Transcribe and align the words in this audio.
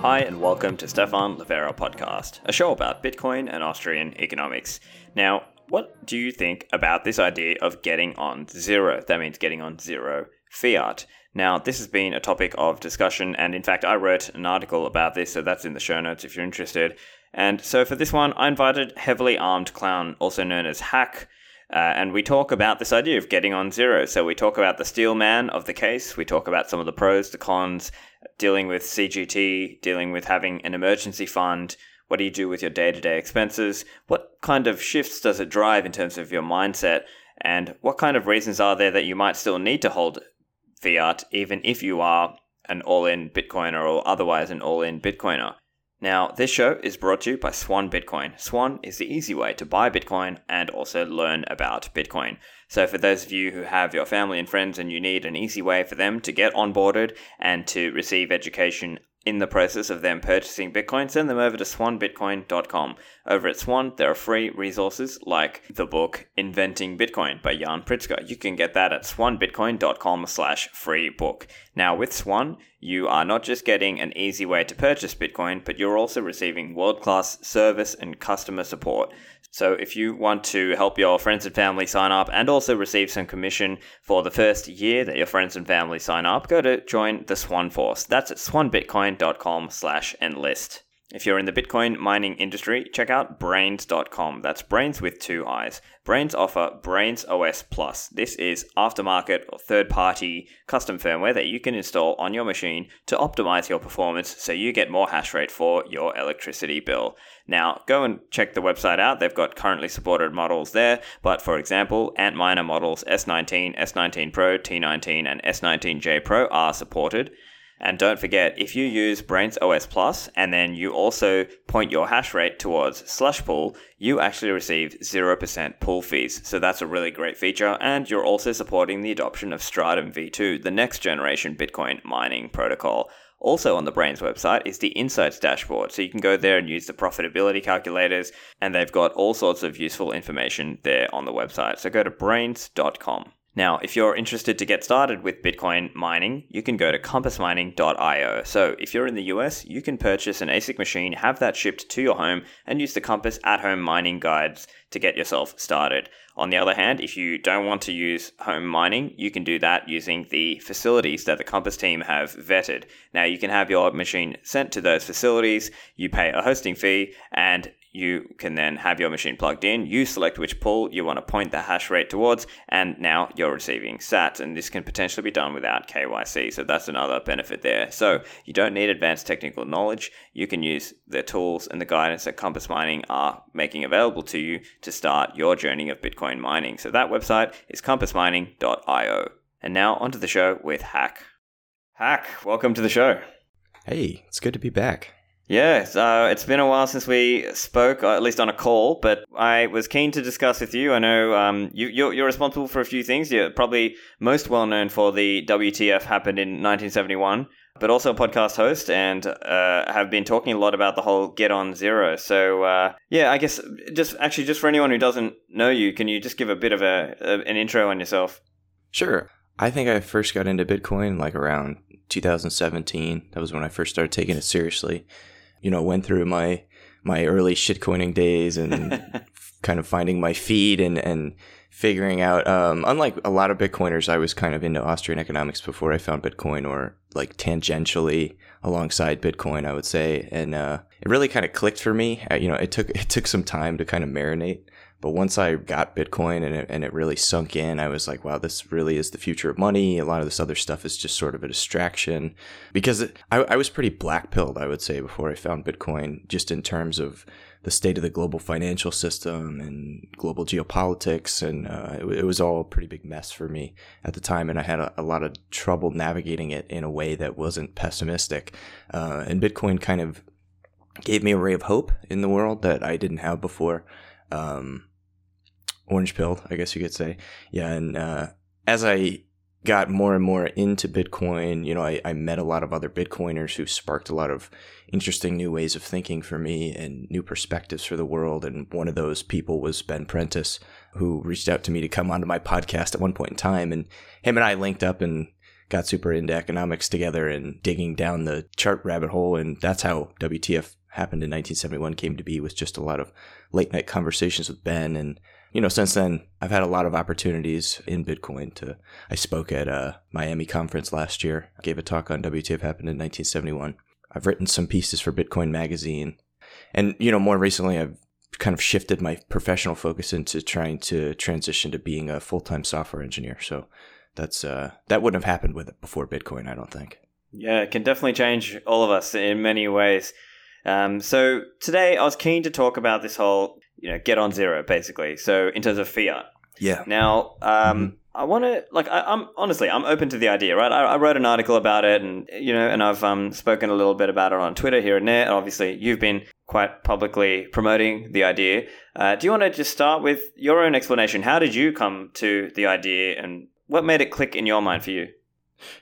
Hi, 0.00 0.20
and 0.20 0.40
welcome 0.40 0.78
to 0.78 0.88
Stephan 0.88 1.36
Livera 1.36 1.76
Podcast, 1.76 2.40
a 2.46 2.52
show 2.52 2.72
about 2.72 3.02
Bitcoin 3.02 3.52
and 3.52 3.62
Austrian 3.62 4.18
economics. 4.18 4.80
Now, 5.14 5.44
what 5.68 6.06
do 6.06 6.16
you 6.16 6.32
think 6.32 6.66
about 6.72 7.04
this 7.04 7.18
idea 7.18 7.56
of 7.60 7.82
getting 7.82 8.16
on 8.16 8.48
zero? 8.48 9.02
That 9.06 9.20
means 9.20 9.36
getting 9.36 9.60
on 9.60 9.78
zero 9.78 10.24
fiat. 10.50 11.04
Now, 11.34 11.58
this 11.58 11.76
has 11.76 11.86
been 11.86 12.14
a 12.14 12.18
topic 12.18 12.54
of 12.56 12.80
discussion, 12.80 13.36
and 13.36 13.54
in 13.54 13.62
fact, 13.62 13.84
I 13.84 13.96
wrote 13.96 14.30
an 14.30 14.46
article 14.46 14.86
about 14.86 15.14
this, 15.14 15.34
so 15.34 15.42
that's 15.42 15.66
in 15.66 15.74
the 15.74 15.80
show 15.80 16.00
notes 16.00 16.24
if 16.24 16.34
you're 16.34 16.46
interested. 16.46 16.96
And 17.34 17.60
so 17.60 17.84
for 17.84 17.94
this 17.94 18.10
one, 18.10 18.32
I 18.38 18.48
invited 18.48 18.96
Heavily 18.96 19.36
Armed 19.36 19.74
Clown, 19.74 20.16
also 20.18 20.44
known 20.44 20.64
as 20.64 20.80
Hack, 20.80 21.28
uh, 21.72 21.94
and 21.96 22.12
we 22.12 22.22
talk 22.22 22.50
about 22.50 22.78
this 22.78 22.92
idea 22.92 23.16
of 23.16 23.28
getting 23.28 23.54
on 23.54 23.70
zero. 23.70 24.04
So 24.04 24.24
we 24.24 24.34
talk 24.34 24.58
about 24.58 24.78
the 24.78 24.84
steel 24.84 25.14
man 25.14 25.50
of 25.50 25.66
the 25.66 25.72
case, 25.72 26.16
we 26.16 26.24
talk 26.24 26.48
about 26.48 26.68
some 26.68 26.80
of 26.80 26.86
the 26.86 26.92
pros, 26.92 27.30
the 27.30 27.38
cons, 27.38 27.92
dealing 28.38 28.66
with 28.66 28.82
CGT, 28.82 29.80
dealing 29.80 30.10
with 30.10 30.24
having 30.24 30.60
an 30.62 30.74
emergency 30.74 31.26
fund. 31.26 31.76
What 32.08 32.16
do 32.16 32.24
you 32.24 32.30
do 32.30 32.48
with 32.48 32.60
your 32.60 32.70
day 32.70 32.90
to 32.90 33.00
day 33.00 33.18
expenses? 33.18 33.84
What 34.08 34.38
kind 34.40 34.66
of 34.66 34.82
shifts 34.82 35.20
does 35.20 35.38
it 35.38 35.48
drive 35.48 35.86
in 35.86 35.92
terms 35.92 36.18
of 36.18 36.32
your 36.32 36.42
mindset? 36.42 37.02
And 37.40 37.76
what 37.80 37.98
kind 37.98 38.16
of 38.16 38.26
reasons 38.26 38.58
are 38.58 38.74
there 38.74 38.90
that 38.90 39.04
you 39.04 39.14
might 39.14 39.36
still 39.36 39.58
need 39.58 39.80
to 39.82 39.90
hold 39.90 40.18
fiat, 40.80 41.24
even 41.30 41.60
if 41.62 41.82
you 41.82 42.00
are 42.00 42.36
an 42.68 42.82
all 42.82 43.06
in 43.06 43.30
Bitcoiner 43.30 43.84
or 43.84 44.06
otherwise 44.06 44.50
an 44.50 44.60
all 44.60 44.82
in 44.82 45.00
Bitcoiner. 45.00 45.54
Now, 46.02 46.28
this 46.28 46.50
show 46.50 46.78
is 46.82 46.96
brought 46.96 47.20
to 47.22 47.32
you 47.32 47.38
by 47.38 47.50
Swan 47.50 47.90
Bitcoin. 47.90 48.38
Swan 48.40 48.80
is 48.82 48.96
the 48.96 49.12
easy 49.12 49.34
way 49.34 49.52
to 49.52 49.66
buy 49.66 49.90
Bitcoin 49.90 50.38
and 50.48 50.70
also 50.70 51.04
learn 51.04 51.44
about 51.48 51.90
Bitcoin. 51.94 52.38
So, 52.68 52.86
for 52.86 52.96
those 52.96 53.26
of 53.26 53.32
you 53.32 53.50
who 53.50 53.64
have 53.64 53.92
your 53.92 54.06
family 54.06 54.38
and 54.38 54.48
friends 54.48 54.78
and 54.78 54.90
you 54.90 54.98
need 54.98 55.26
an 55.26 55.36
easy 55.36 55.60
way 55.60 55.82
for 55.82 55.96
them 55.96 56.18
to 56.20 56.32
get 56.32 56.54
onboarded 56.54 57.14
and 57.38 57.66
to 57.66 57.92
receive 57.92 58.32
education 58.32 58.98
in 59.26 59.40
the 59.40 59.46
process 59.46 59.90
of 59.90 60.00
them 60.00 60.22
purchasing 60.22 60.72
Bitcoin, 60.72 61.10
send 61.10 61.28
them 61.28 61.38
over 61.38 61.58
to 61.58 61.64
swanbitcoin.com. 61.64 62.96
Over 63.30 63.46
at 63.46 63.60
Swan, 63.60 63.92
there 63.94 64.10
are 64.10 64.16
free 64.16 64.50
resources 64.50 65.20
like 65.24 65.62
the 65.72 65.86
book 65.86 66.26
Inventing 66.36 66.98
Bitcoin 66.98 67.40
by 67.40 67.52
Yan 67.52 67.82
Pritzker. 67.82 68.28
You 68.28 68.34
can 68.34 68.56
get 68.56 68.74
that 68.74 68.92
at 68.92 69.04
swanbitcoin.com 69.04 70.26
slash 70.26 70.68
free 70.70 71.10
book. 71.10 71.46
Now, 71.76 71.94
with 71.94 72.12
Swan, 72.12 72.56
you 72.80 73.06
are 73.06 73.24
not 73.24 73.44
just 73.44 73.64
getting 73.64 74.00
an 74.00 74.12
easy 74.18 74.44
way 74.44 74.64
to 74.64 74.74
purchase 74.74 75.14
Bitcoin, 75.14 75.64
but 75.64 75.78
you're 75.78 75.96
also 75.96 76.20
receiving 76.20 76.74
world-class 76.74 77.46
service 77.46 77.94
and 77.94 78.18
customer 78.18 78.64
support. 78.64 79.12
So 79.52 79.74
if 79.74 79.94
you 79.94 80.16
want 80.16 80.42
to 80.46 80.74
help 80.74 80.98
your 80.98 81.20
friends 81.20 81.46
and 81.46 81.54
family 81.54 81.86
sign 81.86 82.10
up 82.10 82.28
and 82.32 82.48
also 82.48 82.74
receive 82.74 83.12
some 83.12 83.26
commission 83.26 83.78
for 84.02 84.24
the 84.24 84.32
first 84.32 84.66
year 84.66 85.04
that 85.04 85.16
your 85.16 85.26
friends 85.26 85.54
and 85.54 85.68
family 85.68 86.00
sign 86.00 86.26
up, 86.26 86.48
go 86.48 86.60
to 86.62 86.84
join 86.84 87.24
the 87.28 87.36
Swan 87.36 87.70
Force. 87.70 88.02
That's 88.02 88.32
at 88.32 88.38
swanbitcoin.com 88.38 89.70
slash 89.70 90.16
enlist. 90.20 90.82
If 91.12 91.26
you're 91.26 91.40
in 91.40 91.46
the 91.46 91.52
Bitcoin 91.52 91.98
mining 91.98 92.36
industry, 92.36 92.88
check 92.92 93.10
out 93.10 93.40
braiins.com. 93.40 94.42
That's 94.42 94.62
Braiins 94.62 95.00
with 95.00 95.18
two 95.18 95.44
eyes. 95.44 95.82
Braiins 96.06 96.36
offer 96.36 96.70
Braiins 96.82 97.28
OS 97.28 97.64
Plus. 97.64 98.06
This 98.08 98.36
is 98.36 98.66
aftermarket 98.76 99.42
or 99.48 99.58
third 99.58 99.88
party 99.88 100.48
custom 100.68 101.00
firmware 101.00 101.34
that 101.34 101.48
you 101.48 101.58
can 101.58 101.74
install 101.74 102.14
on 102.20 102.32
your 102.32 102.44
machine 102.44 102.88
to 103.06 103.16
optimize 103.16 103.68
your 103.68 103.80
performance 103.80 104.36
so 104.38 104.52
you 104.52 104.72
get 104.72 104.88
more 104.88 105.08
hash 105.08 105.34
rate 105.34 105.50
for 105.50 105.82
your 105.90 106.16
electricity 106.16 106.78
bill. 106.78 107.16
Now, 107.44 107.82
go 107.88 108.04
and 108.04 108.20
check 108.30 108.54
the 108.54 108.62
website 108.62 109.00
out. 109.00 109.18
They've 109.18 109.34
got 109.34 109.56
currently 109.56 109.88
supported 109.88 110.32
models 110.32 110.70
there, 110.70 111.00
but 111.22 111.42
for 111.42 111.58
example, 111.58 112.14
Antminer 112.20 112.64
models 112.64 113.02
S19, 113.10 113.76
S19 113.76 114.32
Pro, 114.32 114.58
T19, 114.58 115.26
and 115.26 115.42
S19J 115.42 116.24
Pro 116.24 116.46
are 116.46 116.72
supported. 116.72 117.32
And 117.80 117.98
don't 117.98 118.18
forget, 118.18 118.54
if 118.58 118.76
you 118.76 118.84
use 118.84 119.22
Braiins 119.22 119.56
OS 119.62 119.86
Plus 119.86 120.28
and 120.36 120.52
then 120.52 120.74
you 120.74 120.92
also 120.92 121.46
point 121.66 121.90
your 121.90 122.08
hash 122.08 122.34
rate 122.34 122.58
towards 122.58 123.10
Slush 123.10 123.42
Pool, 123.44 123.74
you 123.96 124.20
actually 124.20 124.50
receive 124.50 124.98
0% 125.02 125.80
pool 125.80 126.02
fees. 126.02 126.46
So 126.46 126.58
that's 126.58 126.82
a 126.82 126.86
really 126.86 127.10
great 127.10 127.38
feature. 127.38 127.78
And 127.80 128.08
you're 128.08 128.24
also 128.24 128.52
supporting 128.52 129.00
the 129.00 129.12
adoption 129.12 129.52
of 129.52 129.62
Stratum 129.62 130.12
v2, 130.12 130.62
the 130.62 130.70
next 130.70 130.98
generation 130.98 131.56
Bitcoin 131.56 132.04
mining 132.04 132.50
protocol. 132.50 133.10
Also 133.38 133.74
on 133.74 133.84
the 133.84 133.92
Braiins 133.92 134.20
website 134.20 134.60
is 134.66 134.78
the 134.78 134.88
Insights 134.88 135.38
dashboard. 135.38 135.90
So 135.90 136.02
you 136.02 136.10
can 136.10 136.20
go 136.20 136.36
there 136.36 136.58
and 136.58 136.68
use 136.68 136.86
the 136.86 136.92
profitability 136.92 137.62
calculators, 137.62 138.32
and 138.60 138.74
they've 138.74 138.92
got 138.92 139.12
all 139.14 139.32
sorts 139.32 139.62
of 139.62 139.78
useful 139.78 140.12
information 140.12 140.78
there 140.82 141.08
on 141.14 141.24
the 141.24 141.32
website. 141.32 141.78
So 141.78 141.88
go 141.88 142.02
to 142.02 142.10
braiins.com. 142.10 143.32
Now, 143.56 143.78
if 143.78 143.96
you're 143.96 144.14
interested 144.14 144.58
to 144.58 144.64
get 144.64 144.84
started 144.84 145.24
with 145.24 145.42
Bitcoin 145.42 145.92
mining, 145.92 146.44
you 146.48 146.62
can 146.62 146.76
go 146.76 146.92
to 146.92 146.98
compassmining.io. 147.00 148.44
So, 148.44 148.76
if 148.78 148.94
you're 148.94 149.08
in 149.08 149.16
the 149.16 149.24
US, 149.24 149.64
you 149.64 149.82
can 149.82 149.98
purchase 149.98 150.40
an 150.40 150.48
ASIC 150.48 150.78
machine, 150.78 151.14
have 151.14 151.40
that 151.40 151.56
shipped 151.56 151.88
to 151.88 152.02
your 152.02 152.14
home, 152.14 152.42
and 152.64 152.80
use 152.80 152.94
the 152.94 153.00
Compass 153.00 153.40
at 153.42 153.60
home 153.60 153.80
mining 153.80 154.20
guides 154.20 154.68
to 154.92 155.00
get 155.00 155.16
yourself 155.16 155.58
started. 155.58 156.08
On 156.36 156.50
the 156.50 156.56
other 156.56 156.74
hand, 156.74 157.00
if 157.00 157.16
you 157.16 157.38
don't 157.38 157.66
want 157.66 157.82
to 157.82 157.92
use 157.92 158.30
home 158.38 158.66
mining, 158.66 159.14
you 159.16 159.32
can 159.32 159.42
do 159.42 159.58
that 159.58 159.88
using 159.88 160.26
the 160.30 160.60
facilities 160.60 161.24
that 161.24 161.38
the 161.38 161.44
Compass 161.44 161.76
team 161.76 162.02
have 162.02 162.34
vetted. 162.36 162.84
Now, 163.12 163.24
you 163.24 163.36
can 163.36 163.50
have 163.50 163.68
your 163.68 163.90
machine 163.90 164.36
sent 164.44 164.70
to 164.72 164.80
those 164.80 165.02
facilities, 165.02 165.72
you 165.96 166.08
pay 166.08 166.30
a 166.30 166.40
hosting 166.40 166.76
fee, 166.76 167.14
and 167.32 167.72
you 167.92 168.34
can 168.38 168.54
then 168.54 168.76
have 168.76 169.00
your 169.00 169.10
machine 169.10 169.36
plugged 169.36 169.64
in. 169.64 169.86
You 169.86 170.06
select 170.06 170.38
which 170.38 170.60
pool 170.60 170.92
you 170.92 171.04
want 171.04 171.16
to 171.18 171.22
point 171.22 171.50
the 171.50 171.62
hash 171.62 171.90
rate 171.90 172.08
towards, 172.08 172.46
and 172.68 172.98
now 173.00 173.30
you're 173.36 173.52
receiving 173.52 173.98
sats. 173.98 174.40
And 174.40 174.56
this 174.56 174.70
can 174.70 174.84
potentially 174.84 175.24
be 175.24 175.30
done 175.30 175.54
without 175.54 175.88
KYC. 175.88 176.52
So 176.52 176.62
that's 176.62 176.88
another 176.88 177.20
benefit 177.20 177.62
there. 177.62 177.90
So 177.90 178.22
you 178.44 178.52
don't 178.52 178.74
need 178.74 178.90
advanced 178.90 179.26
technical 179.26 179.64
knowledge. 179.64 180.12
You 180.32 180.46
can 180.46 180.62
use 180.62 180.94
the 181.08 181.22
tools 181.22 181.66
and 181.66 181.80
the 181.80 181.84
guidance 181.84 182.24
that 182.24 182.36
Compass 182.36 182.68
Mining 182.68 183.04
are 183.08 183.42
making 183.52 183.84
available 183.84 184.22
to 184.24 184.38
you 184.38 184.60
to 184.82 184.92
start 184.92 185.34
your 185.34 185.56
journey 185.56 185.88
of 185.88 186.00
Bitcoin 186.00 186.38
mining. 186.38 186.78
So 186.78 186.90
that 186.90 187.10
website 187.10 187.54
is 187.68 187.80
compassmining.io. 187.80 189.30
And 189.62 189.74
now 189.74 189.96
onto 189.96 190.18
the 190.18 190.28
show 190.28 190.58
with 190.62 190.82
Hack. 190.82 191.24
Hack, 191.94 192.26
welcome 192.46 192.72
to 192.74 192.80
the 192.80 192.88
show. 192.88 193.20
Hey, 193.84 194.24
it's 194.28 194.40
good 194.40 194.54
to 194.54 194.58
be 194.58 194.70
back. 194.70 195.19
Yeah, 195.50 195.82
so 195.82 196.26
it's 196.26 196.44
been 196.44 196.60
a 196.60 196.68
while 196.68 196.86
since 196.86 197.08
we 197.08 197.52
spoke, 197.54 198.04
at 198.04 198.22
least 198.22 198.38
on 198.38 198.48
a 198.48 198.52
call, 198.52 199.00
but 199.02 199.24
I 199.36 199.66
was 199.66 199.88
keen 199.88 200.12
to 200.12 200.22
discuss 200.22 200.60
with 200.60 200.74
you. 200.74 200.92
I 200.92 201.00
know 201.00 201.34
um, 201.34 201.70
you, 201.72 201.88
you're, 201.88 202.12
you're, 202.12 202.26
responsible 202.26 202.68
for 202.68 202.78
a 202.78 202.84
few 202.84 203.02
things. 203.02 203.32
You're 203.32 203.50
probably 203.50 203.96
most 204.20 204.48
well 204.48 204.64
known 204.66 204.90
for 204.90 205.10
the 205.10 205.44
WTF 205.46 206.02
happened 206.02 206.38
in 206.38 206.62
1971, 206.62 207.48
but 207.80 207.90
also 207.90 208.12
a 208.12 208.14
podcast 208.14 208.54
host 208.54 208.90
and 208.90 209.26
uh, 209.26 209.92
have 209.92 210.08
been 210.08 210.22
talking 210.22 210.52
a 210.52 210.56
lot 210.56 210.72
about 210.72 210.94
the 210.94 211.02
whole 211.02 211.26
Get 211.26 211.50
On 211.50 211.74
Zero. 211.74 212.14
So, 212.14 212.62
uh, 212.62 212.92
yeah, 213.08 213.32
I 213.32 213.38
guess 213.38 213.58
just 213.92 214.14
actually, 214.20 214.44
just 214.44 214.60
for 214.60 214.68
anyone 214.68 214.90
who 214.90 214.98
doesn't 214.98 215.34
know 215.48 215.68
you, 215.68 215.92
can 215.92 216.06
you 216.06 216.20
just 216.20 216.36
give 216.36 216.48
a 216.48 216.54
bit 216.54 216.70
of 216.70 216.80
a, 216.80 217.16
a 217.20 217.40
an 217.40 217.56
intro 217.56 217.90
on 217.90 217.98
yourself? 217.98 218.40
Sure. 218.92 219.28
I 219.58 219.72
think 219.72 219.88
I 219.88 219.98
first 219.98 220.32
got 220.32 220.46
into 220.46 220.64
Bitcoin 220.64 221.18
like 221.18 221.34
around 221.34 221.78
2017. 222.08 223.30
That 223.32 223.40
was 223.40 223.52
when 223.52 223.64
I 223.64 223.68
first 223.68 223.90
started 223.90 224.12
taking 224.12 224.36
it 224.36 224.44
seriously 224.44 225.08
you 225.60 225.70
know, 225.70 225.82
went 225.82 226.04
through 226.04 226.24
my 226.24 226.62
my 227.02 227.24
early 227.24 227.54
shitcoining 227.54 228.12
days 228.12 228.56
and 228.56 229.24
kind 229.62 229.78
of 229.78 229.86
finding 229.86 230.20
my 230.20 230.32
feed 230.32 230.80
and 230.80 230.98
and 230.98 231.34
figuring 231.70 232.20
out. 232.20 232.46
Um, 232.46 232.84
unlike 232.86 233.18
a 233.24 233.30
lot 233.30 233.50
of 233.50 233.58
Bitcoiners, 233.58 234.08
I 234.08 234.18
was 234.18 234.34
kind 234.34 234.54
of 234.54 234.62
into 234.62 234.82
Austrian 234.82 235.18
economics 235.18 235.60
before 235.60 235.92
I 235.92 235.98
found 235.98 236.22
Bitcoin, 236.22 236.68
or 236.68 236.96
like 237.14 237.36
tangentially 237.36 238.36
alongside 238.62 239.22
Bitcoin, 239.22 239.66
I 239.66 239.72
would 239.72 239.86
say, 239.86 240.28
and 240.30 240.54
uh, 240.54 240.80
it 241.00 241.08
really 241.08 241.28
kind 241.28 241.46
of 241.46 241.52
clicked 241.52 241.80
for 241.80 241.94
me. 241.94 242.22
Uh, 242.30 242.34
you 242.34 242.48
know, 242.48 242.54
it 242.54 242.70
took 242.70 242.90
it 242.94 243.08
took 243.08 243.26
some 243.26 243.44
time 243.44 243.78
to 243.78 243.84
kind 243.84 244.04
of 244.04 244.10
marinate. 244.10 244.62
But 245.00 245.10
once 245.10 245.38
I 245.38 245.54
got 245.54 245.96
Bitcoin 245.96 246.44
and 246.44 246.54
it, 246.54 246.66
and 246.68 246.84
it 246.84 246.92
really 246.92 247.16
sunk 247.16 247.56
in, 247.56 247.80
I 247.80 247.88
was 247.88 248.06
like, 248.06 248.22
wow, 248.22 248.36
this 248.36 248.70
really 248.70 248.98
is 248.98 249.10
the 249.10 249.18
future 249.18 249.48
of 249.48 249.58
money. 249.58 249.98
A 249.98 250.04
lot 250.04 250.20
of 250.20 250.26
this 250.26 250.40
other 250.40 250.54
stuff 250.54 250.84
is 250.84 250.98
just 250.98 251.16
sort 251.16 251.34
of 251.34 251.42
a 251.42 251.48
distraction 251.48 252.34
because 252.74 253.00
it, 253.00 253.16
I, 253.32 253.38
I 253.44 253.56
was 253.56 253.70
pretty 253.70 253.88
black 253.88 254.30
pilled, 254.30 254.58
I 254.58 254.66
would 254.66 254.82
say, 254.82 255.00
before 255.00 255.30
I 255.30 255.36
found 255.36 255.64
Bitcoin, 255.64 256.28
just 256.28 256.50
in 256.50 256.62
terms 256.62 256.98
of 256.98 257.24
the 257.62 257.70
state 257.70 257.96
of 257.96 258.02
the 258.02 258.10
global 258.10 258.38
financial 258.38 258.90
system 258.90 259.60
and 259.60 260.06
global 260.16 260.44
geopolitics. 260.44 261.42
And 261.46 261.66
uh, 261.66 261.96
it, 262.00 262.18
it, 262.18 262.26
was 262.26 262.40
all 262.40 262.60
a 262.60 262.64
pretty 262.64 262.86
big 262.86 263.04
mess 263.04 263.30
for 263.30 263.48
me 263.48 263.74
at 264.04 264.12
the 264.12 264.20
time. 264.20 264.50
And 264.50 264.58
I 264.58 264.62
had 264.62 264.80
a, 264.80 264.92
a 264.98 265.02
lot 265.02 265.22
of 265.22 265.34
trouble 265.50 265.90
navigating 265.90 266.50
it 266.50 266.66
in 266.68 266.84
a 266.84 266.90
way 266.90 267.14
that 267.14 267.38
wasn't 267.38 267.74
pessimistic. 267.74 268.54
Uh, 268.92 269.24
and 269.26 269.40
Bitcoin 269.40 269.80
kind 269.80 270.00
of 270.02 270.22
gave 271.02 271.22
me 271.22 271.32
a 271.32 271.38
ray 271.38 271.54
of 271.54 271.62
hope 271.62 271.92
in 272.10 272.20
the 272.20 272.28
world 272.28 272.62
that 272.62 272.82
I 272.82 272.96
didn't 272.98 273.18
have 273.18 273.40
before. 273.40 273.84
Um, 274.30 274.84
orange 275.90 276.14
pilled, 276.14 276.42
I 276.50 276.56
guess 276.56 276.74
you 276.74 276.82
could 276.82 276.94
say. 276.94 277.18
Yeah, 277.50 277.72
and 277.72 277.96
uh, 277.96 278.28
as 278.66 278.84
I 278.84 279.24
got 279.64 279.90
more 279.90 280.14
and 280.14 280.24
more 280.24 280.46
into 280.46 280.88
Bitcoin, 280.88 281.66
you 281.66 281.74
know, 281.74 281.82
I, 281.82 282.00
I 282.04 282.12
met 282.14 282.38
a 282.38 282.44
lot 282.44 282.62
of 282.62 282.72
other 282.72 282.88
Bitcoiners 282.88 283.56
who 283.56 283.66
sparked 283.66 284.08
a 284.08 284.14
lot 284.14 284.30
of 284.30 284.50
interesting 284.88 285.36
new 285.36 285.52
ways 285.52 285.76
of 285.76 285.82
thinking 285.82 286.22
for 286.22 286.38
me 286.38 286.74
and 286.74 287.06
new 287.10 287.22
perspectives 287.22 287.84
for 287.84 287.96
the 287.96 288.04
world. 288.04 288.44
And 288.44 288.72
one 288.72 288.88
of 288.88 288.94
those 288.94 289.22
people 289.22 289.60
was 289.60 289.82
Ben 289.82 290.06
Prentice, 290.06 290.60
who 290.94 291.20
reached 291.22 291.48
out 291.48 291.62
to 291.64 291.70
me 291.70 291.80
to 291.82 291.88
come 291.88 292.10
onto 292.10 292.26
my 292.26 292.38
podcast 292.38 292.94
at 292.94 293.00
one 293.00 293.12
point 293.12 293.30
in 293.30 293.36
time. 293.36 293.70
And 293.70 293.84
him 294.22 294.38
and 294.38 294.44
I 294.44 294.54
linked 294.54 294.82
up 294.82 295.02
and 295.02 295.28
got 295.68 295.86
super 295.86 296.12
into 296.12 296.32
economics 296.32 296.88
together 296.88 297.28
and 297.28 297.62
digging 297.62 297.94
down 297.94 298.24
the 298.24 298.46
chart 298.56 298.80
rabbit 298.82 299.10
hole. 299.10 299.36
And 299.36 299.60
that's 299.60 299.82
how 299.82 300.10
WTF 300.20 300.74
happened 300.92 301.22
in 301.22 301.30
1971 301.30 301.94
came 301.94 302.16
to 302.16 302.24
be 302.24 302.40
with 302.40 302.56
just 302.56 302.78
a 302.78 302.82
lot 302.82 302.98
of 302.98 303.12
late 303.52 303.72
night 303.72 303.86
conversations 303.86 304.48
with 304.48 304.64
Ben. 304.64 304.96
And, 304.96 305.20
you 305.52 305.60
know, 305.60 305.68
since 305.68 305.94
then, 305.94 306.22
I've 306.40 306.50
had 306.50 306.62
a 306.62 306.66
lot 306.66 306.86
of 306.86 306.94
opportunities 306.94 307.82
in 307.86 308.04
Bitcoin 308.04 308.54
to, 308.54 308.76
I 309.10 309.14
spoke 309.14 309.50
at 309.50 309.68
a 309.68 310.00
Miami 310.12 310.46
conference 310.46 310.92
last 310.92 311.24
year, 311.24 311.50
gave 311.62 311.78
a 311.78 311.82
talk 311.82 312.10
on 312.10 312.22
WTF 312.22 312.60
happened 312.60 312.88
in 312.88 312.98
1971. 312.98 313.76
I've 314.12 314.26
written 314.26 314.46
some 314.46 314.66
pieces 314.66 315.00
for 315.00 315.12
Bitcoin 315.12 315.50
Magazine. 315.50 316.16
And, 316.72 316.94
you 316.98 317.10
know, 317.10 317.18
more 317.18 317.38
recently, 317.38 317.78
I've 317.78 317.96
kind 318.38 318.54
of 318.54 318.62
shifted 318.62 319.00
my 319.00 319.18
professional 319.28 319.74
focus 319.74 320.12
into 320.12 320.40
trying 320.40 320.78
to 320.78 321.14
transition 321.14 321.70
to 321.72 321.78
being 321.78 322.08
a 322.08 322.20
full 322.20 322.40
time 322.40 322.64
software 322.64 323.02
engineer. 323.02 323.38
So 323.40 323.66
that's, 324.14 324.44
uh, 324.44 324.72
that 324.88 325.02
wouldn't 325.02 325.22
have 325.24 325.30
happened 325.30 325.54
with 325.54 325.68
it 325.68 325.80
before 325.80 326.06
Bitcoin, 326.06 326.48
I 326.48 326.54
don't 326.54 326.70
think. 326.70 326.98
Yeah, 327.32 327.60
it 327.60 327.70
can 327.70 327.82
definitely 327.82 328.14
change 328.14 328.56
all 328.66 328.84
of 328.84 328.90
us 328.90 329.14
in 329.14 329.42
many 329.42 329.68
ways. 329.68 330.12
Um, 330.64 331.00
so 331.00 331.42
today 331.60 331.96
I 331.96 332.04
was 332.04 332.16
keen 332.16 332.42
to 332.42 332.50
talk 332.50 332.76
about 332.76 333.02
this 333.02 333.16
whole, 333.16 333.60
you 333.80 333.90
know, 333.90 333.98
get 333.98 334.18
on 334.18 334.32
zero, 334.32 334.62
basically. 334.62 335.16
So 335.16 335.50
in 335.54 335.62
terms 335.62 335.78
of 335.78 335.88
fiat. 335.88 336.26
Yeah. 336.58 336.84
Now, 336.86 337.36
um, 337.42 337.78
mm-hmm. 337.78 337.96
I 338.14 338.24
want 338.24 338.44
to 338.44 338.64
like 338.72 338.88
I, 338.88 339.12
am 339.12 339.28
honestly 339.36 339.70
I'm 339.70 339.84
open 339.84 340.08
to 340.10 340.18
the 340.18 340.28
idea, 340.28 340.56
right? 340.56 340.70
I, 340.70 340.84
I, 340.84 340.96
wrote 340.96 341.16
an 341.16 341.24
article 341.24 341.56
about 341.56 341.84
it, 341.84 342.02
and 342.02 342.28
you 342.32 342.52
know, 342.52 342.68
and 342.68 342.82
I've 342.82 343.04
um, 343.04 343.32
spoken 343.32 343.70
a 343.70 343.74
little 343.74 343.94
bit 343.94 344.10
about 344.10 344.32
it 344.32 344.38
on 344.38 344.54
Twitter 344.54 344.80
here 344.80 344.96
and 344.96 345.06
there. 345.06 345.22
And 345.22 345.30
obviously, 345.30 345.76
you've 345.76 346.00
been 346.00 346.22
quite 346.46 346.82
publicly 346.82 347.46
promoting 347.52 348.10
the 348.12 348.24
idea. 348.24 348.66
Uh, 348.96 349.14
do 349.14 349.26
you 349.26 349.30
want 349.30 349.44
to 349.44 349.50
just 349.50 349.70
start 349.70 350.02
with 350.02 350.20
your 350.36 350.64
own 350.64 350.74
explanation? 350.74 351.22
How 351.22 351.38
did 351.38 351.54
you 351.54 351.72
come 351.72 352.10
to 352.14 352.50
the 352.56 352.66
idea, 352.66 353.20
and 353.22 353.46
what 353.68 353.84
made 353.84 354.00
it 354.00 354.10
click 354.10 354.34
in 354.34 354.44
your 354.44 354.60
mind 354.60 354.82
for 354.82 354.90
you? 354.90 355.08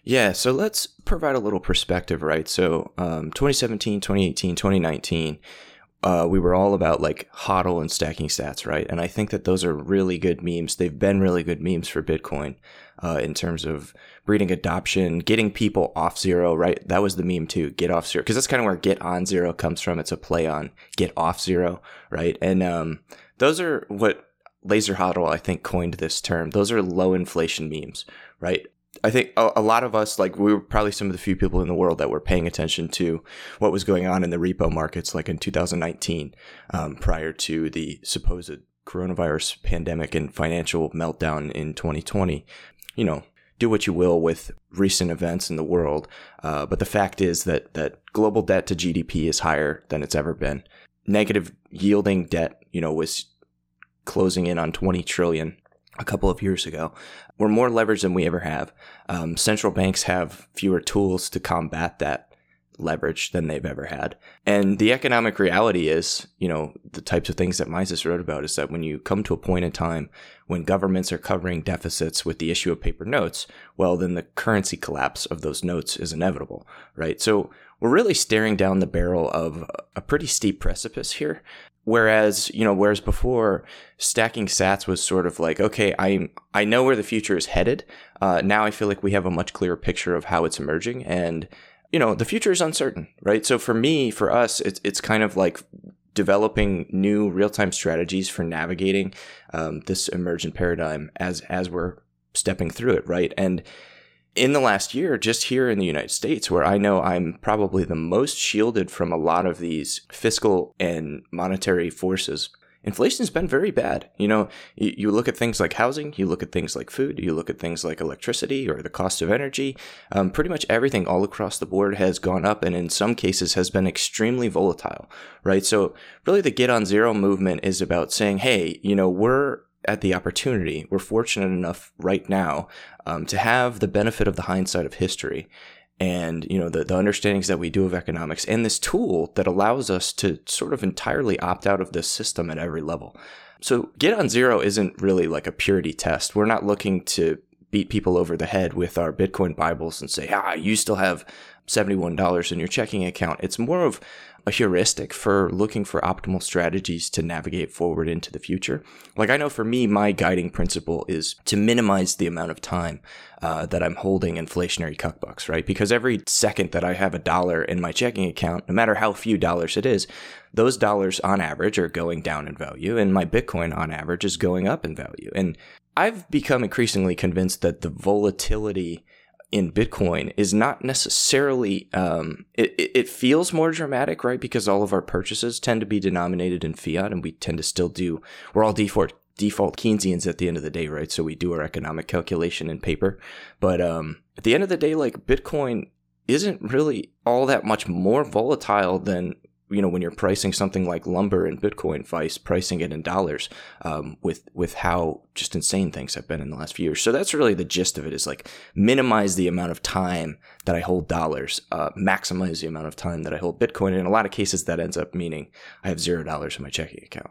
Yeah, 0.02 0.32
so 0.32 0.52
let's 0.52 0.86
provide 0.86 1.36
a 1.36 1.38
little 1.38 1.60
perspective, 1.60 2.22
right? 2.22 2.48
So, 2.48 2.92
um, 2.98 3.30
2017, 3.30 4.00
2018, 4.00 4.56
2019 4.56 5.38
uh, 6.02 6.26
we 6.28 6.38
were 6.38 6.54
all 6.54 6.74
about 6.74 7.00
like 7.00 7.28
hodl 7.32 7.80
and 7.80 7.90
stacking 7.90 8.28
sats, 8.28 8.66
right? 8.66 8.86
And 8.88 9.00
I 9.00 9.08
think 9.08 9.30
that 9.30 9.44
those 9.44 9.64
are 9.64 9.74
really 9.74 10.16
good 10.16 10.42
memes. 10.42 10.76
They've 10.76 10.96
been 10.96 11.20
really 11.20 11.42
good 11.42 11.60
memes 11.60 11.88
for 11.88 12.02
Bitcoin 12.02 12.54
uh, 13.02 13.20
in 13.22 13.34
terms 13.34 13.64
of 13.64 13.92
breeding 14.24 14.52
adoption, 14.52 15.18
getting 15.18 15.50
people 15.50 15.92
off 15.96 16.16
zero, 16.16 16.54
right? 16.54 16.86
That 16.86 17.02
was 17.02 17.16
the 17.16 17.24
meme 17.24 17.48
too, 17.48 17.70
get 17.70 17.90
off 17.90 18.06
zero, 18.06 18.22
because 18.22 18.36
that's 18.36 18.46
kind 18.46 18.60
of 18.60 18.66
where 18.66 18.76
get 18.76 19.02
on 19.02 19.26
zero 19.26 19.52
comes 19.52 19.80
from. 19.80 19.98
It's 19.98 20.12
a 20.12 20.16
play 20.16 20.46
on 20.46 20.70
get 20.96 21.12
off 21.16 21.40
zero, 21.40 21.82
right? 22.10 22.38
And 22.40 22.62
um, 22.62 23.00
those 23.38 23.60
are 23.60 23.84
what 23.88 24.24
Laser 24.62 24.94
Hodl, 24.94 25.28
I 25.28 25.36
think, 25.36 25.62
coined 25.62 25.94
this 25.94 26.20
term. 26.20 26.50
Those 26.50 26.70
are 26.70 26.82
low 26.82 27.14
inflation 27.14 27.68
memes, 27.68 28.04
right? 28.38 28.66
I 29.04 29.10
think 29.10 29.32
a, 29.36 29.50
a, 29.56 29.62
lot 29.62 29.84
of 29.84 29.94
us, 29.94 30.18
like 30.18 30.38
we 30.38 30.52
were 30.52 30.60
probably 30.60 30.92
some 30.92 31.08
of 31.08 31.12
the 31.12 31.18
few 31.18 31.36
people 31.36 31.60
in 31.60 31.68
the 31.68 31.74
world 31.74 31.98
that 31.98 32.10
were 32.10 32.20
paying 32.20 32.46
attention 32.46 32.88
to 32.90 33.22
what 33.58 33.72
was 33.72 33.84
going 33.84 34.06
on 34.06 34.24
in 34.24 34.30
the 34.30 34.36
repo 34.36 34.70
markets, 34.70 35.14
like 35.14 35.28
in 35.28 35.38
2019, 35.38 36.34
um, 36.70 36.96
prior 36.96 37.32
to 37.32 37.70
the 37.70 38.00
supposed 38.02 38.58
coronavirus 38.86 39.62
pandemic 39.62 40.14
and 40.14 40.34
financial 40.34 40.90
meltdown 40.90 41.52
in 41.52 41.74
2020. 41.74 42.46
You 42.96 43.04
know, 43.04 43.22
do 43.58 43.68
what 43.68 43.86
you 43.86 43.92
will 43.92 44.20
with 44.20 44.50
recent 44.72 45.10
events 45.10 45.50
in 45.50 45.56
the 45.56 45.64
world, 45.64 46.08
uh, 46.42 46.66
but 46.66 46.78
the 46.78 46.84
fact 46.84 47.20
is 47.20 47.44
that 47.44 47.74
that 47.74 48.00
global 48.12 48.42
debt 48.42 48.66
to 48.68 48.76
GDP 48.76 49.28
is 49.28 49.40
higher 49.40 49.84
than 49.88 50.02
it's 50.02 50.14
ever 50.14 50.34
been. 50.34 50.64
Negative 51.06 51.52
yielding 51.70 52.26
debt, 52.26 52.62
you 52.72 52.80
know, 52.80 52.92
was 52.92 53.26
closing 54.04 54.46
in 54.46 54.58
on 54.58 54.72
20 54.72 55.02
trillion 55.02 55.56
a 55.98 56.04
couple 56.04 56.30
of 56.30 56.42
years 56.42 56.66
ago. 56.66 56.92
We're 57.38 57.48
more 57.48 57.68
leveraged 57.68 58.02
than 58.02 58.14
we 58.14 58.26
ever 58.26 58.40
have. 58.40 58.72
Um, 59.08 59.36
central 59.36 59.72
banks 59.72 60.04
have 60.04 60.48
fewer 60.54 60.80
tools 60.80 61.28
to 61.30 61.40
combat 61.40 61.98
that 61.98 62.28
leverage 62.78 63.32
than 63.32 63.48
they've 63.48 63.66
ever 63.66 63.86
had. 63.86 64.16
And 64.46 64.78
the 64.78 64.92
economic 64.92 65.38
reality 65.38 65.88
is, 65.88 66.28
you 66.38 66.48
know, 66.48 66.72
the 66.90 67.00
types 67.00 67.28
of 67.28 67.36
things 67.36 67.58
that 67.58 67.68
Mises 67.68 68.06
wrote 68.06 68.20
about 68.20 68.44
is 68.44 68.54
that 68.56 68.70
when 68.70 68.82
you 68.82 68.98
come 68.98 69.22
to 69.24 69.34
a 69.34 69.38
point 69.38 69.64
in 69.64 69.72
time 69.72 70.10
when 70.46 70.62
governments 70.62 71.12
are 71.12 71.18
covering 71.18 71.62
deficits 71.62 72.24
with 72.24 72.38
the 72.38 72.50
issue 72.50 72.72
of 72.72 72.80
paper 72.80 73.04
notes, 73.04 73.46
well, 73.76 73.96
then 73.96 74.14
the 74.14 74.22
currency 74.22 74.76
collapse 74.76 75.26
of 75.26 75.40
those 75.40 75.64
notes 75.64 75.96
is 75.96 76.12
inevitable, 76.12 76.66
right? 76.94 77.20
So 77.20 77.50
we're 77.80 77.90
really 77.90 78.14
staring 78.14 78.56
down 78.56 78.78
the 78.78 78.86
barrel 78.86 79.30
of 79.30 79.68
a 79.94 80.00
pretty 80.00 80.26
steep 80.26 80.60
precipice 80.60 81.12
here. 81.12 81.42
Whereas, 81.88 82.50
you 82.52 82.64
know, 82.64 82.75
whereas 82.75 83.00
before 83.00 83.64
stacking 83.96 84.44
sats 84.44 84.87
was 84.87 85.02
sort 85.02 85.26
of 85.26 85.40
like, 85.40 85.58
okay, 85.58 85.94
I 85.99 86.29
I 86.52 86.67
know 86.67 86.85
where 86.85 86.94
the 86.94 87.02
future 87.02 87.35
is 87.35 87.46
headed. 87.46 87.82
Uh, 88.20 88.43
now 88.44 88.62
I 88.62 88.70
feel 88.70 88.88
like 88.88 89.02
we 89.02 89.12
have 89.12 89.25
a 89.25 89.31
much 89.31 89.55
clearer 89.55 89.75
picture 89.75 90.14
of 90.14 90.26
how 90.26 90.44
it's 90.44 90.58
emerging, 90.58 91.02
and 91.06 91.49
you 91.90 91.99
know, 91.99 92.14
the 92.14 92.26
future 92.26 92.52
is 92.52 92.61
uncertain, 92.61 93.08
right? 93.23 93.46
So 93.46 93.58
for 93.58 93.73
me, 93.73 94.11
for 94.11 94.31
us, 94.31 94.61
it's 94.61 94.82
it's 94.85 95.00
kind 95.00 95.23
of 95.23 95.35
like 95.35 95.62
developing 96.12 96.85
new 96.90 97.31
real 97.31 97.49
time 97.49 97.73
strategies 97.73 98.29
for 98.29 98.43
navigating 98.44 99.14
um, 99.55 99.81
this 99.87 100.08
emergent 100.08 100.55
paradigm 100.55 101.11
as 101.17 101.40
as 101.49 101.70
we're 101.70 101.96
stepping 102.35 102.69
through 102.69 102.93
it, 102.93 103.08
right? 103.08 103.32
And 103.38 103.62
in 104.38 104.52
the 104.52 104.61
last 104.61 104.94
year, 104.94 105.19
just 105.19 105.44
here 105.44 105.69
in 105.69 105.79
the 105.79 105.87
United 105.87 106.11
States, 106.11 106.50
where 106.50 106.64
I 106.64 106.79
know 106.79 107.02
I'm 107.02 107.38
probably 107.43 107.85
the 107.85 107.94
most 107.94 108.37
shielded 108.37 108.90
from 108.90 109.12
a 109.12 109.17
lot 109.17 109.46
of 109.46 109.58
these 109.58 110.02
fiscal 110.12 110.75
and 110.79 111.25
monetary 111.31 111.90
forces, 111.90 112.50
inflation's 112.85 113.31
been 113.31 113.49
very 113.49 113.70
bad. 113.70 114.08
You 114.17 114.29
know, 114.29 114.49
you, 114.76 115.11
look 115.11 115.29
at 115.29 115.37
things 115.37 115.61
like 115.61 115.75
housing, 115.75 116.14
you 116.17 116.26
look 116.26 116.43
at 116.43 116.52
things 116.52 116.76
like 116.76 116.90
food, 116.90 117.19
you 117.19 117.35
look 117.35 117.50
at 117.50 117.58
things 117.58 117.85
like 117.85 118.00
electricity 118.00 118.69
or 118.69 118.81
the 118.81 118.88
cost 118.88 119.20
of 119.20 119.31
energy. 119.31 119.76
Um, 120.12 120.31
pretty 120.31 120.50
much 120.50 120.64
everything 120.70 121.06
all 121.06 121.25
across 121.25 121.58
the 121.58 121.67
board 121.67 121.96
has 121.96 122.19
gone 122.19 122.44
up 122.44 122.64
and 122.64 122.75
in 122.75 122.88
some 122.88 123.14
cases 123.14 123.55
has 123.55 123.70
been 123.70 123.87
extremely 123.87 124.49
volatile, 124.49 125.11
right? 125.43 125.64
So 125.64 125.94
really 126.26 126.40
the 126.40 126.50
get 126.50 126.70
on 126.70 126.87
zero 126.87 127.12
movement 127.12 127.61
is 127.64 127.82
about 127.82 128.12
saying, 128.12 128.38
hey, 128.38 128.79
you 128.82 128.94
know, 128.94 129.11
we're 129.11 129.61
at 129.88 130.02
the 130.02 130.14
opportunity, 130.14 130.87
we're 130.90 130.99
fortunate 130.99 131.46
enough 131.46 131.93
right 131.99 132.29
now 132.29 132.69
um, 133.06 133.26
to 133.26 133.38
have 133.38 133.81
the 133.81 133.88
benefit 133.88 134.29
of 134.29 134.37
the 134.37 134.43
hindsight 134.43 134.87
of 134.87 134.94
history 134.94 135.49
and 136.00 136.46
you 136.49 136.58
know 136.58 136.69
the, 136.69 136.85
the 136.85 136.96
understandings 136.96 137.49
that 137.49 137.58
we 137.58 137.70
do 137.70 137.85
of 137.85 137.94
economics 137.94 138.44
and 138.44 138.64
this 138.64 138.79
tool 138.79 139.32
that 139.35 139.49
allows 139.49 139.90
us 139.90 140.12
to 140.12 140.38
sort 140.46 140.73
of 140.73 140.85
entirely 140.85 141.40
opt 141.40 141.67
out 141.67 141.81
of 141.81 141.93
this 141.93 142.08
system 142.08 142.50
at 142.50 142.58
every 142.58 142.82
level. 142.82 143.17
So 143.61 143.90
get 143.99 144.17
on 144.17 144.29
zero 144.29 144.61
isn't 144.61 145.02
really 145.02 145.26
like 145.26 145.49
a 145.49 145.52
purity 145.52 145.93
test. 145.93 146.37
We're 146.37 146.44
not 146.44 146.64
looking 146.64 147.02
to 147.05 147.38
beat 147.70 147.90
people 147.90 148.16
over 148.16 148.37
the 148.37 148.47
head 148.47 148.75
with 148.75 148.97
our 148.97 149.12
bitcoin 149.12 149.57
bibles 149.57 150.00
and 150.00 150.11
say 150.11 150.28
ah 150.33 150.52
you 150.52 150.76
still 150.76 150.97
have 150.97 151.25
$71 151.66 152.52
in 152.52 152.59
your 152.59 152.68
checking 152.68 153.04
account. 153.04 153.40
It's 153.42 153.59
more 153.59 153.85
of 153.85 154.00
a 154.49 154.50
heuristic 154.50 155.14
for 155.14 155.50
looking 155.52 155.85
for 155.85 156.00
optimal 156.00 156.43
strategies 156.43 157.09
to 157.11 157.23
navigate 157.23 157.71
forward 157.71 158.09
into 158.09 158.33
the 158.33 158.38
future. 158.38 158.83
Like 159.17 159.31
I 159.31 159.37
know 159.37 159.49
for 159.49 159.64
me, 159.64 159.87
my 159.87 160.11
guiding 160.12 160.50
principle 160.50 161.05
is 161.09 161.37
to 161.45 161.57
minimize 161.57 162.17
the 162.17 162.26
amount 162.26 162.50
of 162.50 162.61
time 162.61 163.00
uh, 163.40 163.67
that 163.67 163.83
I'm 163.83 163.95
holding 163.95 164.35
inflationary 164.35 164.99
cuck 164.99 165.21
bucks, 165.21 165.49
right? 165.49 165.64
Because 165.64 165.93
every 165.93 166.23
second 166.26 166.73
that 166.73 166.83
I 166.83 166.95
have 166.95 167.14
a 167.14 167.21
dollar 167.21 167.62
in 167.62 167.81
my 167.81 167.93
checking 167.93 168.25
account, 168.25 168.69
no 168.69 168.75
matter 168.75 168.97
how 168.97 169.12
few 169.12 169.38
dollars 169.38 169.76
it 169.76 169.87
is, 169.87 170.09
those 170.52 170.76
dollars 170.76 171.21
on 171.21 171.40
average 171.40 171.78
are 171.78 171.88
going 171.88 172.23
down 172.23 172.49
in 172.49 172.57
value, 172.57 172.99
and 172.99 173.14
my 173.14 173.25
Bitcoin 173.25 173.76
on 173.76 173.93
average 173.93 174.25
is 174.25 174.37
going 174.37 174.67
up 174.67 174.85
in 174.85 174.97
value. 174.97 175.31
And 175.35 175.57
I've 175.97 176.28
become 176.31 176.64
increasingly 176.64 177.14
convinced 177.14 177.61
that 177.62 177.83
the 177.83 177.90
volatility 177.90 179.05
in 179.50 179.73
Bitcoin 179.73 180.33
is 180.37 180.52
not 180.52 180.85
necessarily, 180.85 181.88
um, 181.95 182.45
it, 182.55 182.75
it 182.76 183.09
feels 183.09 183.52
more 183.52 183.71
dramatic, 183.71 184.23
right? 184.23 184.40
Because 184.40 184.69
all 184.69 184.83
of 184.83 184.93
our 184.93 185.02
purchases 185.02 185.59
tend 185.59 185.81
to 185.81 185.87
be 185.87 186.00
denominated 186.00 186.64
in 186.64 186.75
fiat 186.75 187.12
and 187.12 187.23
we 187.23 187.33
tend 187.33 187.57
to 187.57 187.62
still 187.62 187.88
do, 187.88 188.21
we're 188.52 188.62
all 188.62 188.75
default, 188.75 189.12
default 189.38 189.76
Keynesians 189.76 190.26
at 190.26 190.38
the 190.38 190.49
end 190.49 190.59
of 190.59 190.62
the 190.62 190.71
day, 190.71 190.88
right? 190.88 191.11
So 191.11 191.23
we 191.23 191.35
do 191.35 191.52
our 191.55 191.62
economic 191.62 192.07
calculation 192.09 192.69
in 192.69 192.81
paper. 192.81 193.19
But 193.59 193.81
um, 193.81 194.23
at 194.37 194.45
the 194.45 194.55
end 194.55 194.62
of 194.62 194.69
the 194.69 194.76
day, 194.76 194.95
like 194.95 195.26
Bitcoin 195.26 195.88
isn't 196.26 196.61
really 196.61 197.11
all 197.25 197.47
that 197.47 197.64
much 197.64 197.88
more 197.88 198.25
volatile 198.25 198.99
than 198.99 199.35
you 199.70 199.82
know 199.82 199.88
when 199.88 200.02
you're 200.02 200.10
pricing 200.10 200.52
something 200.52 200.87
like 200.87 201.06
lumber 201.06 201.46
and 201.46 201.60
Bitcoin, 201.60 202.06
Vice 202.06 202.38
pricing 202.38 202.80
it 202.80 202.92
in 202.92 203.02
dollars, 203.02 203.48
um, 203.82 204.16
with 204.22 204.48
with 204.54 204.75
how 204.75 205.22
just 205.34 205.54
insane 205.54 205.92
things 205.92 206.14
have 206.14 206.28
been 206.28 206.40
in 206.40 206.50
the 206.50 206.56
last 206.56 206.75
few 206.75 206.84
years. 206.84 207.02
So 207.02 207.12
that's 207.12 207.34
really 207.34 207.54
the 207.54 207.64
gist 207.64 207.98
of 207.98 208.06
it: 208.06 208.12
is 208.12 208.26
like 208.26 208.48
minimize 208.75 209.37
the 209.37 209.48
amount 209.48 209.70
of 209.70 209.82
time 209.82 210.38
that 210.64 210.75
I 210.75 210.80
hold 210.80 211.08
dollars, 211.08 211.60
uh, 211.72 211.90
maximize 211.90 212.60
the 212.60 212.66
amount 212.66 212.87
of 212.87 212.96
time 212.96 213.22
that 213.22 213.34
I 213.34 213.38
hold 213.38 213.60
Bitcoin. 213.60 213.88
And 213.88 214.00
in 214.00 214.06
a 214.06 214.10
lot 214.10 214.26
of 214.26 214.32
cases, 214.32 214.64
that 214.64 214.80
ends 214.80 214.96
up 214.96 215.14
meaning 215.14 215.50
I 215.84 215.88
have 215.88 216.00
zero 216.00 216.22
dollars 216.22 216.56
in 216.56 216.62
my 216.62 216.70
checking 216.70 217.04
account. 217.04 217.30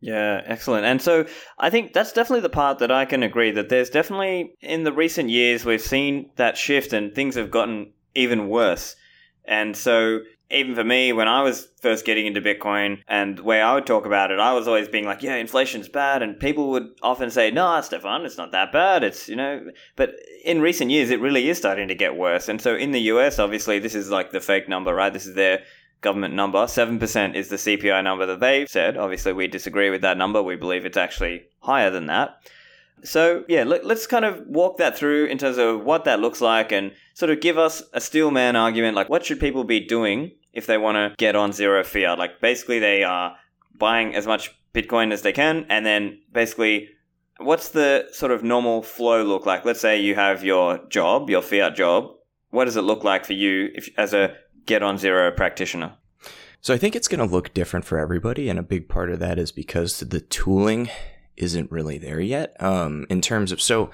Yeah, 0.00 0.42
excellent. 0.44 0.84
And 0.84 1.02
so 1.02 1.26
I 1.58 1.70
think 1.70 1.92
that's 1.92 2.12
definitely 2.12 2.42
the 2.42 2.50
part 2.50 2.78
that 2.78 2.92
I 2.92 3.04
can 3.04 3.22
agree 3.22 3.50
that 3.50 3.68
there's 3.68 3.90
definitely 3.90 4.54
in 4.60 4.84
the 4.84 4.92
recent 4.92 5.28
years 5.28 5.64
we've 5.64 5.80
seen 5.80 6.30
that 6.36 6.56
shift 6.56 6.92
and 6.92 7.14
things 7.14 7.34
have 7.34 7.50
gotten 7.50 7.92
even 8.14 8.48
worse. 8.48 8.94
And 9.44 9.76
so 9.76 10.20
even 10.50 10.74
for 10.74 10.84
me, 10.84 11.12
when 11.12 11.28
I 11.28 11.42
was 11.42 11.68
first 11.82 12.06
getting 12.06 12.26
into 12.26 12.40
Bitcoin 12.40 13.02
and 13.06 13.38
the 13.38 13.42
way 13.42 13.60
I 13.60 13.74
would 13.74 13.86
talk 13.86 14.06
about 14.06 14.30
it, 14.30 14.38
I 14.38 14.54
was 14.54 14.66
always 14.66 14.88
being 14.88 15.04
like, 15.04 15.22
yeah, 15.22 15.36
inflation's 15.36 15.88
bad. 15.88 16.22
And 16.22 16.40
people 16.40 16.70
would 16.70 16.88
often 17.02 17.30
say, 17.30 17.50
no, 17.50 17.78
Stephan, 17.82 18.24
it's 18.24 18.38
not 18.38 18.52
that 18.52 18.72
bad. 18.72 19.04
It's, 19.04 19.28
you 19.28 19.36
know, 19.36 19.66
but 19.96 20.14
in 20.44 20.62
recent 20.62 20.90
years, 20.90 21.10
it 21.10 21.20
really 21.20 21.50
is 21.50 21.58
starting 21.58 21.88
to 21.88 21.94
get 21.94 22.16
worse. 22.16 22.48
And 22.48 22.60
so 22.62 22.74
in 22.74 22.92
the 22.92 23.00
US, 23.12 23.38
obviously, 23.38 23.78
this 23.78 23.94
is 23.94 24.10
like 24.10 24.30
the 24.30 24.40
fake 24.40 24.68
number, 24.68 24.94
right? 24.94 25.12
This 25.12 25.26
is 25.26 25.34
their 25.34 25.62
government 26.00 26.34
number. 26.34 26.60
7% 26.60 27.34
is 27.34 27.48
the 27.48 27.56
CPI 27.56 28.02
number 28.02 28.24
that 28.24 28.40
they've 28.40 28.70
said. 28.70 28.96
Obviously, 28.96 29.34
we 29.34 29.48
disagree 29.48 29.90
with 29.90 30.00
that 30.00 30.16
number. 30.16 30.42
We 30.42 30.56
believe 30.56 30.86
it's 30.86 30.96
actually 30.96 31.44
higher 31.60 31.90
than 31.90 32.06
that. 32.06 32.50
So, 33.02 33.44
yeah, 33.48 33.64
let, 33.64 33.84
us 33.84 34.06
kind 34.06 34.24
of 34.24 34.46
walk 34.46 34.78
that 34.78 34.96
through 34.96 35.26
in 35.26 35.38
terms 35.38 35.58
of 35.58 35.84
what 35.84 36.04
that 36.04 36.20
looks 36.20 36.40
like 36.40 36.72
and 36.72 36.92
sort 37.14 37.30
of 37.30 37.40
give 37.40 37.58
us 37.58 37.82
a 37.92 38.00
steel 38.00 38.30
man 38.30 38.56
argument. 38.56 38.96
Like, 38.96 39.08
what 39.08 39.24
should 39.24 39.40
people 39.40 39.64
be 39.64 39.80
doing 39.80 40.32
if 40.52 40.66
they 40.66 40.78
want 40.78 40.96
to 40.96 41.14
get 41.16 41.36
on 41.36 41.52
zero 41.52 41.84
fiat? 41.84 42.18
Like, 42.18 42.40
basically, 42.40 42.78
they 42.78 43.04
are 43.04 43.36
buying 43.76 44.14
as 44.14 44.26
much 44.26 44.54
Bitcoin 44.74 45.12
as 45.12 45.22
they 45.22 45.32
can, 45.32 45.66
and 45.68 45.84
then 45.84 46.20
basically, 46.32 46.90
what's 47.38 47.70
the 47.70 48.08
sort 48.12 48.32
of 48.32 48.42
normal 48.42 48.82
flow 48.82 49.22
look 49.22 49.46
like? 49.46 49.64
Let's 49.64 49.80
say 49.80 50.00
you 50.00 50.14
have 50.14 50.44
your 50.44 50.78
job, 50.88 51.30
your 51.30 51.42
fiat 51.42 51.74
job. 51.74 52.12
What 52.50 52.66
does 52.66 52.76
it 52.76 52.82
look 52.82 53.04
like 53.04 53.24
for 53.24 53.32
you 53.32 53.70
if, 53.74 53.88
as 53.96 54.14
a 54.14 54.36
get 54.66 54.82
on 54.82 54.98
zero 54.98 55.30
practitioner? 55.30 55.94
So 56.60 56.74
I 56.74 56.76
think 56.78 56.96
it's 56.96 57.08
going 57.08 57.26
to 57.26 57.32
look 57.32 57.54
different 57.54 57.84
for 57.84 57.98
everybody, 57.98 58.48
and 58.48 58.58
a 58.58 58.62
big 58.62 58.88
part 58.88 59.10
of 59.10 59.20
that 59.20 59.38
is 59.38 59.52
because 59.52 60.00
the 60.00 60.20
tooling 60.20 60.90
isn't 61.38 61.70
really 61.70 61.98
there 61.98 62.20
yet. 62.20 62.56
Um, 62.62 63.06
in 63.08 63.20
terms 63.20 63.52
of 63.52 63.60
so, 63.60 63.90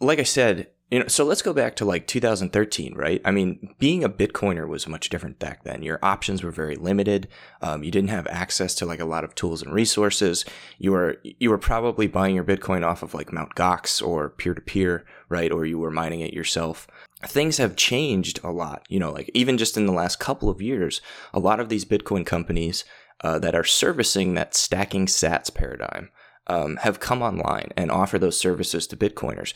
like 0.00 0.18
I 0.18 0.24
said, 0.24 0.68
you 0.90 1.00
know, 1.00 1.08
so 1.08 1.24
let's 1.24 1.42
go 1.42 1.52
back 1.52 1.74
to 1.76 1.84
like 1.84 2.06
2013, 2.06 2.94
right? 2.94 3.20
I 3.24 3.30
mean, 3.30 3.74
being 3.78 4.04
a 4.04 4.08
Bitcoiner 4.08 4.68
was 4.68 4.86
much 4.86 5.08
different 5.08 5.38
back 5.38 5.64
then. 5.64 5.82
Your 5.82 5.98
options 6.02 6.42
were 6.42 6.52
very 6.52 6.76
limited. 6.76 7.26
Um, 7.62 7.82
you 7.82 7.90
didn't 7.90 8.10
have 8.10 8.26
access 8.28 8.74
to 8.76 8.86
like 8.86 9.00
a 9.00 9.06
lot 9.06 9.24
of 9.24 9.34
tools 9.34 9.62
and 9.62 9.72
resources. 9.72 10.44
You 10.78 10.92
were 10.92 11.16
you 11.24 11.50
were 11.50 11.58
probably 11.58 12.06
buying 12.06 12.34
your 12.34 12.44
Bitcoin 12.44 12.84
off 12.84 13.02
of 13.02 13.14
like 13.14 13.32
Mount 13.32 13.54
Gox 13.56 14.06
or 14.06 14.28
peer 14.28 14.54
to 14.54 14.60
peer, 14.60 15.04
right? 15.28 15.50
Or 15.50 15.64
you 15.64 15.78
were 15.78 15.90
mining 15.90 16.20
it 16.20 16.34
yourself. 16.34 16.86
Things 17.24 17.56
have 17.56 17.76
changed 17.76 18.38
a 18.44 18.52
lot. 18.52 18.84
You 18.88 19.00
know, 19.00 19.10
like 19.10 19.30
even 19.34 19.58
just 19.58 19.76
in 19.76 19.86
the 19.86 19.92
last 19.92 20.20
couple 20.20 20.50
of 20.50 20.62
years, 20.62 21.00
a 21.32 21.40
lot 21.40 21.60
of 21.60 21.70
these 21.70 21.86
Bitcoin 21.86 22.26
companies 22.26 22.84
uh, 23.22 23.38
that 23.38 23.54
are 23.54 23.64
servicing 23.64 24.34
that 24.34 24.54
stacking 24.54 25.06
Sats 25.06 25.52
paradigm 25.52 26.10
um, 26.46 26.76
have 26.76 27.00
come 27.00 27.22
online 27.22 27.70
and 27.76 27.90
offer 27.90 28.18
those 28.18 28.38
services 28.38 28.86
to 28.86 28.96
Bitcoiners. 28.96 29.54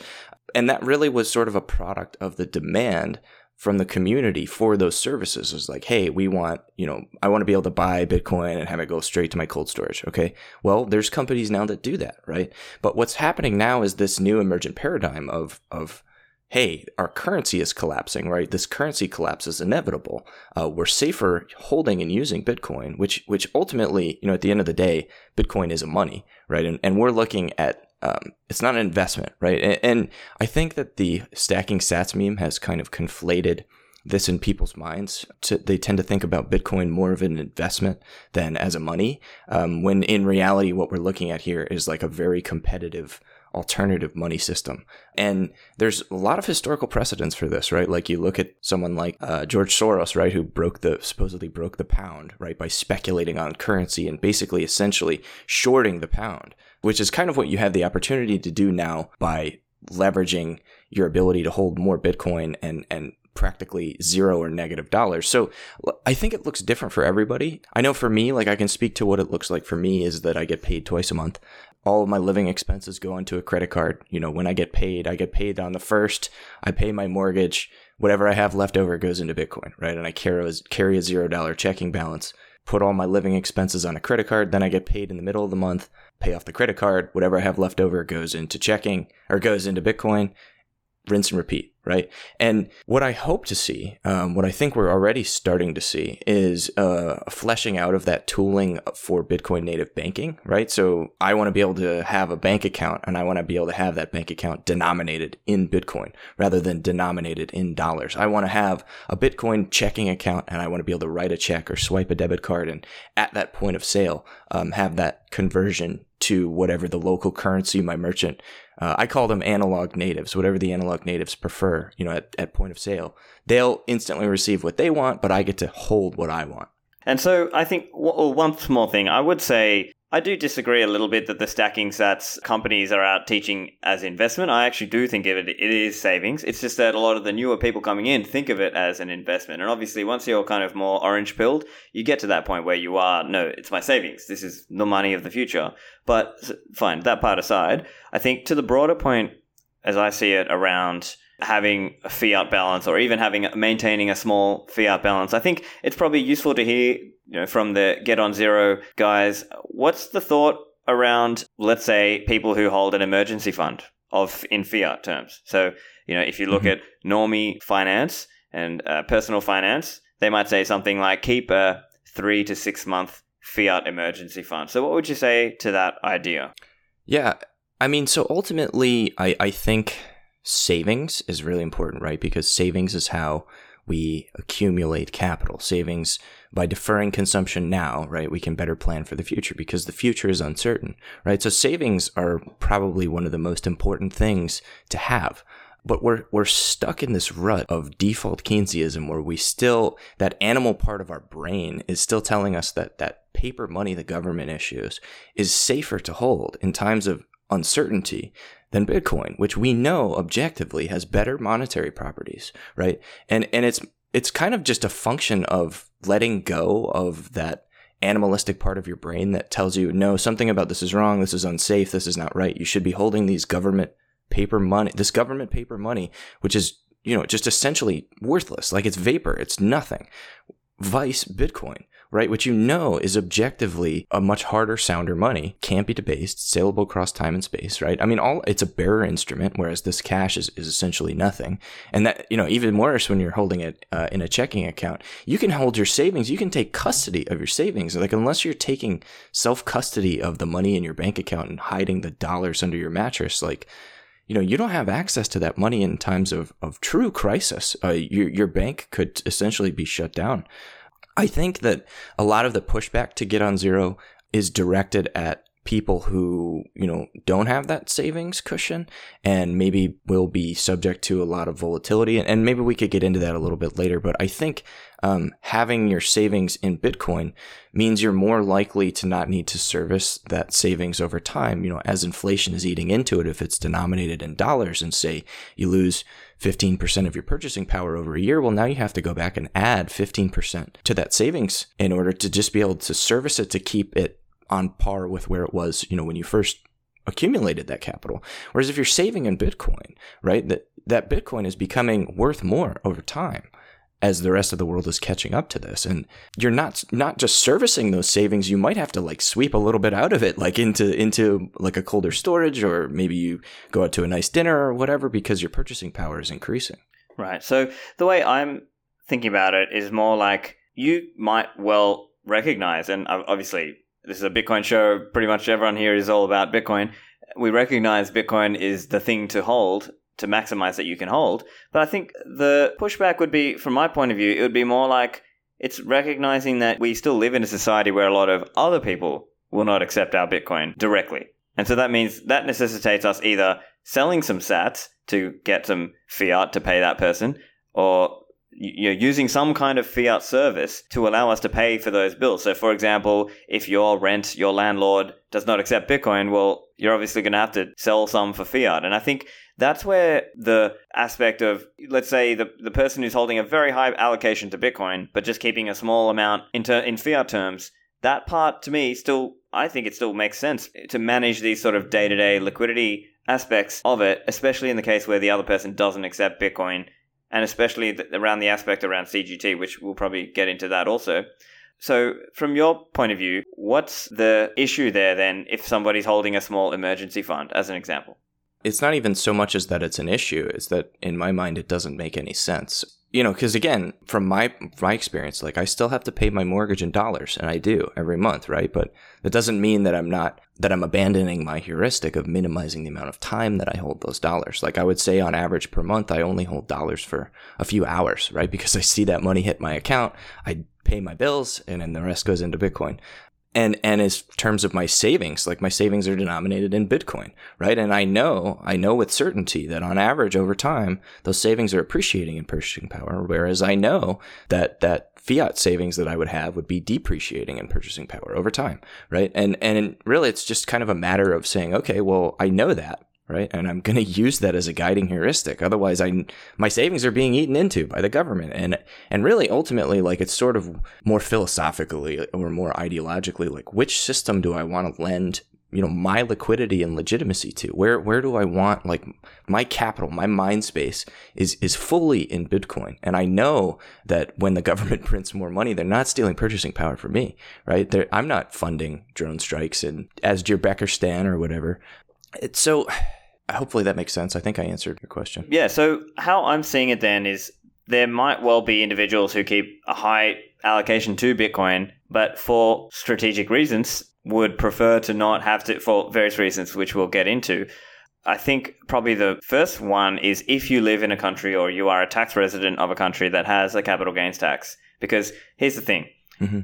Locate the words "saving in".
298.85-299.37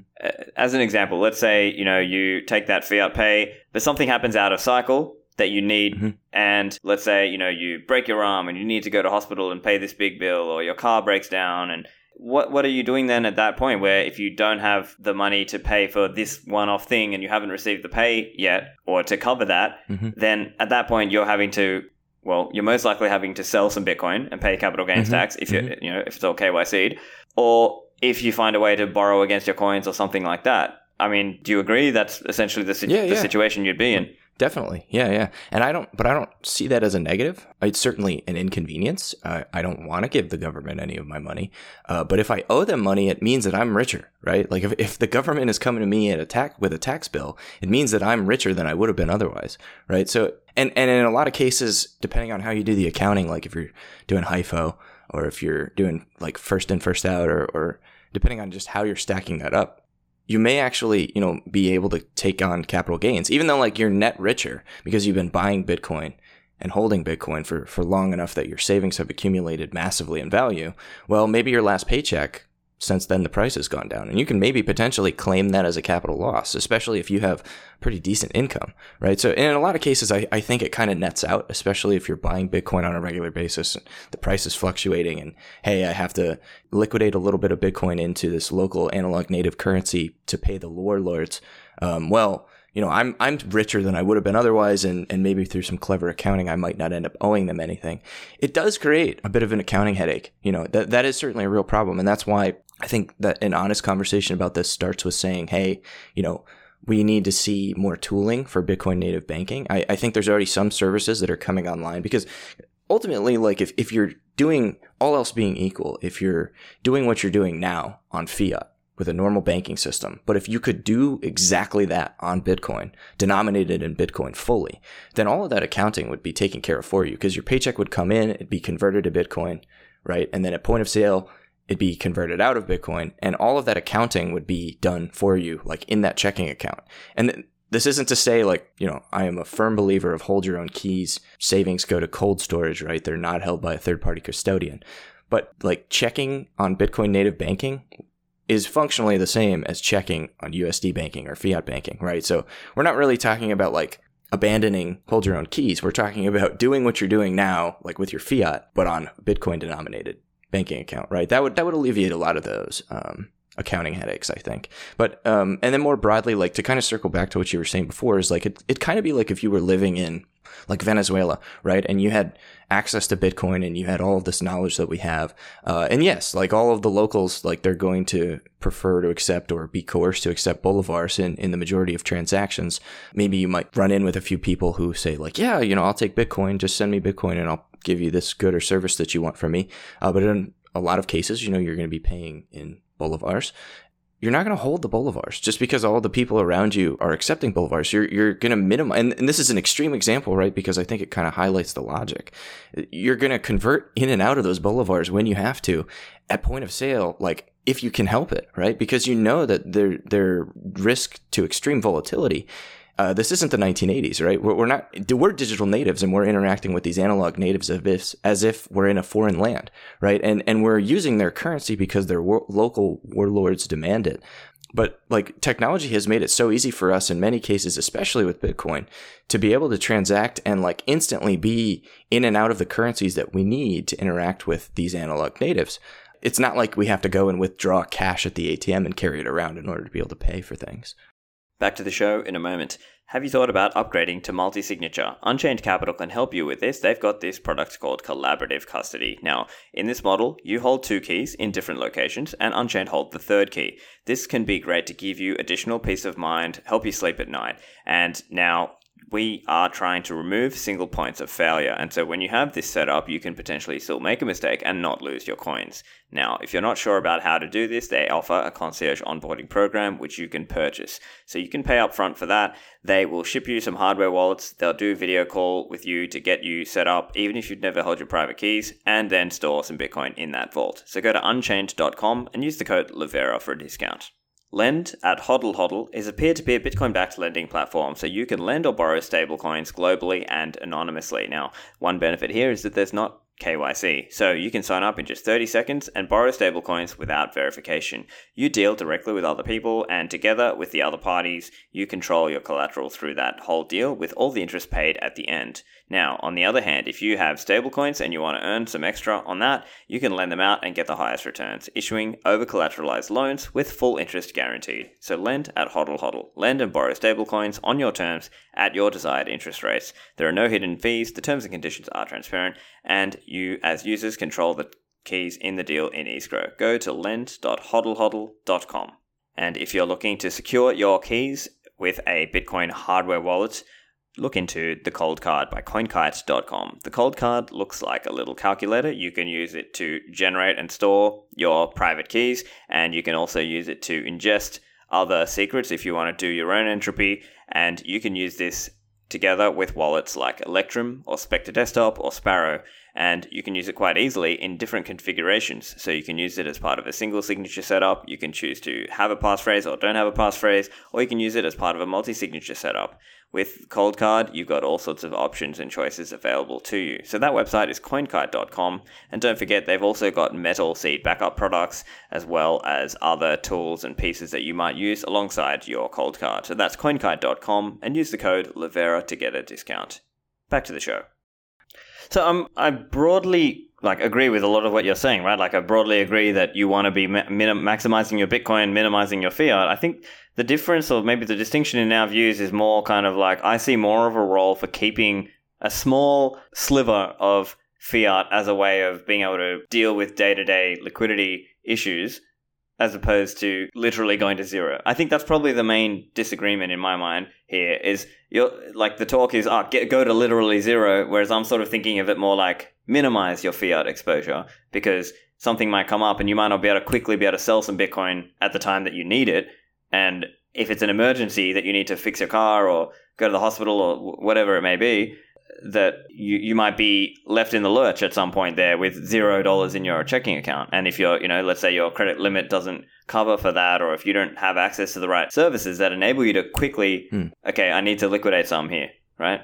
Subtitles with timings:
[0.58, 4.36] As an example, let's say, you know, you take that fiat pay, but something happens
[4.36, 6.10] out of cycle that you need mm-hmm.
[6.34, 9.10] and let's say you know you break your arm and you need to go to
[9.10, 12.70] hospital and pay this big bill or your car breaks down and what what are
[12.70, 15.88] you doing then at that point where if you don't have the money to pay
[15.88, 19.80] for this one-off thing and you haven't received the pay yet or to cover that
[19.90, 20.10] mm-hmm.
[20.16, 21.84] then at that point you're having to
[22.26, 25.14] well, you're most likely having to sell some Bitcoin and pay capital gains mm-hmm.
[25.14, 25.84] tax if you mm-hmm.
[25.84, 27.00] you know if it's all KYC'd,
[27.38, 30.82] or if you find a way to borrow against your coins or something like that.
[31.00, 34.10] I mean, do you agree that's essentially the, si- yeah, the situation you'd be in?
[34.38, 34.86] Definitely.
[34.90, 35.30] Yeah, yeah.
[35.50, 37.48] And I don't, but I don't see that as a negative.
[37.62, 39.16] It's certainly an inconvenience.
[39.24, 41.52] Uh, I don't want to give the government any of my money.
[41.88, 44.50] Uh, but if I owe them money, it means that I'm richer, right?
[44.52, 47.08] Like if, if the government is coming to me at a tax, with a tax
[47.08, 50.10] bill, it means that I'm richer than I would have been otherwise, right?
[50.10, 53.30] So, and, and in a lot of cases, depending on how you do the accounting,
[53.30, 53.72] like if you're
[54.08, 54.76] doing HIFO
[55.12, 57.80] or if you're doing like first in, first out or, or
[58.12, 59.85] depending on just how you're stacking that up,
[60.28, 63.78] you may actually, you know, be able to take on capital gains, even though like
[63.78, 66.14] you're net richer because you've been buying Bitcoin
[66.60, 70.74] and holding Bitcoin for, for long enough that your savings have accumulated massively in value.
[71.08, 72.46] Well, maybe your last paycheck
[72.86, 75.76] since then the price has gone down and you can maybe potentially claim that as
[75.76, 77.44] a capital loss especially if you have
[77.82, 80.92] pretty decent income right so in a lot of cases i, I think it kind
[80.92, 84.46] of nets out especially if you're buying bitcoin on a regular basis and the price
[84.46, 86.40] is fluctuating and hey i have to
[86.72, 90.70] liquidate a little bit of bitcoin into this local analog native currency to pay the
[90.70, 91.42] warlords
[91.82, 95.24] um, well you know, I'm I'm richer than I would have been otherwise, and and
[95.24, 98.02] maybe through some clever accounting, I might not end up owing them anything.
[98.38, 100.34] It does create a bit of an accounting headache.
[100.44, 103.42] You know, that that is certainly a real problem, and that's why I think that
[103.42, 105.82] an honest conversation about this starts with saying, hey,
[106.14, 106.44] you know,
[106.86, 109.66] we need to see more tooling for Bitcoin native banking.
[109.70, 112.28] I, I think there's already some services that are coming online because
[112.90, 116.52] ultimately, like if, if you're doing all else being equal, if you're
[116.84, 120.60] doing what you're doing now on fiat with a normal banking system, but if you
[120.60, 124.80] could do exactly that on Bitcoin, denominated in Bitcoin fully,
[125.16, 127.78] then all of that accounting would be taken care of for you because your paycheck
[127.78, 129.62] would come in, it'd be converted to Bitcoin,
[130.04, 130.30] right?
[130.32, 131.30] And then at point of sale,
[131.68, 135.36] it'd be converted out of Bitcoin and all of that accounting would be done for
[135.36, 136.82] you, like in that checking account.
[137.16, 140.24] And th- this isn't to say like, you know, I am a firm believer of
[140.24, 141.20] hold your own keys.
[141.40, 143.04] Savings go to cold storage, right?
[143.04, 144.84] They're not held by a third party custodian.
[145.30, 147.84] But like checking on Bitcoin native banking
[148.48, 152.24] is functionally the same as checking on USD banking or fiat banking, right?
[152.24, 154.00] So we're not really talking about like
[154.32, 155.82] abandoning hold your own keys.
[155.82, 159.60] We're talking about doing what you're doing now, like with your fiat, but on Bitcoin
[159.60, 160.20] denominated
[160.56, 161.28] banking account, right?
[161.28, 164.70] That would that would alleviate a lot of those um, accounting headaches, I think.
[164.98, 167.60] But um, and then more broadly, like to kind of circle back to what you
[167.60, 169.98] were saying before, is like it it kind of be like if you were living
[169.98, 170.26] in
[170.68, 171.86] like Venezuela, right?
[171.88, 172.40] And you had
[172.72, 175.36] access to Bitcoin and you had all of this knowledge that we have.
[175.64, 179.52] Uh, and yes, like all of the locals, like they're going to prefer to accept
[179.52, 182.80] or be coerced to accept bolivars in, in the majority of transactions.
[183.14, 185.84] Maybe you might run in with a few people who say like, yeah, you know,
[185.84, 188.98] I'll take Bitcoin, just send me Bitcoin and I'll give you this good or service
[188.98, 189.70] that you want from me.
[190.02, 192.82] Uh, but in a lot of cases, you know, you're going to be paying in
[193.00, 193.52] bolivars
[194.26, 197.12] you're not going to hold the bolivars just because all the people around you are
[197.12, 197.92] accepting bolivars.
[197.92, 200.56] You're, you're going to minimize, and, and, this is an extreme example, right?
[200.56, 202.34] Because I think it kind of highlights the logic.
[202.92, 205.86] You're going to convert in and out of those bolivars when you have to
[206.30, 208.80] at point of sale, like if you can help it, right?
[208.80, 212.48] Because you know that they're, they're risk to extreme volatility
[212.98, 214.42] uh, this isn't the 1980s, right?
[214.42, 218.16] We're, we're, not, we're digital natives and we're interacting with these analog natives as if,
[218.24, 220.22] as if we're in a foreign land, right?
[220.24, 224.24] And, and we're using their currency because their local warlords demand it.
[224.74, 228.42] But like technology has made it so easy for us in many cases, especially with
[228.42, 228.88] Bitcoin,
[229.30, 233.16] to be able to transact and like instantly be in and out of the currencies
[233.16, 235.80] that we need to interact with these analog natives.
[236.22, 239.20] It's not like we have to go and withdraw cash at the ATM and carry
[239.22, 240.96] it around in order to be able to pay for things.
[241.58, 242.78] Back to the show in a moment.
[243.10, 245.16] Have you thought about upgrading to multi signature?
[245.24, 246.80] Unchained Capital can help you with this.
[246.80, 249.20] They've got this product called Collaborative Custody.
[249.22, 253.20] Now, in this model, you hold two keys in different locations, and Unchained hold the
[253.20, 253.78] third key.
[254.06, 257.30] This can be great to give you additional peace of mind, help you sleep at
[257.30, 257.60] night.
[257.86, 258.72] And now,
[259.12, 261.76] we are trying to remove single points of failure.
[261.78, 264.62] And so when you have this set up, you can potentially still make a mistake
[264.66, 265.84] and not lose your coins.
[266.12, 269.50] Now, if you're not sure about how to do this, they offer a concierge onboarding
[269.50, 271.00] program which you can purchase.
[271.26, 272.58] So you can pay up front for that.
[272.84, 274.54] They will ship you some hardware wallets.
[274.54, 277.84] They'll do video call with you to get you set up, even if you've never
[277.84, 280.84] held your private keys, and then store some Bitcoin in that vault.
[280.86, 284.12] So go to unchained.com and use the code Livera for a discount.
[284.56, 288.26] Lend at Hodl Hodl is a peer to peer Bitcoin backed lending platform, so you
[288.26, 291.28] can lend or borrow stablecoins globally and anonymously.
[291.28, 295.06] Now, one benefit here is that there's not KYC, so you can sign up in
[295.06, 298.06] just 30 seconds and borrow stablecoins without verification.
[298.34, 302.40] You deal directly with other people, and together with the other parties, you control your
[302.40, 305.64] collateral through that whole deal with all the interest paid at the end.
[305.90, 308.84] Now, on the other hand, if you have stablecoins and you want to earn some
[308.84, 312.44] extra on that, you can lend them out and get the highest returns, issuing over
[312.44, 314.90] collateralized loans with full interest guaranteed.
[315.00, 316.30] So lend at HODL HODL.
[316.36, 319.94] Lend and borrow stablecoins on your terms at your desired interest rates.
[320.18, 324.18] There are no hidden fees, the terms and conditions are transparent, and you, as users,
[324.18, 324.72] control the
[325.04, 326.50] keys in the deal in escrow.
[326.58, 328.92] Go to lend.hodlhodl.com.
[329.38, 333.64] And if you're looking to secure your keys with a Bitcoin hardware wallet,
[334.18, 336.80] look into the Coldcard by coinkite.com.
[336.84, 338.92] The Coldcard looks like a little calculator.
[338.92, 343.40] You can use it to generate and store your private keys, and you can also
[343.40, 347.24] use it to ingest other secrets if you want to do your own entropy.
[347.50, 348.70] And you can use this
[349.10, 352.64] together with wallets like Electrum or Specter Desktop or Sparrow
[352.96, 355.76] and you can use it quite easily in different configurations.
[355.78, 358.62] So you can use it as part of a single signature setup, you can choose
[358.62, 361.56] to have a passphrase or don't have a passphrase, or you can use it as
[361.56, 362.98] part of a multi signature setup.
[363.32, 367.02] With Coldcard, you've got all sorts of options and choices available to you.
[367.04, 371.84] So that website is coinkite.com, and don't forget they've also got metal seed backup products
[372.12, 376.46] as well as other tools and pieces that you might use alongside your Coldcard.
[376.46, 380.00] So that's coinkite.com and use the code Livera to get a discount.
[380.50, 381.04] Back to the show.
[382.10, 385.40] So um, I broadly like agree with a lot of what you're saying, right?
[385.40, 389.32] Like I broadly agree that you want to be minim- maximizing your Bitcoin, minimizing your
[389.32, 389.70] fiat.
[389.70, 390.04] I think
[390.36, 393.58] the difference, or maybe the distinction in our views, is more kind of like I
[393.58, 395.30] see more of a role for keeping
[395.62, 400.34] a small sliver of fiat as a way of being able to deal with day
[400.34, 402.20] to day liquidity issues
[402.80, 404.82] as opposed to literally going to zero.
[404.86, 409.06] I think that's probably the main disagreement in my mind here is you're like the
[409.06, 412.36] talk is oh, go to literally zero whereas I'm sort of thinking of it more
[412.36, 416.68] like minimize your fiat exposure because something might come up and you might not be
[416.68, 419.30] able to quickly be able to sell some bitcoin at the time that you need
[419.30, 419.48] it
[419.92, 423.32] and if it's an emergency that you need to fix your car or go to
[423.32, 425.16] the hospital or whatever it may be
[425.64, 429.42] that you, you might be left in the lurch at some point there with zero
[429.42, 430.70] dollars in your checking account.
[430.74, 433.94] And if you're, you know, let's say your credit limit doesn't cover for that, or
[433.94, 437.28] if you don't have access to the right services that enable you to quickly, hmm.
[437.48, 439.42] okay, I need to liquidate some here, right?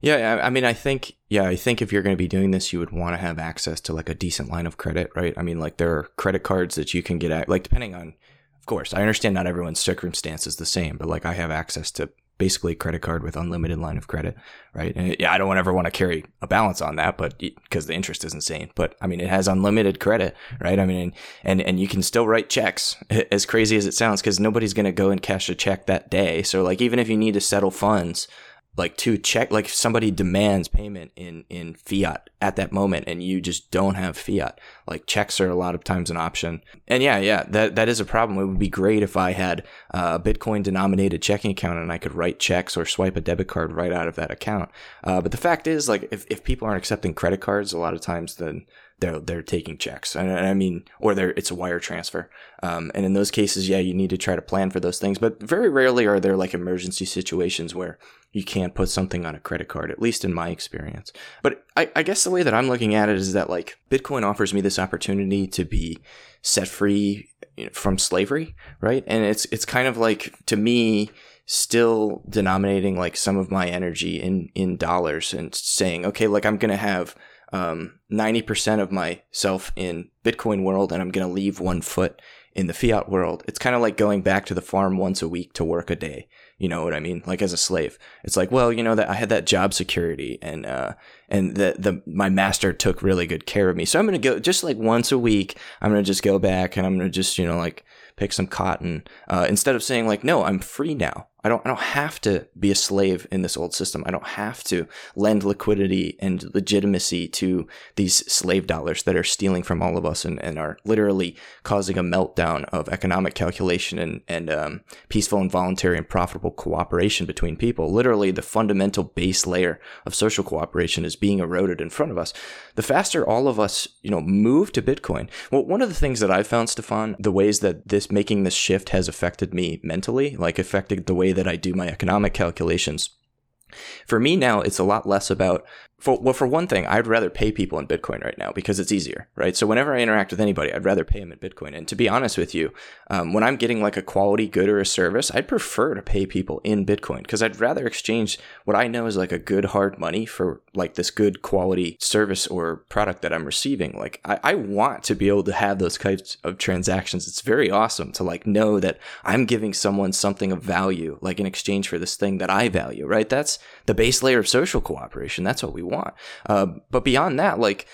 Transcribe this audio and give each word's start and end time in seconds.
Yeah, 0.00 0.40
I 0.42 0.50
mean, 0.50 0.64
I 0.64 0.72
think, 0.72 1.16
yeah, 1.28 1.44
I 1.44 1.56
think 1.56 1.82
if 1.82 1.92
you're 1.92 2.02
going 2.02 2.16
to 2.16 2.22
be 2.22 2.28
doing 2.28 2.50
this, 2.50 2.72
you 2.72 2.78
would 2.78 2.90
want 2.90 3.14
to 3.14 3.20
have 3.20 3.38
access 3.38 3.80
to 3.82 3.92
like 3.92 4.08
a 4.08 4.14
decent 4.14 4.50
line 4.50 4.66
of 4.66 4.76
credit, 4.76 5.10
right? 5.14 5.34
I 5.36 5.42
mean, 5.42 5.58
like 5.58 5.76
there 5.76 5.92
are 5.96 6.08
credit 6.16 6.42
cards 6.42 6.74
that 6.76 6.94
you 6.94 7.02
can 7.02 7.18
get 7.18 7.30
at, 7.30 7.48
like 7.48 7.64
depending 7.64 7.94
on, 7.94 8.14
of 8.58 8.66
course, 8.66 8.94
I 8.94 9.00
understand 9.00 9.34
not 9.34 9.46
everyone's 9.46 9.80
circumstance 9.80 10.46
is 10.46 10.56
the 10.56 10.66
same, 10.66 10.96
but 10.96 11.08
like 11.08 11.26
I 11.26 11.34
have 11.34 11.50
access 11.50 11.90
to 11.92 12.10
basically 12.40 12.72
a 12.72 12.76
credit 12.76 13.02
card 13.02 13.22
with 13.22 13.36
unlimited 13.36 13.78
line 13.78 13.98
of 13.98 14.08
credit, 14.08 14.34
right? 14.72 14.96
And 14.96 15.14
yeah, 15.20 15.30
I 15.30 15.36
don't 15.36 15.58
ever 15.58 15.74
want 15.74 15.84
to 15.84 15.90
carry 15.90 16.24
a 16.40 16.46
balance 16.46 16.80
on 16.80 16.96
that, 16.96 17.18
but 17.18 17.38
because 17.38 17.86
the 17.86 17.92
interest 17.92 18.24
is 18.24 18.32
insane. 18.32 18.70
But 18.74 18.96
I 19.00 19.06
mean, 19.06 19.20
it 19.20 19.28
has 19.28 19.46
unlimited 19.46 20.00
credit, 20.00 20.34
right? 20.58 20.78
I 20.78 20.86
mean, 20.86 21.12
and 21.44 21.60
and 21.60 21.78
you 21.78 21.86
can 21.86 22.02
still 22.02 22.26
write 22.26 22.48
checks, 22.48 22.96
as 23.30 23.44
crazy 23.44 23.76
as 23.76 23.86
it 23.86 23.92
sounds, 23.92 24.22
because 24.22 24.40
nobody's 24.40 24.72
gonna 24.72 24.90
go 24.90 25.10
and 25.10 25.20
cash 25.20 25.50
a 25.50 25.54
check 25.54 25.84
that 25.86 26.10
day. 26.10 26.42
So 26.42 26.62
like, 26.62 26.80
even 26.80 26.98
if 26.98 27.10
you 27.10 27.16
need 27.18 27.34
to 27.34 27.42
settle 27.42 27.70
funds 27.70 28.26
like 28.80 28.96
to 28.96 29.18
check 29.18 29.50
like 29.50 29.66
if 29.66 29.74
somebody 29.74 30.10
demands 30.10 30.66
payment 30.66 31.12
in 31.14 31.44
in 31.50 31.74
fiat 31.74 32.30
at 32.40 32.56
that 32.56 32.72
moment 32.72 33.04
and 33.06 33.22
you 33.22 33.38
just 33.38 33.70
don't 33.70 33.94
have 33.94 34.16
fiat 34.16 34.58
like 34.86 35.04
checks 35.04 35.38
are 35.38 35.50
a 35.50 35.54
lot 35.54 35.74
of 35.74 35.84
times 35.84 36.10
an 36.10 36.16
option. 36.16 36.62
And 36.88 37.02
yeah 37.02 37.18
yeah 37.18 37.44
that 37.50 37.76
that 37.76 37.90
is 37.90 38.00
a 38.00 38.06
problem. 38.06 38.38
It 38.38 38.46
would 38.46 38.58
be 38.58 38.68
great 38.68 39.02
if 39.02 39.18
i 39.18 39.32
had 39.32 39.66
a 39.90 40.18
bitcoin 40.18 40.62
denominated 40.62 41.20
checking 41.20 41.50
account 41.50 41.78
and 41.78 41.92
i 41.92 41.98
could 41.98 42.14
write 42.14 42.38
checks 42.38 42.74
or 42.74 42.86
swipe 42.86 43.16
a 43.16 43.20
debit 43.20 43.48
card 43.48 43.70
right 43.72 43.92
out 43.92 44.08
of 44.08 44.16
that 44.16 44.30
account. 44.30 44.70
Uh, 45.04 45.20
but 45.20 45.30
the 45.30 45.36
fact 45.36 45.66
is 45.66 45.86
like 45.86 46.08
if, 46.10 46.26
if 46.30 46.42
people 46.42 46.66
aren't 46.66 46.78
accepting 46.78 47.12
credit 47.12 47.42
cards 47.42 47.74
a 47.74 47.78
lot 47.78 47.92
of 47.92 48.00
times 48.00 48.36
then 48.36 48.64
they're 49.00 49.18
they're 49.18 49.42
taking 49.42 49.76
checks. 49.76 50.14
And, 50.14 50.30
I 50.30 50.54
mean, 50.54 50.84
or 50.98 51.14
they're 51.14 51.30
it's 51.30 51.50
a 51.50 51.54
wire 51.54 51.80
transfer. 51.80 52.30
Um, 52.62 52.90
and 52.94 53.04
in 53.04 53.14
those 53.14 53.30
cases, 53.30 53.68
yeah, 53.68 53.78
you 53.78 53.94
need 53.94 54.10
to 54.10 54.18
try 54.18 54.36
to 54.36 54.42
plan 54.42 54.70
for 54.70 54.80
those 54.80 54.98
things. 54.98 55.18
But 55.18 55.42
very 55.42 55.68
rarely 55.68 56.06
are 56.06 56.20
there 56.20 56.36
like 56.36 56.54
emergency 56.54 57.04
situations 57.04 57.74
where 57.74 57.98
you 58.32 58.44
can't 58.44 58.74
put 58.74 58.88
something 58.88 59.26
on 59.26 59.34
a 59.34 59.40
credit 59.40 59.68
card. 59.68 59.90
At 59.90 60.02
least 60.02 60.24
in 60.24 60.32
my 60.32 60.50
experience. 60.50 61.12
But 61.42 61.64
I, 61.76 61.90
I 61.96 62.02
guess 62.02 62.24
the 62.24 62.30
way 62.30 62.42
that 62.42 62.54
I'm 62.54 62.68
looking 62.68 62.94
at 62.94 63.08
it 63.08 63.16
is 63.16 63.32
that 63.32 63.50
like 63.50 63.78
Bitcoin 63.90 64.24
offers 64.24 64.54
me 64.54 64.60
this 64.60 64.78
opportunity 64.78 65.46
to 65.48 65.64
be 65.64 65.98
set 66.42 66.68
free 66.68 67.30
from 67.72 67.98
slavery, 67.98 68.54
right? 68.80 69.04
And 69.06 69.24
it's 69.24 69.46
it's 69.46 69.64
kind 69.64 69.88
of 69.88 69.96
like 69.96 70.34
to 70.46 70.56
me 70.56 71.10
still 71.46 72.22
denominating 72.28 72.96
like 72.96 73.16
some 73.16 73.36
of 73.36 73.50
my 73.50 73.66
energy 73.66 74.20
in 74.22 74.48
in 74.54 74.76
dollars 74.76 75.34
and 75.34 75.52
saying 75.52 76.06
okay 76.06 76.28
like 76.28 76.46
i'm 76.46 76.56
going 76.56 76.70
to 76.70 76.76
have 76.76 77.16
um, 77.52 78.00
90% 78.12 78.80
of 78.80 78.92
myself 78.92 79.72
in 79.76 80.10
Bitcoin 80.24 80.62
world 80.62 80.92
and 80.92 81.02
I'm 81.02 81.10
going 81.10 81.26
to 81.26 81.32
leave 81.32 81.60
one 81.60 81.80
foot 81.80 82.20
in 82.54 82.66
the 82.66 82.74
fiat 82.74 83.08
world. 83.08 83.44
It's 83.46 83.58
kind 83.58 83.76
of 83.76 83.82
like 83.82 83.96
going 83.96 84.22
back 84.22 84.44
to 84.46 84.54
the 84.54 84.60
farm 84.60 84.98
once 84.98 85.22
a 85.22 85.28
week 85.28 85.52
to 85.54 85.64
work 85.64 85.88
a 85.90 85.96
day. 85.96 86.28
You 86.58 86.68
know 86.68 86.82
what 86.82 86.94
I 86.94 87.00
mean? 87.00 87.22
Like 87.26 87.42
as 87.42 87.52
a 87.52 87.56
slave. 87.56 87.98
It's 88.24 88.36
like, 88.36 88.50
well, 88.50 88.72
you 88.72 88.82
know 88.82 88.94
that 88.94 89.08
I 89.08 89.14
had 89.14 89.28
that 89.30 89.46
job 89.46 89.72
security 89.72 90.38
and 90.42 90.66
uh 90.66 90.92
and 91.28 91.56
the 91.56 91.76
the 91.78 92.02
my 92.06 92.28
master 92.28 92.72
took 92.72 93.02
really 93.02 93.26
good 93.26 93.46
care 93.46 93.70
of 93.70 93.76
me. 93.76 93.84
So 93.84 93.98
I'm 93.98 94.06
going 94.06 94.20
to 94.20 94.28
go 94.28 94.38
just 94.38 94.64
like 94.64 94.76
once 94.76 95.10
a 95.12 95.18
week. 95.18 95.56
I'm 95.80 95.90
going 95.90 96.02
to 96.02 96.06
just 96.06 96.22
go 96.22 96.38
back 96.38 96.76
and 96.76 96.84
I'm 96.84 96.98
going 96.98 97.08
to 97.08 97.14
just, 97.14 97.38
you 97.38 97.46
know, 97.46 97.56
like 97.56 97.84
pick 98.20 98.34
some 98.34 98.46
cotton 98.46 99.02
uh, 99.28 99.46
instead 99.48 99.74
of 99.74 99.82
saying 99.82 100.06
like 100.06 100.22
no 100.22 100.44
i'm 100.44 100.58
free 100.58 100.94
now 100.94 101.26
I 101.42 101.48
don't, 101.48 101.64
I 101.64 101.68
don't 101.68 101.80
have 101.80 102.20
to 102.22 102.46
be 102.58 102.70
a 102.70 102.74
slave 102.74 103.26
in 103.30 103.42
this 103.42 103.56
old 103.56 103.74
system. 103.74 104.02
I 104.06 104.10
don't 104.10 104.26
have 104.26 104.62
to 104.64 104.86
lend 105.16 105.44
liquidity 105.44 106.16
and 106.20 106.42
legitimacy 106.54 107.28
to 107.28 107.66
these 107.96 108.30
slave 108.30 108.66
dollars 108.66 109.04
that 109.04 109.16
are 109.16 109.24
stealing 109.24 109.62
from 109.62 109.82
all 109.82 109.96
of 109.96 110.04
us 110.04 110.24
and, 110.24 110.42
and 110.42 110.58
are 110.58 110.76
literally 110.84 111.36
causing 111.62 111.96
a 111.98 112.02
meltdown 112.02 112.64
of 112.66 112.88
economic 112.88 113.34
calculation 113.34 113.98
and, 113.98 114.20
and 114.28 114.50
um, 114.50 114.80
peaceful 115.08 115.40
and 115.40 115.50
voluntary 115.50 115.96
and 115.96 116.08
profitable 116.08 116.50
cooperation 116.50 117.26
between 117.26 117.56
people. 117.56 117.92
Literally, 117.92 118.30
the 118.30 118.42
fundamental 118.42 119.04
base 119.04 119.46
layer 119.46 119.80
of 120.04 120.14
social 120.14 120.44
cooperation 120.44 121.04
is 121.04 121.16
being 121.16 121.38
eroded 121.38 121.80
in 121.80 121.90
front 121.90 122.12
of 122.12 122.18
us. 122.18 122.32
The 122.74 122.82
faster 122.82 123.26
all 123.26 123.48
of 123.48 123.58
us, 123.58 123.88
you 124.02 124.10
know, 124.10 124.20
move 124.20 124.72
to 124.72 124.82
Bitcoin. 124.82 125.28
Well, 125.50 125.64
one 125.64 125.82
of 125.82 125.88
the 125.88 125.94
things 125.94 126.20
that 126.20 126.30
I've 126.30 126.46
found, 126.46 126.68
Stephan, 126.68 127.16
the 127.18 127.32
ways 127.32 127.60
that 127.60 127.88
this 127.88 128.10
making 128.10 128.44
this 128.44 128.54
shift 128.54 128.90
has 128.90 129.08
affected 129.08 129.54
me 129.54 129.80
mentally, 129.82 130.36
like 130.36 130.58
affected 130.58 131.06
the 131.06 131.14
way 131.14 131.29
that 131.32 131.48
I 131.48 131.56
do 131.56 131.74
my 131.74 131.88
economic 131.88 132.34
calculations. 132.34 133.10
For 134.06 134.18
me 134.18 134.36
now, 134.36 134.60
it's 134.60 134.78
a 134.78 134.84
lot 134.84 135.08
less 135.08 135.30
about 135.30 135.64
for 136.00 136.18
well, 136.18 136.34
for 136.34 136.46
one 136.46 136.66
thing, 136.66 136.86
I'd 136.86 137.06
rather 137.06 137.28
pay 137.28 137.52
people 137.52 137.78
in 137.78 137.86
Bitcoin 137.86 138.24
right 138.24 138.38
now 138.38 138.52
because 138.52 138.80
it's 138.80 138.90
easier, 138.90 139.28
right? 139.36 139.54
So 139.54 139.66
whenever 139.66 139.94
I 139.94 140.00
interact 140.00 140.30
with 140.30 140.40
anybody, 140.40 140.72
I'd 140.72 140.84
rather 140.84 141.04
pay 141.04 141.20
them 141.20 141.30
in 141.30 141.38
Bitcoin. 141.38 141.76
And 141.76 141.86
to 141.88 141.94
be 141.94 142.08
honest 142.08 142.38
with 142.38 142.54
you, 142.54 142.72
um, 143.10 143.34
when 143.34 143.44
I'm 143.44 143.56
getting 143.56 143.82
like 143.82 143.98
a 143.98 144.02
quality 144.02 144.48
good 144.48 144.68
or 144.68 144.80
a 144.80 144.86
service, 144.86 145.30
I'd 145.34 145.46
prefer 145.46 145.94
to 145.94 146.02
pay 146.02 146.24
people 146.24 146.60
in 146.64 146.86
Bitcoin 146.86 147.18
because 147.18 147.42
I'd 147.42 147.60
rather 147.60 147.86
exchange 147.86 148.38
what 148.64 148.76
I 148.76 148.88
know 148.88 149.06
is 149.06 149.16
like 149.16 149.32
a 149.32 149.38
good 149.38 149.66
hard 149.66 149.98
money 149.98 150.24
for 150.24 150.62
like 150.74 150.94
this 150.94 151.10
good 151.10 151.42
quality 151.42 151.98
service 152.00 152.46
or 152.46 152.76
product 152.88 153.20
that 153.22 153.32
I'm 153.32 153.44
receiving. 153.44 153.98
Like 153.98 154.20
I, 154.24 154.40
I 154.42 154.54
want 154.54 155.04
to 155.04 155.14
be 155.14 155.28
able 155.28 155.44
to 155.44 155.52
have 155.52 155.78
those 155.78 155.98
types 155.98 156.38
of 156.44 156.56
transactions. 156.56 157.28
It's 157.28 157.42
very 157.42 157.70
awesome 157.70 158.12
to 158.12 158.24
like 158.24 158.46
know 158.46 158.80
that 158.80 158.98
I'm 159.22 159.44
giving 159.44 159.74
someone 159.74 160.12
something 160.12 160.50
of 160.50 160.62
value, 160.62 161.18
like 161.20 161.38
in 161.38 161.46
exchange 161.46 161.88
for 161.88 161.98
this 161.98 162.16
thing 162.16 162.38
that 162.38 162.48
I 162.48 162.70
value, 162.70 163.06
right? 163.06 163.28
That's 163.28 163.58
the 163.90 163.94
base 163.94 164.22
layer 164.22 164.38
of 164.38 164.46
social 164.46 164.80
cooperation. 164.80 165.42
That's 165.42 165.64
what 165.64 165.72
we 165.72 165.82
want. 165.82 166.14
Uh, 166.46 166.66
but 166.92 167.02
beyond 167.02 167.40
that, 167.40 167.58
like 167.58 167.88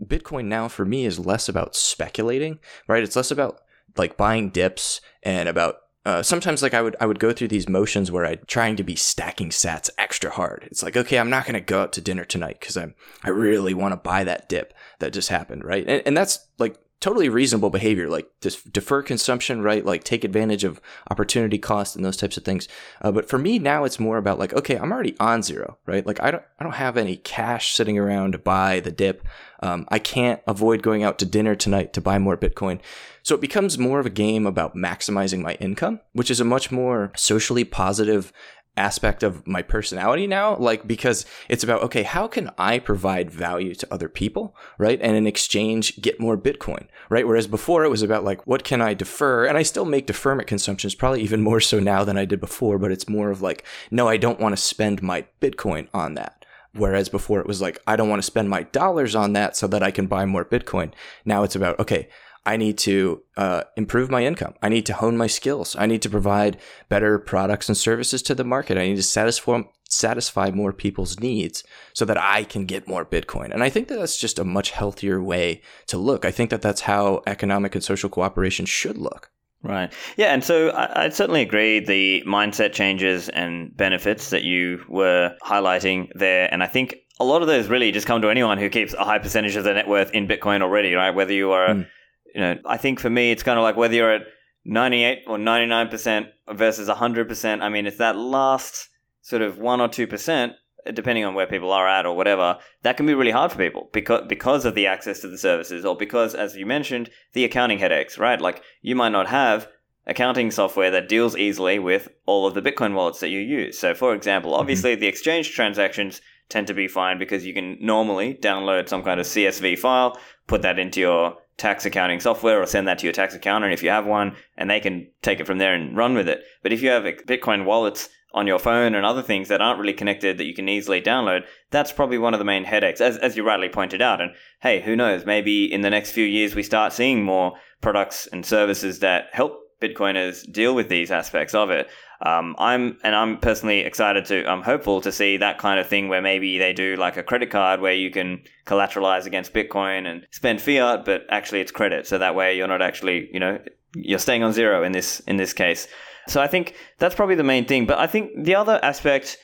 Bitcoin 0.00 0.44
now 0.44 0.68
for 0.68 0.84
me 0.84 1.04
is 1.04 1.18
less 1.18 1.48
about 1.48 1.74
speculating, 1.74 2.60
right? 2.86 3.02
It's 3.02 3.16
less 3.16 3.32
about 3.32 3.60
like 3.96 4.16
buying 4.16 4.50
dips 4.50 5.00
and 5.24 5.48
about 5.48 5.78
uh, 6.06 6.22
sometimes 6.22 6.62
like 6.62 6.72
I 6.72 6.82
would 6.82 6.94
I 7.00 7.06
would 7.06 7.18
go 7.18 7.32
through 7.32 7.48
these 7.48 7.68
motions 7.68 8.12
where 8.12 8.24
I'm 8.24 8.38
trying 8.46 8.76
to 8.76 8.84
be 8.84 8.94
stacking 8.94 9.50
sats 9.50 9.90
extra 9.98 10.30
hard. 10.30 10.68
It's 10.70 10.84
like 10.84 10.96
okay, 10.96 11.18
I'm 11.18 11.30
not 11.30 11.46
gonna 11.46 11.60
go 11.60 11.82
out 11.82 11.92
to 11.94 12.00
dinner 12.00 12.24
tonight 12.24 12.58
because 12.60 12.76
I'm 12.76 12.94
I 13.24 13.30
really 13.30 13.74
want 13.74 13.90
to 13.90 13.96
buy 13.96 14.22
that 14.22 14.48
dip 14.48 14.72
that 15.00 15.12
just 15.12 15.30
happened, 15.30 15.64
right? 15.64 15.84
And, 15.84 16.00
and 16.06 16.16
that's 16.16 16.46
like 16.58 16.78
totally 17.00 17.30
reasonable 17.30 17.70
behavior, 17.70 18.08
like 18.08 18.30
just 18.42 18.70
defer 18.72 19.02
consumption, 19.02 19.62
right? 19.62 19.84
Like 19.84 20.04
take 20.04 20.22
advantage 20.22 20.64
of 20.64 20.80
opportunity 21.10 21.58
cost 21.58 21.96
and 21.96 22.04
those 22.04 22.16
types 22.16 22.36
of 22.36 22.44
things. 22.44 22.68
Uh, 23.00 23.10
but 23.10 23.28
for 23.28 23.38
me 23.38 23.58
now, 23.58 23.84
it's 23.84 23.98
more 23.98 24.18
about 24.18 24.38
like, 24.38 24.52
okay, 24.52 24.76
I'm 24.76 24.92
already 24.92 25.16
on 25.18 25.42
zero, 25.42 25.78
right? 25.86 26.06
Like 26.06 26.22
I 26.22 26.30
don't, 26.30 26.42
I 26.58 26.64
don't 26.64 26.74
have 26.74 26.98
any 26.98 27.16
cash 27.16 27.74
sitting 27.74 27.98
around 27.98 28.32
to 28.32 28.38
buy 28.38 28.80
the 28.80 28.92
dip. 28.92 29.26
Um, 29.62 29.86
I 29.88 29.98
can't 29.98 30.42
avoid 30.46 30.82
going 30.82 31.02
out 31.02 31.18
to 31.20 31.26
dinner 31.26 31.54
tonight 31.54 31.94
to 31.94 32.00
buy 32.02 32.18
more 32.18 32.36
Bitcoin. 32.36 32.80
So 33.22 33.34
it 33.34 33.40
becomes 33.40 33.78
more 33.78 34.00
of 34.00 34.06
a 34.06 34.10
game 34.10 34.46
about 34.46 34.74
maximizing 34.74 35.42
my 35.42 35.54
income, 35.54 36.00
which 36.12 36.30
is 36.30 36.40
a 36.40 36.44
much 36.44 36.70
more 36.70 37.12
socially 37.16 37.64
positive 37.64 38.32
aspect 38.76 39.22
of 39.22 39.46
my 39.46 39.62
personality 39.62 40.26
now 40.26 40.56
like 40.56 40.86
because 40.86 41.26
it's 41.48 41.64
about 41.64 41.82
okay 41.82 42.02
how 42.02 42.26
can 42.26 42.50
i 42.56 42.78
provide 42.78 43.30
value 43.30 43.74
to 43.74 43.92
other 43.92 44.08
people 44.08 44.56
right? 44.78 45.00
And 45.02 45.16
in 45.16 45.26
exchange 45.26 46.00
get 46.00 46.20
more 46.20 46.38
bitcoin 46.38 46.86
right? 47.08 47.26
Whereas 47.26 47.46
before 47.46 47.84
it 47.84 47.90
was 47.90 48.02
about 48.02 48.24
like 48.24 48.46
what 48.46 48.64
can 48.64 48.80
i 48.80 48.94
defer? 48.94 49.44
And 49.46 49.58
i 49.58 49.62
still 49.62 49.84
make 49.84 50.06
deferment 50.06 50.48
consumptions 50.48 50.94
probably 50.94 51.22
even 51.22 51.42
more 51.42 51.60
so 51.60 51.80
now 51.80 52.04
than 52.04 52.16
i 52.16 52.24
did 52.24 52.40
before 52.40 52.78
but 52.78 52.92
it's 52.92 53.08
more 53.08 53.30
of 53.30 53.42
like 53.42 53.64
no 53.90 54.08
i 54.08 54.16
don't 54.16 54.40
want 54.40 54.56
to 54.56 54.62
spend 54.62 55.02
my 55.02 55.26
bitcoin 55.40 55.88
on 55.92 56.14
that. 56.14 56.40
Whereas 56.72 57.08
before 57.08 57.40
it 57.40 57.46
was 57.46 57.60
like, 57.60 57.82
I 57.86 57.96
don't 57.96 58.08
want 58.08 58.22
to 58.22 58.26
spend 58.26 58.48
my 58.48 58.62
dollars 58.62 59.16
on 59.16 59.32
that 59.32 59.56
so 59.56 59.66
that 59.66 59.82
I 59.82 59.90
can 59.90 60.06
buy 60.06 60.24
more 60.24 60.44
Bitcoin. 60.44 60.92
Now 61.24 61.42
it's 61.42 61.56
about, 61.56 61.80
okay, 61.80 62.08
I 62.46 62.56
need 62.56 62.78
to 62.78 63.22
uh, 63.36 63.64
improve 63.76 64.10
my 64.10 64.24
income. 64.24 64.54
I 64.62 64.68
need 64.70 64.86
to 64.86 64.94
hone 64.94 65.16
my 65.16 65.26
skills. 65.26 65.76
I 65.78 65.86
need 65.86 66.02
to 66.02 66.10
provide 66.10 66.56
better 66.88 67.18
products 67.18 67.68
and 67.68 67.76
services 67.76 68.22
to 68.22 68.34
the 68.34 68.44
market. 68.44 68.78
I 68.78 68.86
need 68.86 68.96
to 68.96 69.02
satisfy 69.02 69.62
satisfy 69.92 70.50
more 70.50 70.72
people's 70.72 71.18
needs 71.18 71.64
so 71.94 72.04
that 72.04 72.16
I 72.16 72.44
can 72.44 72.64
get 72.64 72.86
more 72.86 73.04
Bitcoin. 73.04 73.52
And 73.52 73.62
I 73.62 73.68
think 73.68 73.88
that 73.88 73.98
that's 73.98 74.16
just 74.16 74.38
a 74.38 74.44
much 74.44 74.70
healthier 74.70 75.20
way 75.20 75.62
to 75.88 75.98
look. 75.98 76.24
I 76.24 76.30
think 76.30 76.50
that 76.50 76.62
that's 76.62 76.82
how 76.82 77.22
economic 77.26 77.74
and 77.74 77.82
social 77.82 78.08
cooperation 78.08 78.66
should 78.66 78.96
look. 78.96 79.32
Right. 79.62 79.92
Yeah, 80.16 80.32
and 80.32 80.42
so 80.42 80.70
I, 80.70 81.04
would 81.04 81.14
certainly 81.14 81.42
agree 81.42 81.80
the 81.80 82.22
mindset 82.26 82.72
changes 82.72 83.28
and 83.28 83.76
benefits 83.76 84.30
that 84.30 84.44
you 84.44 84.82
were 84.88 85.36
highlighting 85.42 86.08
there, 86.14 86.48
and 86.50 86.62
I 86.62 86.66
think 86.66 86.94
a 87.18 87.24
lot 87.24 87.42
of 87.42 87.48
those 87.48 87.68
really 87.68 87.92
just 87.92 88.06
come 88.06 88.22
to 88.22 88.30
anyone 88.30 88.56
who 88.56 88.70
keeps 88.70 88.94
a 88.94 89.04
high 89.04 89.18
percentage 89.18 89.56
of 89.56 89.64
their 89.64 89.74
net 89.74 89.86
worth 89.86 90.12
in 90.12 90.26
Bitcoin 90.26 90.62
already, 90.62 90.94
right? 90.94 91.10
Whether 91.10 91.34
you 91.34 91.50
are 91.50 91.74
mm 91.74 91.86
you 92.34 92.40
know, 92.40 92.56
I 92.66 92.76
think 92.76 93.00
for 93.00 93.10
me, 93.10 93.32
it's 93.32 93.42
kind 93.42 93.58
of 93.58 93.62
like 93.62 93.76
whether 93.76 93.94
you're 93.94 94.12
at 94.12 94.26
98 94.64 95.24
or 95.26 95.38
99% 95.38 96.26
versus 96.52 96.88
100%. 96.88 97.62
I 97.62 97.68
mean, 97.68 97.86
it's 97.86 97.98
that 97.98 98.16
last 98.16 98.88
sort 99.22 99.42
of 99.42 99.58
1 99.58 99.80
or 99.80 99.88
2%, 99.88 100.52
depending 100.92 101.24
on 101.24 101.34
where 101.34 101.46
people 101.46 101.72
are 101.72 101.88
at 101.88 102.06
or 102.06 102.16
whatever, 102.16 102.58
that 102.82 102.96
can 102.96 103.06
be 103.06 103.14
really 103.14 103.30
hard 103.30 103.52
for 103.52 103.58
people 103.58 103.88
because, 103.92 104.26
because 104.28 104.64
of 104.64 104.74
the 104.74 104.86
access 104.86 105.20
to 105.20 105.28
the 105.28 105.38
services 105.38 105.84
or 105.84 105.96
because, 105.96 106.34
as 106.34 106.56
you 106.56 106.66
mentioned, 106.66 107.10
the 107.32 107.44
accounting 107.44 107.78
headaches, 107.78 108.18
right? 108.18 108.40
Like 108.40 108.62
you 108.82 108.94
might 108.94 109.10
not 109.10 109.28
have 109.28 109.68
accounting 110.06 110.50
software 110.50 110.90
that 110.90 111.08
deals 111.08 111.36
easily 111.36 111.78
with 111.78 112.08
all 112.26 112.46
of 112.46 112.54
the 112.54 112.62
Bitcoin 112.62 112.94
wallets 112.94 113.20
that 113.20 113.28
you 113.28 113.38
use. 113.38 113.78
So, 113.78 113.94
for 113.94 114.14
example, 114.14 114.52
mm-hmm. 114.52 114.60
obviously 114.60 114.92
mm-hmm. 114.92 115.00
the 115.00 115.06
exchange 115.06 115.52
transactions 115.52 116.20
tend 116.48 116.66
to 116.66 116.74
be 116.74 116.88
fine 116.88 117.18
because 117.18 117.46
you 117.46 117.54
can 117.54 117.78
normally 117.80 118.34
download 118.34 118.88
some 118.88 119.02
kind 119.02 119.20
of 119.20 119.26
CSV 119.26 119.78
file, 119.78 120.18
put 120.48 120.62
that 120.62 120.78
into 120.78 121.00
your 121.00 121.36
tax 121.60 121.84
accounting 121.84 122.20
software 122.20 122.60
or 122.60 122.66
send 122.66 122.88
that 122.88 122.98
to 122.98 123.06
your 123.06 123.12
tax 123.12 123.34
accountant 123.34 123.72
if 123.72 123.82
you 123.82 123.90
have 123.90 124.06
one, 124.06 124.34
and 124.56 124.68
they 124.68 124.80
can 124.80 125.06
take 125.22 125.40
it 125.40 125.46
from 125.46 125.58
there 125.58 125.74
and 125.74 125.96
run 125.96 126.14
with 126.14 126.28
it. 126.28 126.42
But 126.62 126.72
if 126.72 126.82
you 126.82 126.88
have 126.88 127.04
Bitcoin 127.04 127.64
wallets 127.64 128.08
on 128.32 128.46
your 128.46 128.58
phone 128.58 128.94
and 128.94 129.04
other 129.04 129.22
things 129.22 129.48
that 129.48 129.60
aren't 129.60 129.80
really 129.80 129.92
connected 129.92 130.38
that 130.38 130.46
you 130.46 130.54
can 130.54 130.68
easily 130.68 131.02
download, 131.02 131.42
that's 131.70 131.92
probably 131.92 132.18
one 132.18 132.32
of 132.32 132.38
the 132.38 132.44
main 132.44 132.64
headaches, 132.64 133.00
as, 133.00 133.16
as 133.18 133.36
you 133.36 133.44
rightly 133.44 133.68
pointed 133.68 134.00
out. 134.00 134.20
And 134.20 134.32
hey, 134.62 134.80
who 134.80 134.96
knows? 134.96 135.26
Maybe 135.26 135.70
in 135.70 135.82
the 135.82 135.90
next 135.90 136.12
few 136.12 136.24
years 136.24 136.54
we 136.54 136.62
start 136.62 136.92
seeing 136.92 137.22
more 137.22 137.54
products 137.80 138.26
and 138.32 138.46
services 138.46 139.00
that 139.00 139.26
help 139.32 139.58
Bitcoiners 139.80 140.50
deal 140.50 140.74
with 140.74 140.88
these 140.88 141.10
aspects 141.10 141.54
of 141.54 141.70
it. 141.70 141.88
Um, 142.24 142.54
I'm 142.58 142.98
and 143.02 143.14
I'm 143.14 143.38
personally 143.38 143.80
excited 143.80 144.26
to. 144.26 144.46
I'm 144.46 144.62
hopeful 144.62 145.00
to 145.00 145.10
see 145.10 145.38
that 145.38 145.58
kind 145.58 145.80
of 145.80 145.88
thing 145.88 146.08
where 146.08 146.20
maybe 146.20 146.58
they 146.58 146.72
do 146.72 146.96
like 146.96 147.16
a 147.16 147.22
credit 147.22 147.50
card 147.50 147.80
where 147.80 147.94
you 147.94 148.10
can 148.10 148.42
collateralize 148.66 149.24
against 149.24 149.54
Bitcoin 149.54 150.06
and 150.06 150.26
spend 150.30 150.60
fiat, 150.60 151.04
but 151.04 151.22
actually 151.30 151.60
it's 151.60 151.72
credit. 151.72 152.06
So 152.06 152.18
that 152.18 152.34
way 152.34 152.56
you're 152.56 152.68
not 152.68 152.82
actually, 152.82 153.30
you 153.32 153.40
know, 153.40 153.58
you're 153.94 154.18
staying 154.18 154.42
on 154.42 154.52
zero 154.52 154.82
in 154.82 154.92
this 154.92 155.20
in 155.20 155.36
this 155.36 155.54
case. 155.54 155.88
So 156.28 156.42
I 156.42 156.46
think 156.46 156.74
that's 156.98 157.14
probably 157.14 157.36
the 157.36 157.42
main 157.44 157.64
thing. 157.64 157.86
But 157.86 157.98
I 157.98 158.06
think 158.06 158.44
the 158.44 158.54
other 158.54 158.78
aspect, 158.82 159.38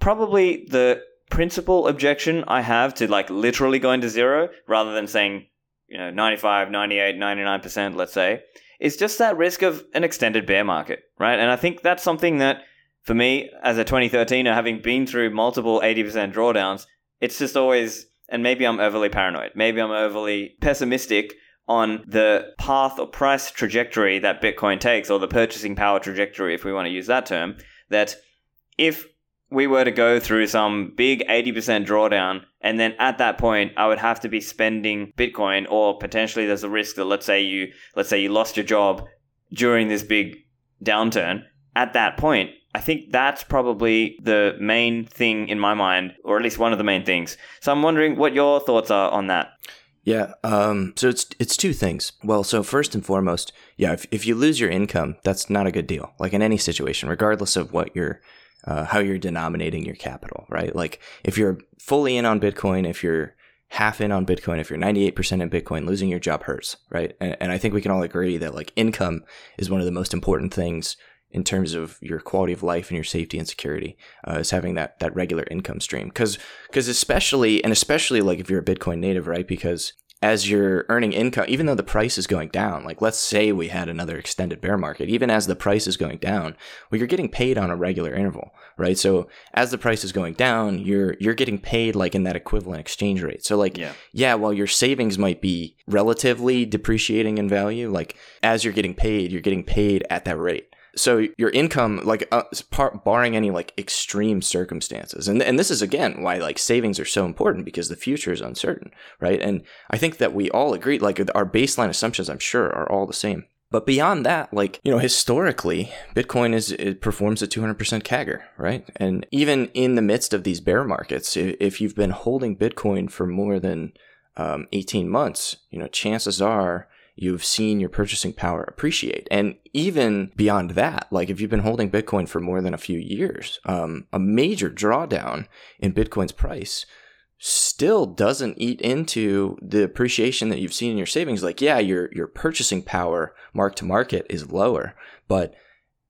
probably 0.00 0.66
the 0.68 1.02
principal 1.30 1.88
objection 1.88 2.44
I 2.46 2.60
have 2.60 2.94
to 2.94 3.08
like 3.08 3.30
literally 3.30 3.78
going 3.78 4.00
to 4.02 4.10
zero 4.10 4.50
rather 4.66 4.92
than 4.92 5.06
saying, 5.06 5.46
you 5.88 5.98
know, 5.98 6.10
95, 6.10 6.70
98, 6.70 7.16
99%, 7.16 7.94
let's 7.94 8.12
say, 8.12 8.42
is 8.82 8.96
just 8.96 9.18
that 9.18 9.36
risk 9.36 9.62
of 9.62 9.84
an 9.94 10.02
extended 10.02 10.44
bear 10.44 10.64
market, 10.64 11.04
right? 11.16 11.38
And 11.38 11.52
I 11.52 11.56
think 11.56 11.82
that's 11.82 12.02
something 12.02 12.38
that, 12.38 12.64
for 13.02 13.14
me, 13.14 13.48
as 13.62 13.78
a 13.78 13.84
2013er, 13.84 14.52
having 14.52 14.82
been 14.82 15.06
through 15.06 15.30
multiple 15.30 15.80
80% 15.80 16.34
drawdowns, 16.34 16.86
it's 17.20 17.38
just 17.38 17.56
always, 17.56 18.06
and 18.28 18.42
maybe 18.42 18.66
I'm 18.66 18.80
overly 18.80 19.08
paranoid, 19.08 19.52
maybe 19.54 19.80
I'm 19.80 19.92
overly 19.92 20.56
pessimistic 20.60 21.36
on 21.68 22.02
the 22.08 22.52
path 22.58 22.98
or 22.98 23.06
price 23.06 23.52
trajectory 23.52 24.18
that 24.18 24.42
Bitcoin 24.42 24.80
takes, 24.80 25.10
or 25.10 25.20
the 25.20 25.28
purchasing 25.28 25.76
power 25.76 26.00
trajectory, 26.00 26.52
if 26.52 26.64
we 26.64 26.72
want 26.72 26.86
to 26.86 26.92
use 26.92 27.06
that 27.06 27.24
term, 27.24 27.56
that 27.90 28.16
if 28.78 29.06
we 29.52 29.66
were 29.66 29.84
to 29.84 29.90
go 29.90 30.18
through 30.18 30.46
some 30.46 30.92
big 30.96 31.26
80% 31.28 31.86
drawdown 31.86 32.44
and 32.60 32.80
then 32.80 32.94
at 32.98 33.18
that 33.18 33.38
point 33.38 33.72
i 33.76 33.86
would 33.86 33.98
have 33.98 34.20
to 34.20 34.28
be 34.28 34.40
spending 34.40 35.12
bitcoin 35.16 35.66
or 35.70 35.98
potentially 35.98 36.46
there's 36.46 36.64
a 36.64 36.70
risk 36.70 36.96
that 36.96 37.04
let's 37.04 37.26
say 37.26 37.42
you 37.42 37.68
let's 37.94 38.08
say 38.08 38.20
you 38.20 38.30
lost 38.30 38.56
your 38.56 38.66
job 38.66 39.06
during 39.52 39.88
this 39.88 40.02
big 40.02 40.38
downturn 40.82 41.42
at 41.76 41.92
that 41.92 42.16
point 42.16 42.50
i 42.74 42.80
think 42.80 43.12
that's 43.12 43.44
probably 43.44 44.18
the 44.22 44.56
main 44.60 45.04
thing 45.04 45.48
in 45.48 45.58
my 45.58 45.74
mind 45.74 46.12
or 46.24 46.36
at 46.36 46.42
least 46.42 46.58
one 46.58 46.72
of 46.72 46.78
the 46.78 46.84
main 46.84 47.04
things 47.04 47.36
so 47.60 47.70
i'm 47.70 47.82
wondering 47.82 48.16
what 48.16 48.34
your 48.34 48.60
thoughts 48.60 48.90
are 48.90 49.10
on 49.10 49.26
that 49.26 49.52
yeah. 50.04 50.32
Um, 50.42 50.94
so 50.96 51.08
it's 51.08 51.26
it's 51.38 51.56
two 51.56 51.72
things. 51.72 52.10
Well, 52.24 52.42
so 52.42 52.64
first 52.64 52.94
and 52.94 53.06
foremost, 53.06 53.52
yeah, 53.76 53.92
if, 53.92 54.04
if 54.10 54.26
you 54.26 54.34
lose 54.34 54.58
your 54.58 54.68
income, 54.68 55.16
that's 55.22 55.48
not 55.48 55.68
a 55.68 55.70
good 55.70 55.86
deal. 55.86 56.12
Like 56.18 56.32
in 56.32 56.42
any 56.42 56.56
situation, 56.56 57.08
regardless 57.08 57.54
of 57.54 57.72
what 57.72 57.94
your 57.94 58.20
uh, 58.64 58.84
how 58.84 58.98
you're 58.98 59.18
denominating 59.18 59.84
your 59.84 59.94
capital, 59.94 60.46
right? 60.48 60.74
Like 60.74 61.00
if 61.24 61.36
you're 61.36 61.58
fully 61.78 62.16
in 62.16 62.24
on 62.24 62.40
Bitcoin, 62.40 62.88
if 62.88 63.02
you're 63.02 63.34
half 63.68 64.00
in 64.00 64.12
on 64.12 64.26
Bitcoin, 64.26 64.60
if 64.60 64.68
you're 64.68 64.78
98% 64.78 65.40
in 65.40 65.50
Bitcoin, 65.50 65.86
losing 65.86 66.08
your 66.08 66.20
job 66.20 66.44
hurts, 66.44 66.76
right? 66.90 67.16
And, 67.20 67.36
and 67.40 67.52
I 67.52 67.58
think 67.58 67.72
we 67.72 67.80
can 67.80 67.90
all 67.90 68.02
agree 68.02 68.36
that 68.36 68.54
like 68.54 68.72
income 68.76 69.24
is 69.58 69.70
one 69.70 69.80
of 69.80 69.86
the 69.86 69.92
most 69.92 70.12
important 70.12 70.52
things 70.52 70.96
in 71.32 71.42
terms 71.42 71.74
of 71.74 71.98
your 72.02 72.20
quality 72.20 72.52
of 72.52 72.62
life 72.62 72.88
and 72.90 72.96
your 72.96 73.04
safety 73.04 73.38
and 73.38 73.48
security 73.48 73.96
uh, 74.28 74.38
is 74.38 74.50
having 74.50 74.74
that 74.74 74.98
that 75.00 75.14
regular 75.14 75.44
income 75.50 75.80
stream 75.80 76.08
because 76.08 76.38
because 76.68 76.88
especially 76.88 77.62
and 77.64 77.72
especially 77.72 78.20
like 78.20 78.38
if 78.38 78.50
you're 78.50 78.60
a 78.60 78.64
bitcoin 78.64 78.98
native 78.98 79.26
right 79.26 79.48
because 79.48 79.94
as 80.22 80.48
you're 80.48 80.86
earning 80.88 81.12
income, 81.12 81.44
even 81.48 81.66
though 81.66 81.74
the 81.74 81.82
price 81.82 82.16
is 82.16 82.28
going 82.28 82.48
down, 82.48 82.84
like 82.84 83.02
let's 83.02 83.18
say 83.18 83.50
we 83.50 83.68
had 83.68 83.88
another 83.88 84.16
extended 84.16 84.60
bear 84.60 84.78
market, 84.78 85.08
even 85.08 85.28
as 85.30 85.48
the 85.48 85.56
price 85.56 85.88
is 85.88 85.96
going 85.96 86.18
down, 86.18 86.56
well, 86.90 86.98
you're 86.98 87.08
getting 87.08 87.28
paid 87.28 87.58
on 87.58 87.70
a 87.70 87.76
regular 87.76 88.14
interval, 88.14 88.52
right? 88.78 88.96
So 88.96 89.28
as 89.52 89.72
the 89.72 89.78
price 89.78 90.04
is 90.04 90.12
going 90.12 90.34
down, 90.34 90.78
you're 90.78 91.16
you're 91.18 91.34
getting 91.34 91.58
paid 91.58 91.96
like 91.96 92.14
in 92.14 92.22
that 92.22 92.36
equivalent 92.36 92.80
exchange 92.80 93.22
rate. 93.22 93.44
So 93.44 93.56
like, 93.56 93.76
yeah, 93.76 93.94
yeah 94.12 94.34
while 94.34 94.52
your 94.52 94.68
savings 94.68 95.18
might 95.18 95.42
be 95.42 95.76
relatively 95.88 96.64
depreciating 96.64 97.38
in 97.38 97.48
value, 97.48 97.90
like 97.90 98.16
as 98.44 98.64
you're 98.64 98.72
getting 98.72 98.94
paid, 98.94 99.32
you're 99.32 99.40
getting 99.40 99.64
paid 99.64 100.06
at 100.08 100.24
that 100.24 100.38
rate. 100.38 100.68
So 100.94 101.26
your 101.38 101.50
income, 101.50 102.00
like 102.04 102.28
uh, 102.30 102.42
barring 103.04 103.34
any 103.34 103.50
like 103.50 103.72
extreme 103.78 104.42
circumstances, 104.42 105.26
and 105.26 105.42
and 105.42 105.58
this 105.58 105.70
is 105.70 105.80
again 105.80 106.22
why 106.22 106.36
like 106.36 106.58
savings 106.58 107.00
are 107.00 107.04
so 107.04 107.24
important 107.24 107.64
because 107.64 107.88
the 107.88 107.96
future 107.96 108.32
is 108.32 108.40
uncertain, 108.40 108.90
right? 109.18 109.40
And 109.40 109.62
I 109.90 109.96
think 109.96 110.18
that 110.18 110.34
we 110.34 110.50
all 110.50 110.74
agree, 110.74 110.98
like 110.98 111.20
our 111.34 111.46
baseline 111.46 111.88
assumptions, 111.88 112.28
I'm 112.28 112.38
sure, 112.38 112.66
are 112.66 112.90
all 112.90 113.06
the 113.06 113.12
same. 113.14 113.46
But 113.72 113.86
beyond 113.86 114.26
that, 114.26 114.52
like, 114.52 114.80
you 114.84 114.92
know, 114.92 114.98
historically, 114.98 115.90
Bitcoin 116.14 116.52
is, 116.52 116.72
it 116.72 117.00
performs 117.00 117.40
a 117.40 117.48
200% 117.48 118.02
CAGR, 118.02 118.42
right? 118.58 118.86
And 118.96 119.26
even 119.30 119.68
in 119.68 119.94
the 119.94 120.02
midst 120.02 120.34
of 120.34 120.44
these 120.44 120.60
bear 120.60 120.84
markets, 120.84 121.38
if 121.38 121.80
you've 121.80 121.96
been 121.96 122.10
holding 122.10 122.54
Bitcoin 122.54 123.10
for 123.10 123.26
more 123.26 123.58
than 123.58 123.94
um, 124.36 124.68
18 124.72 125.08
months, 125.08 125.56
you 125.70 125.78
know, 125.78 125.88
chances 125.88 126.42
are 126.42 126.86
you've 127.14 127.44
seen 127.44 127.80
your 127.80 127.88
purchasing 127.88 128.32
power 128.32 128.62
appreciate. 128.62 129.28
And 129.30 129.56
even 129.72 130.32
beyond 130.36 130.70
that, 130.72 131.08
like 131.10 131.30
if 131.30 131.40
you've 131.40 131.50
been 131.50 131.60
holding 131.60 131.90
Bitcoin 131.90 132.28
for 132.28 132.40
more 132.40 132.60
than 132.62 132.74
a 132.74 132.78
few 132.78 132.98
years, 132.98 133.60
um, 133.66 134.06
a 134.12 134.18
major 134.18 134.70
drawdown 134.70 135.46
in 135.78 135.92
Bitcoin's 135.92 136.32
price 136.32 136.86
still 137.38 138.06
doesn't 138.06 138.56
eat 138.56 138.80
into 138.80 139.56
the 139.60 139.82
appreciation 139.82 140.48
that 140.48 140.60
you've 140.60 140.72
seen 140.72 140.92
in 140.92 140.96
your 140.96 141.06
savings. 141.06 141.42
Like, 141.42 141.60
yeah, 141.60 141.78
your 141.78 142.08
your 142.12 142.28
purchasing 142.28 142.82
power 142.82 143.34
mark 143.52 143.74
to 143.76 143.84
market 143.84 144.26
is 144.30 144.52
lower, 144.52 144.94
but 145.28 145.54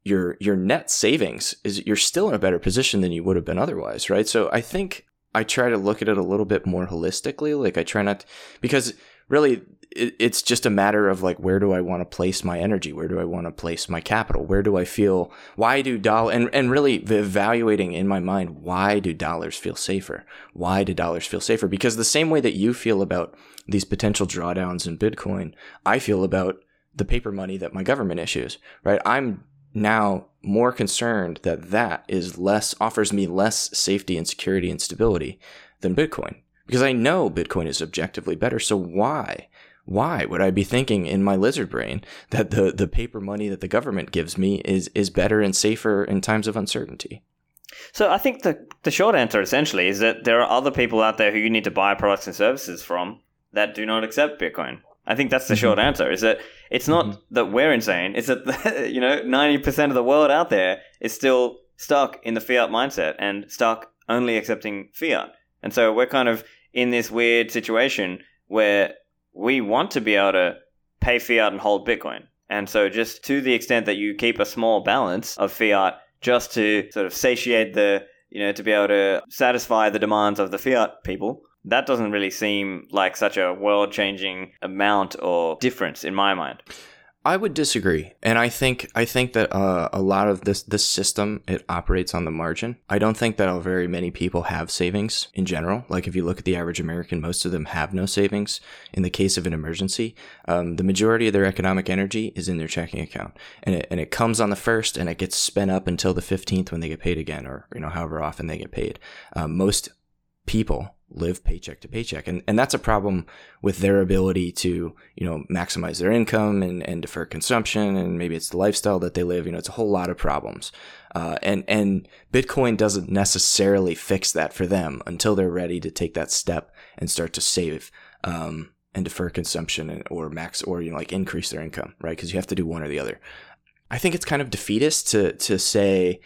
your 0.04 0.36
your 0.40 0.56
net 0.56 0.90
savings 0.90 1.54
is 1.64 1.84
you're 1.86 1.96
still 1.96 2.28
in 2.28 2.34
a 2.34 2.38
better 2.38 2.58
position 2.58 3.00
than 3.00 3.12
you 3.12 3.24
would 3.24 3.36
have 3.36 3.44
been 3.44 3.58
otherwise, 3.58 4.10
right? 4.10 4.28
So 4.28 4.50
I 4.52 4.60
think 4.60 5.06
I 5.34 5.44
try 5.44 5.70
to 5.70 5.78
look 5.78 6.02
at 6.02 6.08
it 6.08 6.18
a 6.18 6.22
little 6.22 6.44
bit 6.44 6.66
more 6.66 6.86
holistically. 6.86 7.58
Like 7.58 7.78
I 7.78 7.82
try 7.82 8.02
not 8.02 8.20
to, 8.20 8.26
because 8.60 8.94
really 9.28 9.62
it, 9.96 10.14
it's 10.18 10.42
just 10.42 10.66
a 10.66 10.70
matter 10.70 11.08
of 11.08 11.22
like 11.22 11.38
where 11.38 11.58
do 11.58 11.72
I 11.72 11.80
want 11.80 12.00
to 12.00 12.16
place 12.16 12.44
my 12.44 12.58
energy? 12.58 12.92
Where 12.92 13.08
do 13.08 13.18
I 13.18 13.24
want 13.24 13.46
to 13.46 13.52
place 13.52 13.88
my 13.88 14.00
capital? 14.00 14.44
Where 14.44 14.62
do 14.62 14.76
I 14.76 14.84
feel? 14.84 15.32
Why 15.56 15.82
do 15.82 15.98
dollar 15.98 16.32
and 16.32 16.50
and 16.52 16.70
really 16.70 16.96
evaluating 16.96 17.92
in 17.92 18.08
my 18.08 18.20
mind 18.20 18.62
why 18.62 18.98
do 18.98 19.12
dollars 19.12 19.56
feel 19.56 19.76
safer? 19.76 20.24
Why 20.52 20.84
do 20.84 20.94
dollars 20.94 21.26
feel 21.26 21.40
safer? 21.40 21.68
Because 21.68 21.96
the 21.96 22.04
same 22.04 22.30
way 22.30 22.40
that 22.40 22.56
you 22.56 22.74
feel 22.74 23.02
about 23.02 23.34
these 23.66 23.84
potential 23.84 24.26
drawdowns 24.26 24.86
in 24.86 24.98
Bitcoin, 24.98 25.54
I 25.86 25.98
feel 25.98 26.24
about 26.24 26.56
the 26.94 27.04
paper 27.04 27.32
money 27.32 27.56
that 27.56 27.74
my 27.74 27.82
government 27.82 28.20
issues. 28.20 28.58
Right? 28.84 29.00
I'm 29.06 29.44
now 29.74 30.26
more 30.42 30.72
concerned 30.72 31.40
that 31.42 31.70
that 31.70 32.04
is 32.08 32.38
less 32.38 32.74
offers 32.80 33.12
me 33.12 33.26
less 33.26 33.76
safety 33.76 34.16
and 34.16 34.28
security 34.28 34.70
and 34.70 34.82
stability 34.82 35.40
than 35.80 35.94
Bitcoin 35.94 36.36
because 36.66 36.82
I 36.82 36.92
know 36.92 37.28
Bitcoin 37.28 37.66
is 37.66 37.82
objectively 37.82 38.34
better. 38.34 38.58
So 38.58 38.76
why? 38.76 39.48
Why 39.84 40.24
would 40.24 40.40
I 40.40 40.50
be 40.50 40.64
thinking 40.64 41.06
in 41.06 41.24
my 41.24 41.36
lizard 41.36 41.68
brain 41.68 42.02
that 42.30 42.50
the, 42.50 42.72
the 42.72 42.86
paper 42.86 43.20
money 43.20 43.48
that 43.48 43.60
the 43.60 43.68
government 43.68 44.12
gives 44.12 44.38
me 44.38 44.56
is, 44.64 44.88
is 44.94 45.10
better 45.10 45.40
and 45.40 45.54
safer 45.56 46.04
in 46.04 46.20
times 46.20 46.46
of 46.46 46.56
uncertainty? 46.56 47.22
So 47.92 48.10
I 48.10 48.18
think 48.18 48.42
the 48.42 48.66
the 48.82 48.90
short 48.90 49.14
answer 49.14 49.40
essentially 49.40 49.88
is 49.88 49.98
that 50.00 50.24
there 50.24 50.40
are 50.40 50.50
other 50.50 50.70
people 50.70 51.02
out 51.02 51.18
there 51.18 51.32
who 51.32 51.38
you 51.38 51.50
need 51.50 51.64
to 51.64 51.70
buy 51.70 51.94
products 51.94 52.26
and 52.26 52.36
services 52.36 52.82
from 52.82 53.20
that 53.52 53.74
do 53.74 53.86
not 53.86 54.04
accept 54.04 54.40
Bitcoin. 54.40 54.80
I 55.06 55.14
think 55.14 55.30
that's 55.30 55.48
the 55.48 55.54
mm-hmm. 55.54 55.60
short 55.60 55.78
answer. 55.78 56.10
Is 56.10 56.20
that 56.20 56.38
it's 56.70 56.88
not 56.88 57.06
mm-hmm. 57.06 57.34
that 57.34 57.46
we're 57.46 57.72
insane. 57.72 58.14
It's 58.14 58.28
that 58.28 58.90
you 58.92 59.00
know 59.00 59.22
ninety 59.22 59.62
percent 59.62 59.90
of 59.90 59.94
the 59.94 60.04
world 60.04 60.30
out 60.30 60.50
there 60.50 60.80
is 61.00 61.12
still 61.12 61.58
stuck 61.76 62.18
in 62.22 62.34
the 62.34 62.40
fiat 62.40 62.70
mindset 62.70 63.16
and 63.18 63.50
stuck 63.50 63.90
only 64.08 64.36
accepting 64.36 64.88
fiat. 64.92 65.30
And 65.62 65.72
so 65.72 65.92
we're 65.92 66.06
kind 66.06 66.28
of 66.28 66.44
in 66.72 66.90
this 66.90 67.10
weird 67.10 67.50
situation 67.50 68.18
where 68.46 68.94
we 69.34 69.60
want 69.60 69.90
to 69.92 70.00
be 70.00 70.14
able 70.14 70.32
to 70.32 70.56
pay 71.00 71.18
fiat 71.18 71.52
and 71.52 71.60
hold 71.60 71.86
Bitcoin. 71.86 72.24
And 72.48 72.68
so, 72.68 72.88
just 72.88 73.24
to 73.24 73.40
the 73.40 73.54
extent 73.54 73.86
that 73.86 73.96
you 73.96 74.14
keep 74.14 74.38
a 74.38 74.44
small 74.44 74.82
balance 74.82 75.36
of 75.38 75.52
fiat 75.52 75.98
just 76.20 76.52
to 76.54 76.88
sort 76.92 77.06
of 77.06 77.14
satiate 77.14 77.74
the, 77.74 78.04
you 78.30 78.40
know, 78.40 78.52
to 78.52 78.62
be 78.62 78.72
able 78.72 78.88
to 78.88 79.22
satisfy 79.28 79.90
the 79.90 79.98
demands 79.98 80.38
of 80.38 80.50
the 80.50 80.58
fiat 80.58 81.02
people, 81.02 81.42
that 81.64 81.86
doesn't 81.86 82.12
really 82.12 82.30
seem 82.30 82.86
like 82.90 83.16
such 83.16 83.36
a 83.36 83.54
world 83.54 83.92
changing 83.92 84.52
amount 84.62 85.16
or 85.22 85.56
difference 85.60 86.04
in 86.04 86.14
my 86.14 86.34
mind. 86.34 86.62
I 87.24 87.36
would 87.36 87.54
disagree, 87.54 88.14
and 88.20 88.36
I 88.36 88.48
think 88.48 88.90
I 88.96 89.04
think 89.04 89.32
that 89.34 89.54
uh, 89.54 89.88
a 89.92 90.02
lot 90.02 90.26
of 90.26 90.40
this 90.40 90.62
this 90.64 90.84
system 90.84 91.42
it 91.46 91.64
operates 91.68 92.14
on 92.14 92.24
the 92.24 92.32
margin. 92.32 92.78
I 92.88 92.98
don't 92.98 93.16
think 93.16 93.36
that 93.36 93.62
very 93.62 93.86
many 93.86 94.10
people 94.10 94.44
have 94.44 94.72
savings 94.72 95.28
in 95.32 95.46
general. 95.46 95.84
Like 95.88 96.08
if 96.08 96.16
you 96.16 96.24
look 96.24 96.38
at 96.38 96.44
the 96.44 96.56
average 96.56 96.80
American, 96.80 97.20
most 97.20 97.44
of 97.44 97.52
them 97.52 97.66
have 97.66 97.94
no 97.94 98.06
savings 98.06 98.60
in 98.92 99.04
the 99.04 99.10
case 99.10 99.36
of 99.36 99.46
an 99.46 99.52
emergency. 99.52 100.16
Um, 100.48 100.76
the 100.76 100.84
majority 100.84 101.28
of 101.28 101.32
their 101.32 101.44
economic 101.44 101.88
energy 101.88 102.32
is 102.34 102.48
in 102.48 102.56
their 102.56 102.66
checking 102.66 103.00
account, 103.00 103.36
and 103.62 103.76
it 103.76 103.86
and 103.88 104.00
it 104.00 104.10
comes 104.10 104.40
on 104.40 104.50
the 104.50 104.56
first, 104.56 104.96
and 104.96 105.08
it 105.08 105.18
gets 105.18 105.36
spent 105.36 105.70
up 105.70 105.86
until 105.86 106.14
the 106.14 106.22
fifteenth 106.22 106.72
when 106.72 106.80
they 106.80 106.88
get 106.88 107.00
paid 107.00 107.18
again, 107.18 107.46
or 107.46 107.68
you 107.72 107.80
know 107.80 107.90
however 107.90 108.20
often 108.20 108.48
they 108.48 108.58
get 108.58 108.72
paid. 108.72 108.98
Um, 109.36 109.56
most 109.56 109.90
people 110.46 110.96
live 111.14 111.44
paycheck 111.44 111.80
to 111.80 111.88
paycheck. 111.88 112.26
And, 112.26 112.42
and 112.46 112.58
that's 112.58 112.74
a 112.74 112.78
problem 112.78 113.26
with 113.60 113.78
their 113.78 114.00
ability 114.00 114.52
to, 114.52 114.96
you 115.14 115.26
know, 115.26 115.44
maximize 115.50 115.98
their 115.98 116.10
income 116.10 116.62
and, 116.62 116.82
and 116.88 117.02
defer 117.02 117.24
consumption. 117.26 117.96
And 117.96 118.18
maybe 118.18 118.34
it's 118.34 118.50
the 118.50 118.56
lifestyle 118.56 118.98
that 119.00 119.14
they 119.14 119.22
live. 119.22 119.46
You 119.46 119.52
know, 119.52 119.58
it's 119.58 119.68
a 119.68 119.72
whole 119.72 119.90
lot 119.90 120.10
of 120.10 120.16
problems. 120.16 120.72
Uh, 121.14 121.36
and, 121.42 121.64
and 121.68 122.08
Bitcoin 122.32 122.76
doesn't 122.76 123.10
necessarily 123.10 123.94
fix 123.94 124.32
that 124.32 124.52
for 124.52 124.66
them 124.66 125.02
until 125.06 125.34
they're 125.34 125.50
ready 125.50 125.80
to 125.80 125.90
take 125.90 126.14
that 126.14 126.30
step 126.30 126.74
and 126.98 127.10
start 127.10 127.32
to 127.34 127.40
save, 127.40 127.90
um, 128.24 128.70
and 128.94 129.04
defer 129.04 129.30
consumption 129.30 129.90
and, 129.90 130.02
or 130.10 130.30
max 130.30 130.62
or, 130.62 130.82
you 130.82 130.90
know, 130.90 130.96
like 130.96 131.12
increase 131.12 131.50
their 131.50 131.62
income, 131.62 131.94
right? 132.00 132.18
Cause 132.18 132.32
you 132.32 132.38
have 132.38 132.46
to 132.48 132.54
do 132.54 132.66
one 132.66 132.82
or 132.82 132.88
the 132.88 132.98
other. 132.98 133.20
I 133.90 133.98
think 133.98 134.14
it's 134.14 134.24
kind 134.24 134.40
of 134.40 134.50
defeatist 134.50 135.08
to, 135.08 135.32
to 135.34 135.58
say, 135.58 136.20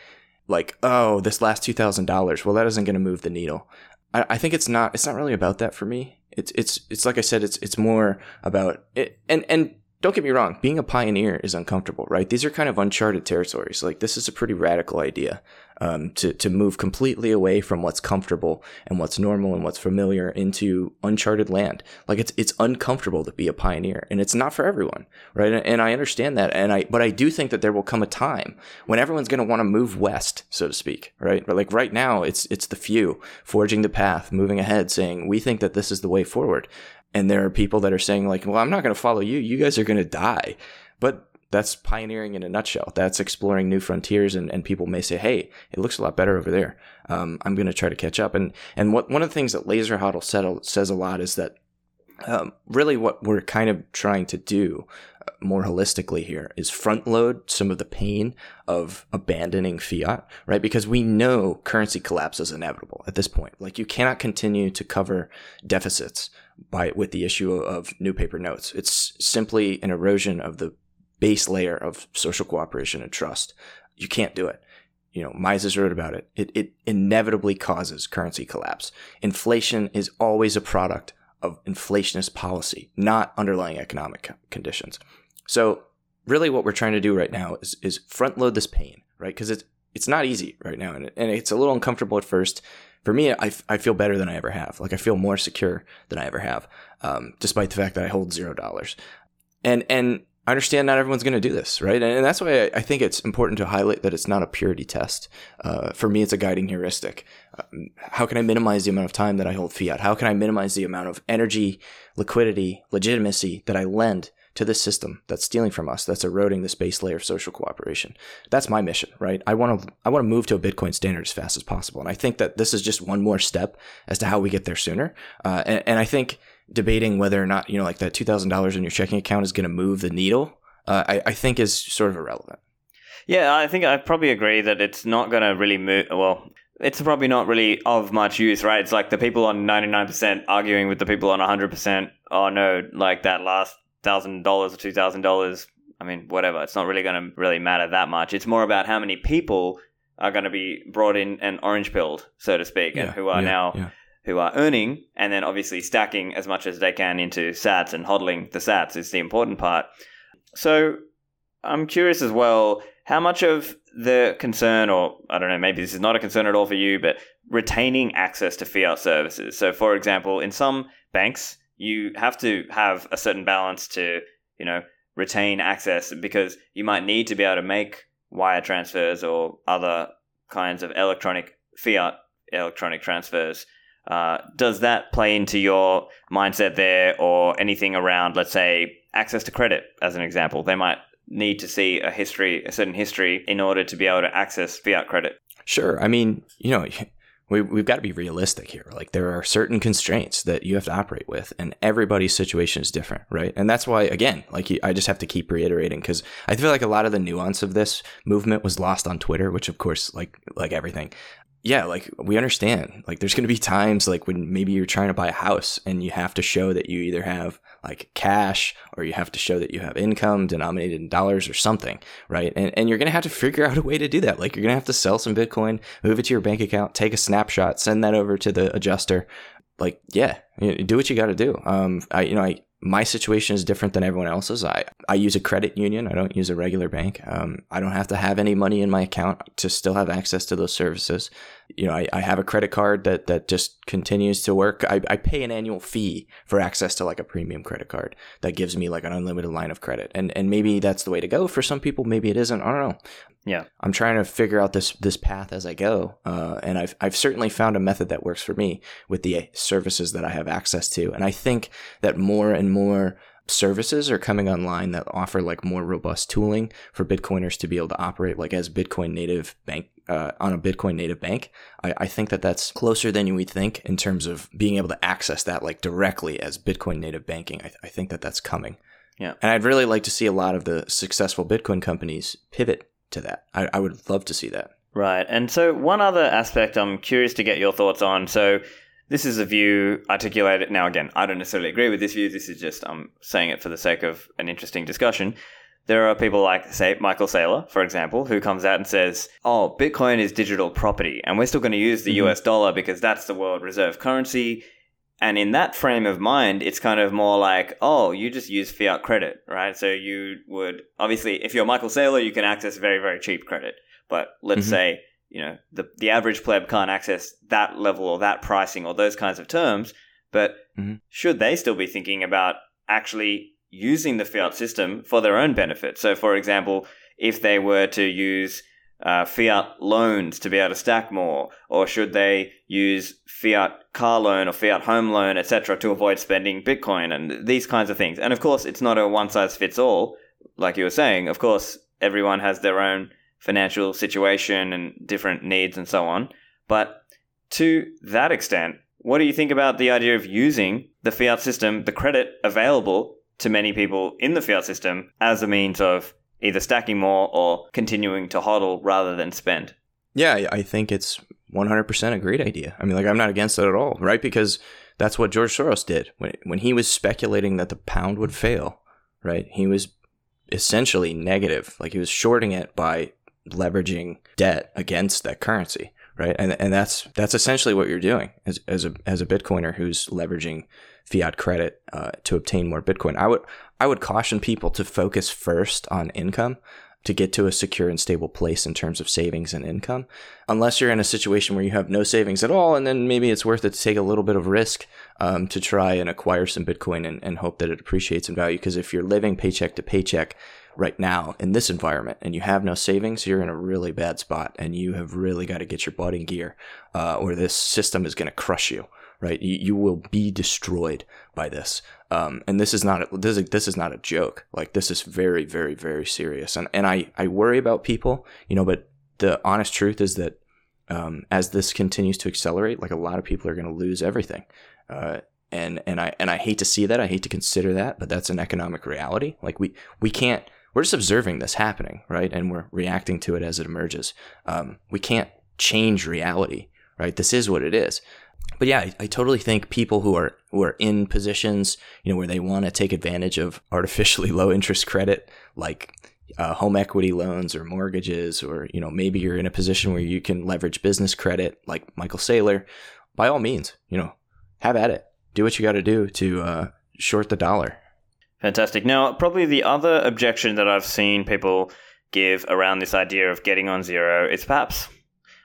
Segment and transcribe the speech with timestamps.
[0.48, 2.44] like, oh, this last two thousand dollars.
[2.44, 3.68] Well, that isn't going to move the needle.
[4.16, 6.20] I, I think it's not it's not really about that for me.
[6.32, 10.24] It's it's it's like I said, it's it's more about it and and don't get
[10.24, 12.28] me wrong, being a pioneer is uncomfortable, right?
[12.28, 13.82] These are kind of uncharted territories.
[13.82, 15.42] Like this is a pretty radical idea
[15.80, 20.30] um, to to move completely away from what's comfortable and what's normal and what's familiar
[20.30, 21.82] into uncharted land.
[22.08, 25.52] Like it's it's uncomfortable to be a pioneer, and it's not for everyone, right?
[25.52, 28.02] And, and I understand that, and I but I do think that there will come
[28.02, 28.56] a time
[28.86, 31.44] when everyone's going to want to move west, so to speak, right?
[31.46, 35.40] But like right now, it's it's the few forging the path, moving ahead, saying we
[35.40, 36.68] think that this is the way forward
[37.14, 39.38] and there are people that are saying like well i'm not going to follow you
[39.38, 40.56] you guys are going to die
[41.00, 45.16] but that's pioneering in a nutshell that's exploring new frontiers and, and people may say
[45.16, 46.76] hey it looks a lot better over there
[47.08, 49.52] um, i'm going to try to catch up and and what one of the things
[49.52, 51.56] that laser hodl said, says a lot is that
[52.24, 54.86] um, really what we're kind of trying to do
[55.26, 58.34] uh, more holistically here is front load some of the pain
[58.66, 60.62] of abandoning fiat, right?
[60.62, 63.54] Because we know currency collapse is inevitable at this point.
[63.58, 65.30] Like you cannot continue to cover
[65.66, 66.30] deficits
[66.70, 68.72] by with the issue of new paper notes.
[68.72, 70.74] It's simply an erosion of the
[71.18, 73.54] base layer of social cooperation and trust.
[73.96, 74.62] You can't do it.
[75.12, 76.28] You know, Mises wrote about it.
[76.36, 78.92] It, it inevitably causes currency collapse.
[79.22, 84.98] Inflation is always a product of inflationist policy, not underlying economic conditions.
[85.46, 85.84] So
[86.26, 89.34] really what we're trying to do right now is, is front load this pain, right?
[89.34, 89.64] Because it's,
[89.94, 90.92] it's not easy right now.
[90.92, 92.60] And, and it's a little uncomfortable at first
[93.06, 94.80] for me, I, I feel better than I ever have.
[94.80, 96.66] Like I feel more secure than I ever have,
[97.02, 98.96] um, despite the fact that I hold zero dollars.
[99.62, 102.00] And and I understand not everyone's going to do this, right?
[102.00, 104.84] And, that's why I, I, think it's important to highlight that it's not a purity
[104.84, 105.28] test.
[105.64, 107.24] Uh, for me, it's a guiding heuristic.
[107.58, 110.00] Um, how can I minimize the amount of time that I hold fiat?
[110.00, 111.80] How can I minimize the amount of energy,
[112.16, 116.74] liquidity, legitimacy that I lend to this system that's stealing from us, that's eroding this
[116.74, 118.16] base layer of social cooperation.
[118.50, 119.42] That's my mission, right?
[119.46, 122.00] I want to I want to move to a Bitcoin standard as fast as possible,
[122.00, 123.76] and I think that this is just one more step
[124.08, 125.14] as to how we get there sooner.
[125.44, 126.38] Uh, and, and I think
[126.72, 129.44] debating whether or not you know like that two thousand dollars in your checking account
[129.44, 132.58] is going to move the needle, uh, I, I think is sort of irrelevant.
[133.26, 136.06] Yeah, I think I probably agree that it's not going to really move.
[136.10, 136.50] Well,
[136.80, 138.80] it's probably not really of much use, right?
[138.80, 142.10] It's like the people on 99% arguing with the people on 100%.
[142.30, 145.66] Oh, no, like that last $1,000 or $2,000.
[146.00, 146.62] I mean, whatever.
[146.62, 148.34] It's not really going to really matter that much.
[148.34, 149.80] It's more about how many people
[150.18, 153.28] are going to be brought in and orange pilled, so to speak, yeah, and who
[153.28, 153.72] are yeah, now.
[153.74, 153.90] Yeah.
[154.26, 158.04] Who are earning and then obviously stacking as much as they can into sats and
[158.04, 159.86] hodling the sats is the important part.
[160.54, 160.96] So
[161.64, 165.94] I'm curious as well how much of the concern, or I don't know, maybe this
[165.94, 167.16] is not a concern at all for you, but
[167.48, 169.56] retaining access to fiat services.
[169.56, 174.20] So, for example, in some banks, you have to have a certain balance to,
[174.58, 174.82] you know,
[175.14, 180.08] retain access because you might need to be able to make wire transfers or other
[180.50, 182.14] kinds of electronic fiat
[182.52, 183.66] electronic transfers.
[184.06, 189.50] Uh, does that play into your mindset there or anything around, let's say, access to
[189.50, 190.62] credit, as an example?
[190.62, 190.98] They might
[191.28, 194.78] need to see a history, a certain history, in order to be able to access
[194.78, 195.38] fiat credit?
[195.64, 196.00] Sure.
[196.02, 196.86] I mean, you know,
[197.48, 198.86] we, we've got to be realistic here.
[198.92, 202.90] Like, there are certain constraints that you have to operate with, and everybody's situation is
[202.90, 203.52] different, right?
[203.56, 206.82] And that's why, again, like, I just have to keep reiterating because I feel like
[206.82, 210.12] a lot of the nuance of this movement was lost on Twitter, which, of course,
[210.14, 211.12] like, like everything,
[211.66, 213.02] yeah, like we understand.
[213.08, 215.80] Like there's going to be times like when maybe you're trying to buy a house
[215.84, 219.40] and you have to show that you either have like cash or you have to
[219.40, 221.98] show that you have income denominated in dollars or something,
[222.28, 222.52] right?
[222.54, 224.38] And and you're going to have to figure out a way to do that.
[224.38, 226.94] Like you're going to have to sell some Bitcoin, move it to your bank account,
[226.94, 229.26] take a snapshot, send that over to the adjuster.
[229.80, 231.60] Like, yeah, do what you got to do.
[231.64, 234.64] Um, I, you know, I, my situation is different than everyone else's.
[234.64, 236.06] I, I use a credit union.
[236.06, 237.20] I don't use a regular bank.
[237.26, 240.44] Um, I don't have to have any money in my account to still have access
[240.46, 241.30] to those services.
[241.68, 244.84] You know, I, I have a credit card that, that just continues to work.
[244.88, 248.56] I, I pay an annual fee for access to like a premium credit card that
[248.56, 250.10] gives me like an unlimited line of credit.
[250.14, 252.04] And, and maybe that's the way to go for some people.
[252.04, 252.62] Maybe it isn't.
[252.62, 252.98] I don't know.
[253.44, 253.64] Yeah.
[253.80, 256.18] I'm trying to figure out this, this path as I go.
[256.24, 260.12] Uh, and I've, I've certainly found a method that works for me with the services
[260.12, 261.12] that I have access to.
[261.12, 263.16] And I think that more and more
[263.48, 267.88] services are coming online that offer like more robust tooling for Bitcoiners to be able
[267.88, 271.50] to operate like as Bitcoin native bank uh, on a Bitcoin native bank.
[271.82, 274.88] I, I think that that's closer than you would think in terms of being able
[274.88, 277.60] to access that like directly as Bitcoin native banking.
[277.60, 278.76] I, th- I think that that's coming.
[279.18, 279.34] Yeah.
[279.42, 283.20] And I'd really like to see a lot of the successful Bitcoin companies pivot to
[283.22, 283.44] that.
[283.54, 284.72] I, I would love to see that.
[284.94, 285.26] Right.
[285.28, 288.26] And so, one other aspect I'm curious to get your thoughts on.
[288.26, 288.60] So,
[289.08, 290.70] this is a view articulated.
[290.70, 292.28] Now, again, I don't necessarily agree with this view.
[292.28, 295.34] This is just I'm saying it for the sake of an interesting discussion.
[295.86, 299.76] There are people like, say, Michael Saylor, for example, who comes out and says, "Oh,
[299.78, 302.28] Bitcoin is digital property, and we're still going to use the mm-hmm.
[302.28, 304.64] US dollar because that's the world reserve currency."
[305.18, 308.70] And in that frame of mind, it's kind of more like, oh, you just use
[308.70, 309.74] fiat credit, right?
[309.74, 313.76] So you would obviously, if you're Michael Saylor, you can access very, very cheap credit.
[314.10, 314.70] But let's mm-hmm.
[314.70, 318.94] say you know the the average pleb can't access that level or that pricing or
[318.94, 319.92] those kinds of terms
[320.32, 320.94] but mm-hmm.
[321.08, 322.56] should they still be thinking about
[322.88, 325.98] actually using the fiat system for their own benefit.
[325.98, 326.86] So for example
[327.18, 328.62] if they were to use
[329.02, 334.20] uh, fiat loans to be able to stack more or should they use fiat car
[334.20, 338.18] loan or fiat home loan etc to avoid spending bitcoin and these kinds of things.
[338.18, 340.16] And of course it's not a one size fits all
[340.56, 341.28] like you were saying.
[341.28, 346.28] Of course everyone has their own financial situation and different needs and so on.
[346.68, 347.02] But
[347.50, 351.84] to that extent, what do you think about the idea of using the fiat system,
[351.84, 356.60] the credit available to many people in the fiat system, as a means of either
[356.60, 359.74] stacking more or continuing to hodl rather than spend?
[360.14, 361.20] Yeah, I think it's
[361.54, 362.74] 100% a great idea.
[362.78, 364.20] I mean, like, I'm not against it at all, right?
[364.20, 364.58] Because
[364.98, 368.80] that's what George Soros did when, when he was speculating that the pound would fail,
[369.22, 369.46] right?
[369.50, 369.88] He was
[370.50, 371.76] essentially negative.
[371.78, 373.12] Like, he was shorting it by
[373.50, 376.36] leveraging debt against that currency, right?
[376.38, 380.06] And and that's that's essentially what you're doing as as a as a Bitcoiner who's
[380.06, 380.64] leveraging
[381.06, 383.16] fiat credit uh, to obtain more Bitcoin.
[383.16, 383.42] I would
[383.80, 386.56] I would caution people to focus first on income
[387.04, 390.06] to get to a secure and stable place in terms of savings and income.
[390.48, 393.30] Unless you're in a situation where you have no savings at all, and then maybe
[393.30, 394.86] it's worth it to take a little bit of risk
[395.20, 398.58] um, to try and acquire some Bitcoin and, and hope that it appreciates in value.
[398.58, 400.34] Because if you're living paycheck to paycheck,
[400.76, 404.18] right now in this environment and you have no savings, you're in a really bad
[404.18, 406.56] spot and you have really got to get your butt in gear
[406.94, 408.86] uh, or this system is going to crush you.
[409.20, 409.40] Right?
[409.40, 411.04] You, you will be destroyed
[411.34, 411.82] by this.
[412.10, 414.46] Um, and this is not this is this is not a joke.
[414.52, 416.56] Like this is very very very serious.
[416.56, 418.64] And and I I worry about people, you know.
[418.64, 418.88] But
[419.18, 420.38] the honest truth is that
[420.88, 424.02] um, as this continues to accelerate, like a lot of people are going to lose
[424.02, 424.44] everything.
[424.88, 425.18] Uh,
[425.52, 427.00] and and I and I hate to see that.
[427.00, 429.36] I hate to consider that, but that's an economic reality.
[429.42, 430.44] Like we we can't.
[430.74, 432.30] We're just observing this happening, right?
[432.30, 434.12] And we're reacting to it as it emerges.
[434.44, 437.16] Um, we can't change reality, right?
[437.16, 438.02] This is what it is.
[438.58, 442.16] But yeah, I, I totally think people who are who are in positions, you know,
[442.16, 445.94] where they want to take advantage of artificially low interest credit, like
[446.38, 450.02] uh, home equity loans or mortgages, or you know, maybe you're in a position where
[450.02, 452.64] you can leverage business credit, like Michael Saylor.
[453.14, 454.12] By all means, you know,
[454.58, 455.06] have at it.
[455.34, 456.68] Do what you got to do to uh,
[456.98, 457.78] short the dollar.
[458.40, 458.84] Fantastic.
[458.84, 461.70] Now, probably the other objection that I've seen people
[462.10, 464.88] give around this idea of getting on zero is perhaps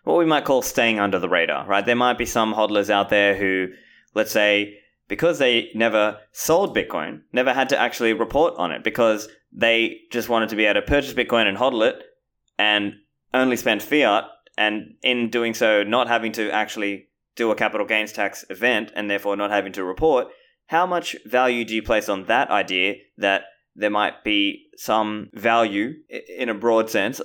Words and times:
what 0.03 0.17
we 0.17 0.25
might 0.25 0.45
call 0.45 0.61
staying 0.61 0.99
under 0.99 1.19
the 1.19 1.29
radar, 1.29 1.65
right? 1.67 1.85
There 1.85 1.95
might 1.95 2.17
be 2.17 2.25
some 2.25 2.53
hodlers 2.53 2.89
out 2.89 3.09
there 3.09 3.35
who, 3.35 3.67
let's 4.13 4.31
say, 4.31 4.77
because 5.07 5.39
they 5.39 5.69
never 5.75 6.19
sold 6.31 6.75
Bitcoin, 6.75 7.21
never 7.33 7.53
had 7.53 7.69
to 7.69 7.79
actually 7.79 8.13
report 8.13 8.53
on 8.57 8.71
it 8.71 8.83
because 8.83 9.27
they 9.51 9.99
just 10.11 10.29
wanted 10.29 10.49
to 10.49 10.55
be 10.55 10.65
able 10.65 10.79
to 10.81 10.87
purchase 10.87 11.13
Bitcoin 11.13 11.47
and 11.47 11.57
hodl 11.57 11.87
it 11.87 12.01
and 12.57 12.93
only 13.33 13.57
spend 13.57 13.81
fiat, 13.81 14.25
and 14.57 14.95
in 15.03 15.29
doing 15.29 15.53
so, 15.53 15.83
not 15.83 16.07
having 16.07 16.31
to 16.33 16.51
actually 16.51 17.07
do 17.35 17.49
a 17.51 17.55
capital 17.55 17.87
gains 17.87 18.11
tax 18.11 18.43
event 18.49 18.91
and 18.95 19.09
therefore 19.09 19.35
not 19.35 19.51
having 19.51 19.71
to 19.73 19.83
report. 19.83 20.27
How 20.67 20.85
much 20.85 21.15
value 21.25 21.65
do 21.65 21.73
you 21.75 21.81
place 21.81 22.09
on 22.09 22.25
that 22.25 22.49
idea 22.49 22.95
that 23.17 23.43
there 23.75 23.89
might 23.89 24.23
be 24.23 24.67
some 24.75 25.29
value 25.33 25.93
in 26.09 26.49
a 26.49 26.53
broad 26.53 26.89
sense 26.89 27.21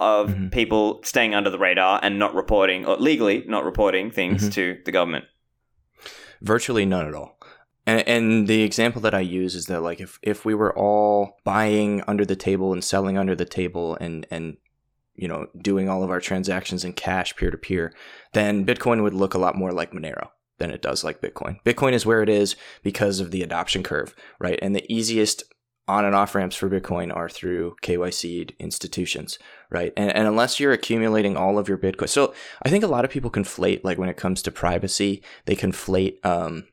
of 0.00 0.30
mm-hmm. 0.30 0.48
people 0.48 1.00
staying 1.04 1.34
under 1.34 1.50
the 1.50 1.58
radar 1.58 2.00
and 2.02 2.18
not 2.18 2.34
reporting, 2.34 2.86
or 2.86 2.96
legally 2.96 3.44
not 3.46 3.64
reporting 3.64 4.10
things 4.10 4.42
mm-hmm. 4.42 4.50
to 4.50 4.78
the 4.84 4.92
government? 4.92 5.26
Virtually 6.40 6.86
none 6.86 7.06
at 7.06 7.14
all. 7.14 7.38
And, 7.86 8.06
and 8.06 8.48
the 8.48 8.62
example 8.62 9.00
that 9.02 9.14
I 9.14 9.20
use 9.20 9.54
is 9.54 9.66
that 9.66 9.82
like 9.82 10.00
if, 10.00 10.18
if 10.22 10.44
we 10.44 10.54
were 10.54 10.76
all 10.76 11.38
buying 11.44 12.02
under 12.06 12.24
the 12.24 12.36
table 12.36 12.72
and 12.72 12.84
selling 12.84 13.18
under 13.18 13.34
the 13.34 13.44
table 13.44 13.96
and 14.00 14.26
and 14.30 14.56
you 15.14 15.28
know 15.28 15.46
doing 15.60 15.88
all 15.88 16.02
of 16.02 16.10
our 16.10 16.20
transactions 16.20 16.84
in 16.84 16.92
cash 16.92 17.34
peer 17.36 17.50
to 17.50 17.58
peer, 17.58 17.92
then 18.32 18.64
Bitcoin 18.64 19.02
would 19.02 19.14
look 19.14 19.34
a 19.34 19.38
lot 19.38 19.56
more 19.56 19.72
like 19.72 19.92
Monero 19.92 20.28
than 20.58 20.70
it 20.70 20.82
does 20.82 21.02
like 21.02 21.20
Bitcoin. 21.20 21.58
Bitcoin 21.64 21.92
is 21.92 22.06
where 22.06 22.22
it 22.22 22.28
is 22.28 22.54
because 22.82 23.18
of 23.18 23.30
the 23.30 23.42
adoption 23.42 23.82
curve, 23.82 24.14
right? 24.38 24.58
And 24.62 24.76
the 24.76 24.92
easiest 24.92 25.42
on 25.90 26.04
and 26.04 26.14
off 26.14 26.34
ramps 26.34 26.56
for 26.56 26.70
Bitcoin 26.70 27.14
are 27.14 27.28
through 27.28 27.76
KYC 27.82 28.58
institutions, 28.58 29.38
right? 29.70 29.92
And, 29.96 30.14
and 30.14 30.28
unless 30.28 30.60
you're 30.60 30.72
accumulating 30.72 31.36
all 31.36 31.58
of 31.58 31.68
your 31.68 31.78
Bitcoin, 31.78 32.08
so 32.08 32.32
I 32.62 32.70
think 32.70 32.84
a 32.84 32.88
lot 32.88 33.04
of 33.04 33.10
people 33.10 33.30
conflate, 33.30 33.82
like 33.82 33.98
when 33.98 34.08
it 34.08 34.16
comes 34.16 34.40
to 34.42 34.50
privacy, 34.50 35.22
they 35.46 35.56
conflate 35.56 36.24
um, 36.24 36.68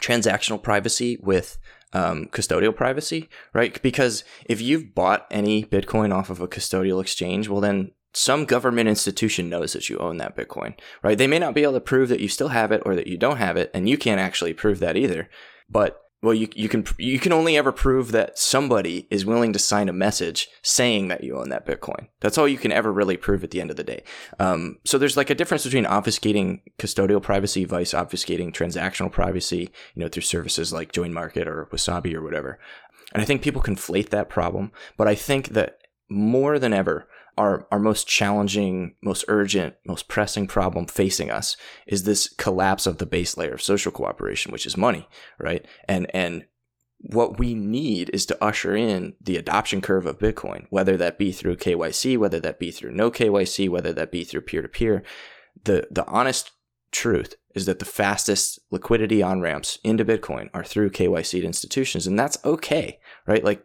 transactional 0.00 0.62
privacy 0.62 1.18
with 1.20 1.58
um, 1.92 2.26
custodial 2.26 2.74
privacy, 2.74 3.28
right? 3.52 3.80
Because 3.82 4.24
if 4.46 4.60
you've 4.60 4.94
bought 4.94 5.26
any 5.30 5.64
Bitcoin 5.64 6.12
off 6.12 6.30
of 6.30 6.40
a 6.40 6.48
custodial 6.48 7.00
exchange, 7.00 7.48
well, 7.48 7.60
then 7.60 7.92
some 8.14 8.46
government 8.46 8.88
institution 8.88 9.48
knows 9.48 9.74
that 9.74 9.88
you 9.88 9.98
own 9.98 10.16
that 10.16 10.36
Bitcoin, 10.36 10.74
right? 11.02 11.18
They 11.18 11.26
may 11.26 11.38
not 11.38 11.54
be 11.54 11.62
able 11.62 11.74
to 11.74 11.80
prove 11.80 12.08
that 12.08 12.20
you 12.20 12.28
still 12.28 12.48
have 12.48 12.72
it 12.72 12.82
or 12.84 12.94
that 12.94 13.06
you 13.06 13.16
don't 13.16 13.36
have 13.36 13.56
it, 13.56 13.70
and 13.74 13.88
you 13.88 13.98
can't 13.98 14.20
actually 14.20 14.54
prove 14.54 14.80
that 14.80 14.96
either. 14.96 15.28
But 15.68 16.00
well, 16.20 16.34
you 16.34 16.48
you 16.56 16.68
can 16.68 16.84
you 16.98 17.20
can 17.20 17.32
only 17.32 17.56
ever 17.56 17.70
prove 17.70 18.10
that 18.10 18.38
somebody 18.38 19.06
is 19.08 19.24
willing 19.24 19.52
to 19.52 19.58
sign 19.58 19.88
a 19.88 19.92
message 19.92 20.48
saying 20.62 21.08
that 21.08 21.22
you 21.22 21.38
own 21.38 21.48
that 21.50 21.64
Bitcoin. 21.64 22.08
That's 22.20 22.36
all 22.36 22.48
you 22.48 22.58
can 22.58 22.72
ever 22.72 22.92
really 22.92 23.16
prove 23.16 23.44
at 23.44 23.52
the 23.52 23.60
end 23.60 23.70
of 23.70 23.76
the 23.76 23.84
day. 23.84 24.02
Um, 24.40 24.78
so 24.84 24.98
there's 24.98 25.16
like 25.16 25.30
a 25.30 25.34
difference 25.34 25.62
between 25.62 25.84
obfuscating 25.84 26.60
custodial 26.78 27.22
privacy 27.22 27.64
vice 27.64 27.92
obfuscating 27.92 28.52
transactional 28.52 29.12
privacy, 29.12 29.70
you 29.94 30.02
know, 30.02 30.08
through 30.08 30.22
services 30.22 30.72
like 30.72 30.90
Join 30.90 31.12
Market 31.12 31.46
or 31.46 31.68
Wasabi 31.72 32.14
or 32.14 32.22
whatever. 32.22 32.58
And 33.12 33.22
I 33.22 33.24
think 33.24 33.40
people 33.40 33.62
conflate 33.62 34.08
that 34.08 34.28
problem, 34.28 34.72
but 34.96 35.06
I 35.06 35.14
think 35.14 35.50
that 35.50 35.78
more 36.10 36.58
than 36.58 36.72
ever, 36.72 37.06
our, 37.38 37.66
our 37.70 37.78
most 37.78 38.08
challenging, 38.08 38.96
most 39.02 39.24
urgent, 39.28 39.74
most 39.86 40.08
pressing 40.08 40.46
problem 40.46 40.86
facing 40.86 41.30
us 41.30 41.56
is 41.86 42.02
this 42.02 42.28
collapse 42.28 42.86
of 42.86 42.98
the 42.98 43.06
base 43.06 43.36
layer 43.36 43.54
of 43.54 43.62
social 43.62 43.92
cooperation, 43.92 44.52
which 44.52 44.66
is 44.66 44.76
money, 44.76 45.08
right? 45.38 45.64
And 45.86 46.10
and 46.12 46.44
what 47.00 47.38
we 47.38 47.54
need 47.54 48.10
is 48.12 48.26
to 48.26 48.44
usher 48.44 48.74
in 48.74 49.14
the 49.20 49.36
adoption 49.36 49.80
curve 49.80 50.04
of 50.04 50.18
Bitcoin, 50.18 50.66
whether 50.70 50.96
that 50.96 51.16
be 51.16 51.30
through 51.30 51.56
KYC, 51.56 52.18
whether 52.18 52.40
that 52.40 52.58
be 52.58 52.72
through 52.72 52.90
no 52.90 53.08
KYC, 53.08 53.68
whether 53.68 53.92
that 53.92 54.10
be 54.10 54.24
through 54.24 54.40
peer 54.40 54.62
to 54.62 54.68
peer. 54.68 55.04
The 55.64 55.86
the 55.90 56.06
honest 56.06 56.50
truth 56.90 57.36
is 57.54 57.66
that 57.66 57.78
the 57.78 57.84
fastest 57.84 58.58
liquidity 58.72 59.22
on 59.22 59.40
ramps 59.40 59.78
into 59.84 60.04
Bitcoin 60.04 60.48
are 60.52 60.64
through 60.64 60.90
KYC 60.90 61.44
institutions, 61.44 62.06
and 62.06 62.18
that's 62.18 62.38
okay, 62.44 62.98
right? 63.26 63.44
Like 63.44 63.64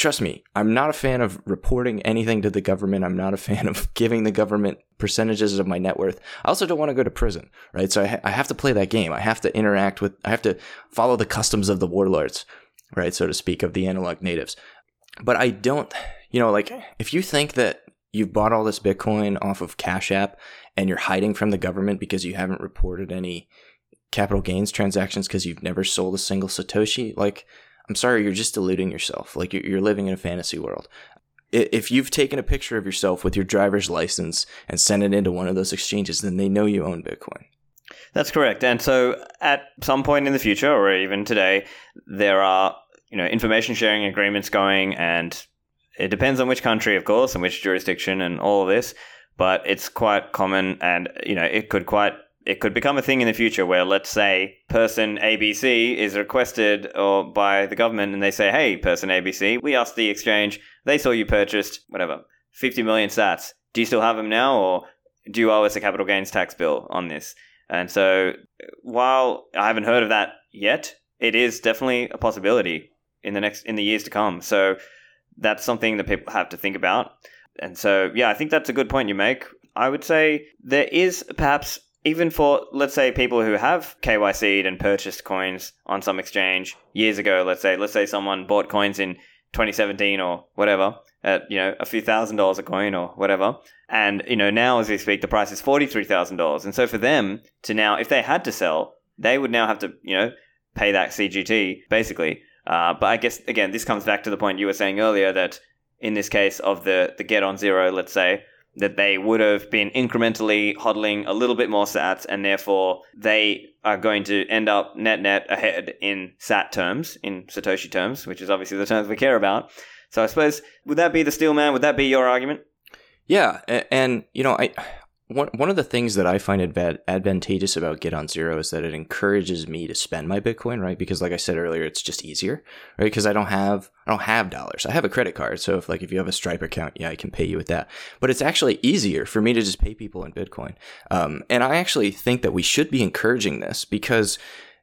trust 0.00 0.22
me, 0.22 0.42
I'm 0.56 0.72
not 0.72 0.88
a 0.88 0.94
fan 0.94 1.20
of 1.20 1.42
reporting 1.44 2.00
anything 2.02 2.40
to 2.40 2.50
the 2.50 2.62
government. 2.62 3.04
I'm 3.04 3.18
not 3.18 3.34
a 3.34 3.36
fan 3.48 3.68
of 3.68 3.92
giving 3.94 4.24
the 4.24 4.30
government 4.32 4.78
percentages 4.98 5.58
of 5.58 5.66
my 5.66 5.78
net 5.78 5.98
worth. 5.98 6.18
I 6.42 6.48
also 6.48 6.66
don't 6.66 6.78
want 6.78 6.88
to 6.88 6.94
go 6.94 7.04
to 7.04 7.10
prison, 7.10 7.50
right? 7.74 7.92
So 7.92 8.02
I, 8.02 8.06
ha- 8.06 8.20
I 8.24 8.30
have 8.30 8.48
to 8.48 8.54
play 8.54 8.72
that 8.72 8.90
game. 8.90 9.12
I 9.12 9.20
have 9.20 9.42
to 9.42 9.54
interact 9.54 10.00
with, 10.00 10.14
I 10.24 10.30
have 10.30 10.42
to 10.42 10.56
follow 10.90 11.16
the 11.16 11.26
customs 11.26 11.68
of 11.68 11.80
the 11.80 11.86
warlords, 11.86 12.46
right? 12.96 13.14
So 13.14 13.26
to 13.26 13.34
speak, 13.34 13.62
of 13.62 13.74
the 13.74 13.86
analog 13.86 14.22
natives. 14.22 14.56
But 15.22 15.36
I 15.36 15.50
don't, 15.50 15.92
you 16.30 16.40
know, 16.40 16.50
like 16.50 16.72
if 16.98 17.12
you 17.12 17.20
think 17.20 17.52
that 17.52 17.82
you've 18.10 18.32
bought 18.32 18.54
all 18.54 18.64
this 18.64 18.80
Bitcoin 18.80 19.36
off 19.42 19.60
of 19.60 19.76
Cash 19.76 20.10
App 20.10 20.38
and 20.78 20.88
you're 20.88 20.98
hiding 20.98 21.34
from 21.34 21.50
the 21.50 21.58
government 21.58 22.00
because 22.00 22.24
you 22.24 22.34
haven't 22.34 22.62
reported 22.62 23.12
any 23.12 23.48
capital 24.12 24.40
gains 24.40 24.72
transactions 24.72 25.28
because 25.28 25.44
you've 25.44 25.62
never 25.62 25.84
sold 25.84 26.14
a 26.14 26.18
single 26.18 26.48
Satoshi, 26.48 27.14
like, 27.18 27.44
I'm 27.90 27.96
sorry, 27.96 28.22
you're 28.22 28.32
just 28.32 28.54
deluding 28.54 28.92
yourself. 28.92 29.34
Like 29.34 29.52
you're 29.52 29.80
living 29.80 30.06
in 30.06 30.14
a 30.14 30.16
fantasy 30.16 30.60
world. 30.60 30.86
If 31.50 31.90
you've 31.90 32.08
taken 32.08 32.38
a 32.38 32.44
picture 32.44 32.76
of 32.76 32.86
yourself 32.86 33.24
with 33.24 33.34
your 33.34 33.44
driver's 33.44 33.90
license 33.90 34.46
and 34.68 34.78
sent 34.78 35.02
it 35.02 35.12
into 35.12 35.32
one 35.32 35.48
of 35.48 35.56
those 35.56 35.72
exchanges, 35.72 36.20
then 36.20 36.36
they 36.36 36.48
know 36.48 36.66
you 36.66 36.84
own 36.84 37.02
Bitcoin. 37.02 37.46
That's 38.12 38.30
correct. 38.30 38.62
And 38.62 38.80
so 38.80 39.20
at 39.40 39.62
some 39.82 40.04
point 40.04 40.28
in 40.28 40.32
the 40.32 40.38
future, 40.38 40.72
or 40.72 40.94
even 40.94 41.24
today, 41.24 41.66
there 42.06 42.40
are 42.40 42.76
you 43.10 43.18
know 43.18 43.26
information 43.26 43.74
sharing 43.74 44.04
agreements 44.04 44.50
going, 44.50 44.94
and 44.94 45.44
it 45.98 46.12
depends 46.12 46.38
on 46.38 46.46
which 46.46 46.62
country, 46.62 46.94
of 46.94 47.04
course, 47.04 47.34
and 47.34 47.42
which 47.42 47.60
jurisdiction, 47.60 48.20
and 48.20 48.38
all 48.38 48.62
of 48.62 48.68
this. 48.68 48.94
But 49.36 49.62
it's 49.66 49.88
quite 49.88 50.30
common, 50.30 50.78
and 50.80 51.08
you 51.26 51.34
know 51.34 51.42
it 51.42 51.70
could 51.70 51.86
quite 51.86 52.12
it 52.46 52.60
could 52.60 52.72
become 52.72 52.96
a 52.96 53.02
thing 53.02 53.20
in 53.20 53.26
the 53.26 53.34
future 53.34 53.66
where 53.66 53.84
let's 53.84 54.08
say 54.08 54.56
person 54.68 55.18
ABC 55.18 55.96
is 55.96 56.16
requested 56.16 56.90
or 56.96 57.30
by 57.32 57.66
the 57.66 57.76
government 57.76 58.14
and 58.14 58.22
they 58.22 58.30
say, 58.30 58.50
"Hey, 58.50 58.76
person 58.76 59.10
ABC, 59.10 59.58
we 59.62 59.76
asked 59.76 59.96
the 59.96 60.08
exchange, 60.08 60.58
they 60.84 60.98
saw 60.98 61.10
you 61.10 61.26
purchased 61.26 61.80
whatever 61.88 62.22
50 62.52 62.82
million 62.82 63.10
sats. 63.10 63.52
Do 63.72 63.80
you 63.80 63.86
still 63.86 64.00
have 64.00 64.16
them 64.16 64.28
now 64.28 64.58
or 64.58 64.84
do 65.30 65.40
you 65.40 65.50
owe 65.50 65.64
us 65.64 65.76
a 65.76 65.80
capital 65.80 66.06
gains 66.06 66.30
tax 66.30 66.54
bill 66.54 66.86
on 66.90 67.08
this?" 67.08 67.34
And 67.68 67.90
so 67.90 68.32
while 68.82 69.46
I 69.54 69.66
haven't 69.66 69.84
heard 69.84 70.02
of 70.02 70.08
that 70.08 70.30
yet, 70.50 70.94
it 71.18 71.34
is 71.34 71.60
definitely 71.60 72.08
a 72.10 72.18
possibility 72.18 72.90
in 73.22 73.34
the 73.34 73.40
next 73.40 73.64
in 73.64 73.76
the 73.76 73.84
years 73.84 74.04
to 74.04 74.10
come. 74.10 74.40
So 74.40 74.76
that's 75.36 75.64
something 75.64 75.98
that 75.98 76.06
people 76.06 76.32
have 76.32 76.48
to 76.48 76.56
think 76.56 76.74
about. 76.74 77.12
And 77.58 77.76
so 77.76 78.10
yeah, 78.14 78.30
I 78.30 78.34
think 78.34 78.50
that's 78.50 78.70
a 78.70 78.74
good 78.74 78.88
point 78.88 79.10
you 79.10 79.14
make. 79.14 79.44
I 79.76 79.88
would 79.88 80.04
say 80.04 80.46
there 80.64 80.88
is 80.90 81.24
perhaps 81.36 81.78
even 82.04 82.30
for 82.30 82.66
let's 82.72 82.94
say 82.94 83.12
people 83.12 83.44
who 83.44 83.52
have 83.52 83.96
KYC'd 84.02 84.66
and 84.66 84.78
purchased 84.78 85.24
coins 85.24 85.72
on 85.86 86.02
some 86.02 86.18
exchange 86.18 86.76
years 86.92 87.18
ago, 87.18 87.44
let's 87.46 87.62
say 87.62 87.76
let's 87.76 87.92
say 87.92 88.06
someone 88.06 88.46
bought 88.46 88.68
coins 88.68 88.98
in 88.98 89.14
2017 89.52 90.20
or 90.20 90.46
whatever 90.54 90.96
at 91.22 91.42
you 91.50 91.58
know 91.58 91.74
a 91.78 91.86
few 91.86 92.00
thousand 92.00 92.36
dollars 92.36 92.58
a 92.58 92.62
coin 92.62 92.94
or 92.94 93.08
whatever, 93.08 93.56
and 93.88 94.22
you 94.26 94.36
know 94.36 94.50
now 94.50 94.78
as 94.78 94.88
we 94.88 94.98
speak 94.98 95.20
the 95.20 95.28
price 95.28 95.52
is 95.52 95.60
forty 95.60 95.86
three 95.86 96.04
thousand 96.04 96.36
dollars, 96.36 96.64
and 96.64 96.74
so 96.74 96.86
for 96.86 96.98
them 96.98 97.40
to 97.62 97.74
now 97.74 97.96
if 97.96 98.08
they 98.08 98.22
had 98.22 98.44
to 98.44 98.52
sell, 98.52 98.94
they 99.18 99.38
would 99.38 99.50
now 99.50 99.66
have 99.66 99.78
to 99.80 99.92
you 100.02 100.16
know 100.16 100.32
pay 100.74 100.92
that 100.92 101.10
CGT 101.10 101.82
basically. 101.88 102.42
Uh, 102.66 102.94
but 102.94 103.06
I 103.06 103.16
guess 103.16 103.40
again 103.46 103.72
this 103.72 103.84
comes 103.84 104.04
back 104.04 104.22
to 104.24 104.30
the 104.30 104.36
point 104.36 104.58
you 104.58 104.66
were 104.66 104.72
saying 104.72 105.00
earlier 105.00 105.32
that 105.32 105.60
in 105.98 106.14
this 106.14 106.28
case 106.28 106.60
of 106.60 106.84
the 106.84 107.14
the 107.18 107.24
get 107.24 107.42
on 107.42 107.58
zero, 107.58 107.90
let's 107.90 108.12
say 108.12 108.44
that 108.76 108.96
they 108.96 109.18
would 109.18 109.40
have 109.40 109.70
been 109.70 109.90
incrementally 109.90 110.76
hodling 110.76 111.26
a 111.26 111.32
little 111.32 111.56
bit 111.56 111.70
more 111.70 111.84
sats, 111.84 112.24
and 112.28 112.44
therefore 112.44 113.02
they 113.16 113.66
are 113.84 113.96
going 113.96 114.24
to 114.24 114.46
end 114.48 114.68
up 114.68 114.96
net 114.96 115.20
net 115.20 115.46
ahead 115.48 115.94
in 116.00 116.32
sat 116.38 116.72
terms, 116.72 117.18
in 117.22 117.44
Satoshi 117.44 117.90
terms, 117.90 118.26
which 118.26 118.40
is 118.40 118.50
obviously 118.50 118.78
the 118.78 118.86
terms 118.86 119.08
we 119.08 119.16
care 119.16 119.36
about. 119.36 119.70
So 120.10 120.22
I 120.22 120.26
suppose 120.26 120.62
would 120.86 120.98
that 120.98 121.12
be 121.12 121.22
the 121.22 121.32
steel 121.32 121.54
man? 121.54 121.72
Would 121.72 121.82
that 121.82 121.96
be 121.96 122.06
your 122.06 122.28
argument? 122.28 122.60
Yeah, 123.26 123.60
and, 123.92 124.24
you 124.32 124.42
know, 124.42 124.56
I 124.58 124.72
one 125.30 125.48
one 125.54 125.70
of 125.70 125.76
the 125.76 125.84
things 125.84 126.16
that 126.16 126.26
I 126.26 126.38
find 126.38 126.60
adva- 126.60 126.98
advantageous 127.06 127.76
about 127.76 128.00
Get 128.00 128.12
on 128.12 128.28
Zero 128.28 128.58
is 128.58 128.70
that 128.70 128.84
it 128.84 128.94
encourages 128.94 129.68
me 129.68 129.86
to 129.86 129.94
spend 129.94 130.28
my 130.28 130.40
Bitcoin, 130.40 130.82
right? 130.82 130.98
Because 130.98 131.22
like 131.22 131.32
I 131.32 131.36
said 131.36 131.56
earlier, 131.56 131.84
it's 131.84 132.02
just 132.02 132.24
easier, 132.24 132.64
right? 132.98 133.04
Because 133.04 133.26
I 133.26 133.32
don't 133.32 133.46
have 133.46 133.90
I 134.06 134.10
don't 134.10 134.22
have 134.22 134.50
dollars. 134.50 134.86
I 134.86 134.92
have 134.92 135.04
a 135.04 135.08
credit 135.08 135.34
card, 135.34 135.60
so 135.60 135.78
if 135.78 135.88
like 135.88 136.02
if 136.02 136.10
you 136.10 136.18
have 136.18 136.28
a 136.28 136.32
Stripe 136.32 136.62
account, 136.62 136.96
yeah, 136.98 137.08
I 137.08 137.16
can 137.16 137.30
pay 137.30 137.44
you 137.44 137.56
with 137.56 137.68
that. 137.68 137.88
But 138.18 138.30
it's 138.30 138.42
actually 138.42 138.80
easier 138.82 139.24
for 139.24 139.40
me 139.40 139.52
to 139.52 139.60
just 139.60 139.80
pay 139.80 139.94
people 139.94 140.24
in 140.24 140.32
Bitcoin. 140.32 140.74
Um, 141.10 141.44
and 141.48 141.62
I 141.62 141.76
actually 141.76 142.10
think 142.10 142.42
that 142.42 142.52
we 142.52 142.62
should 142.62 142.90
be 142.90 143.02
encouraging 143.02 143.60
this 143.60 143.84
because 143.84 144.38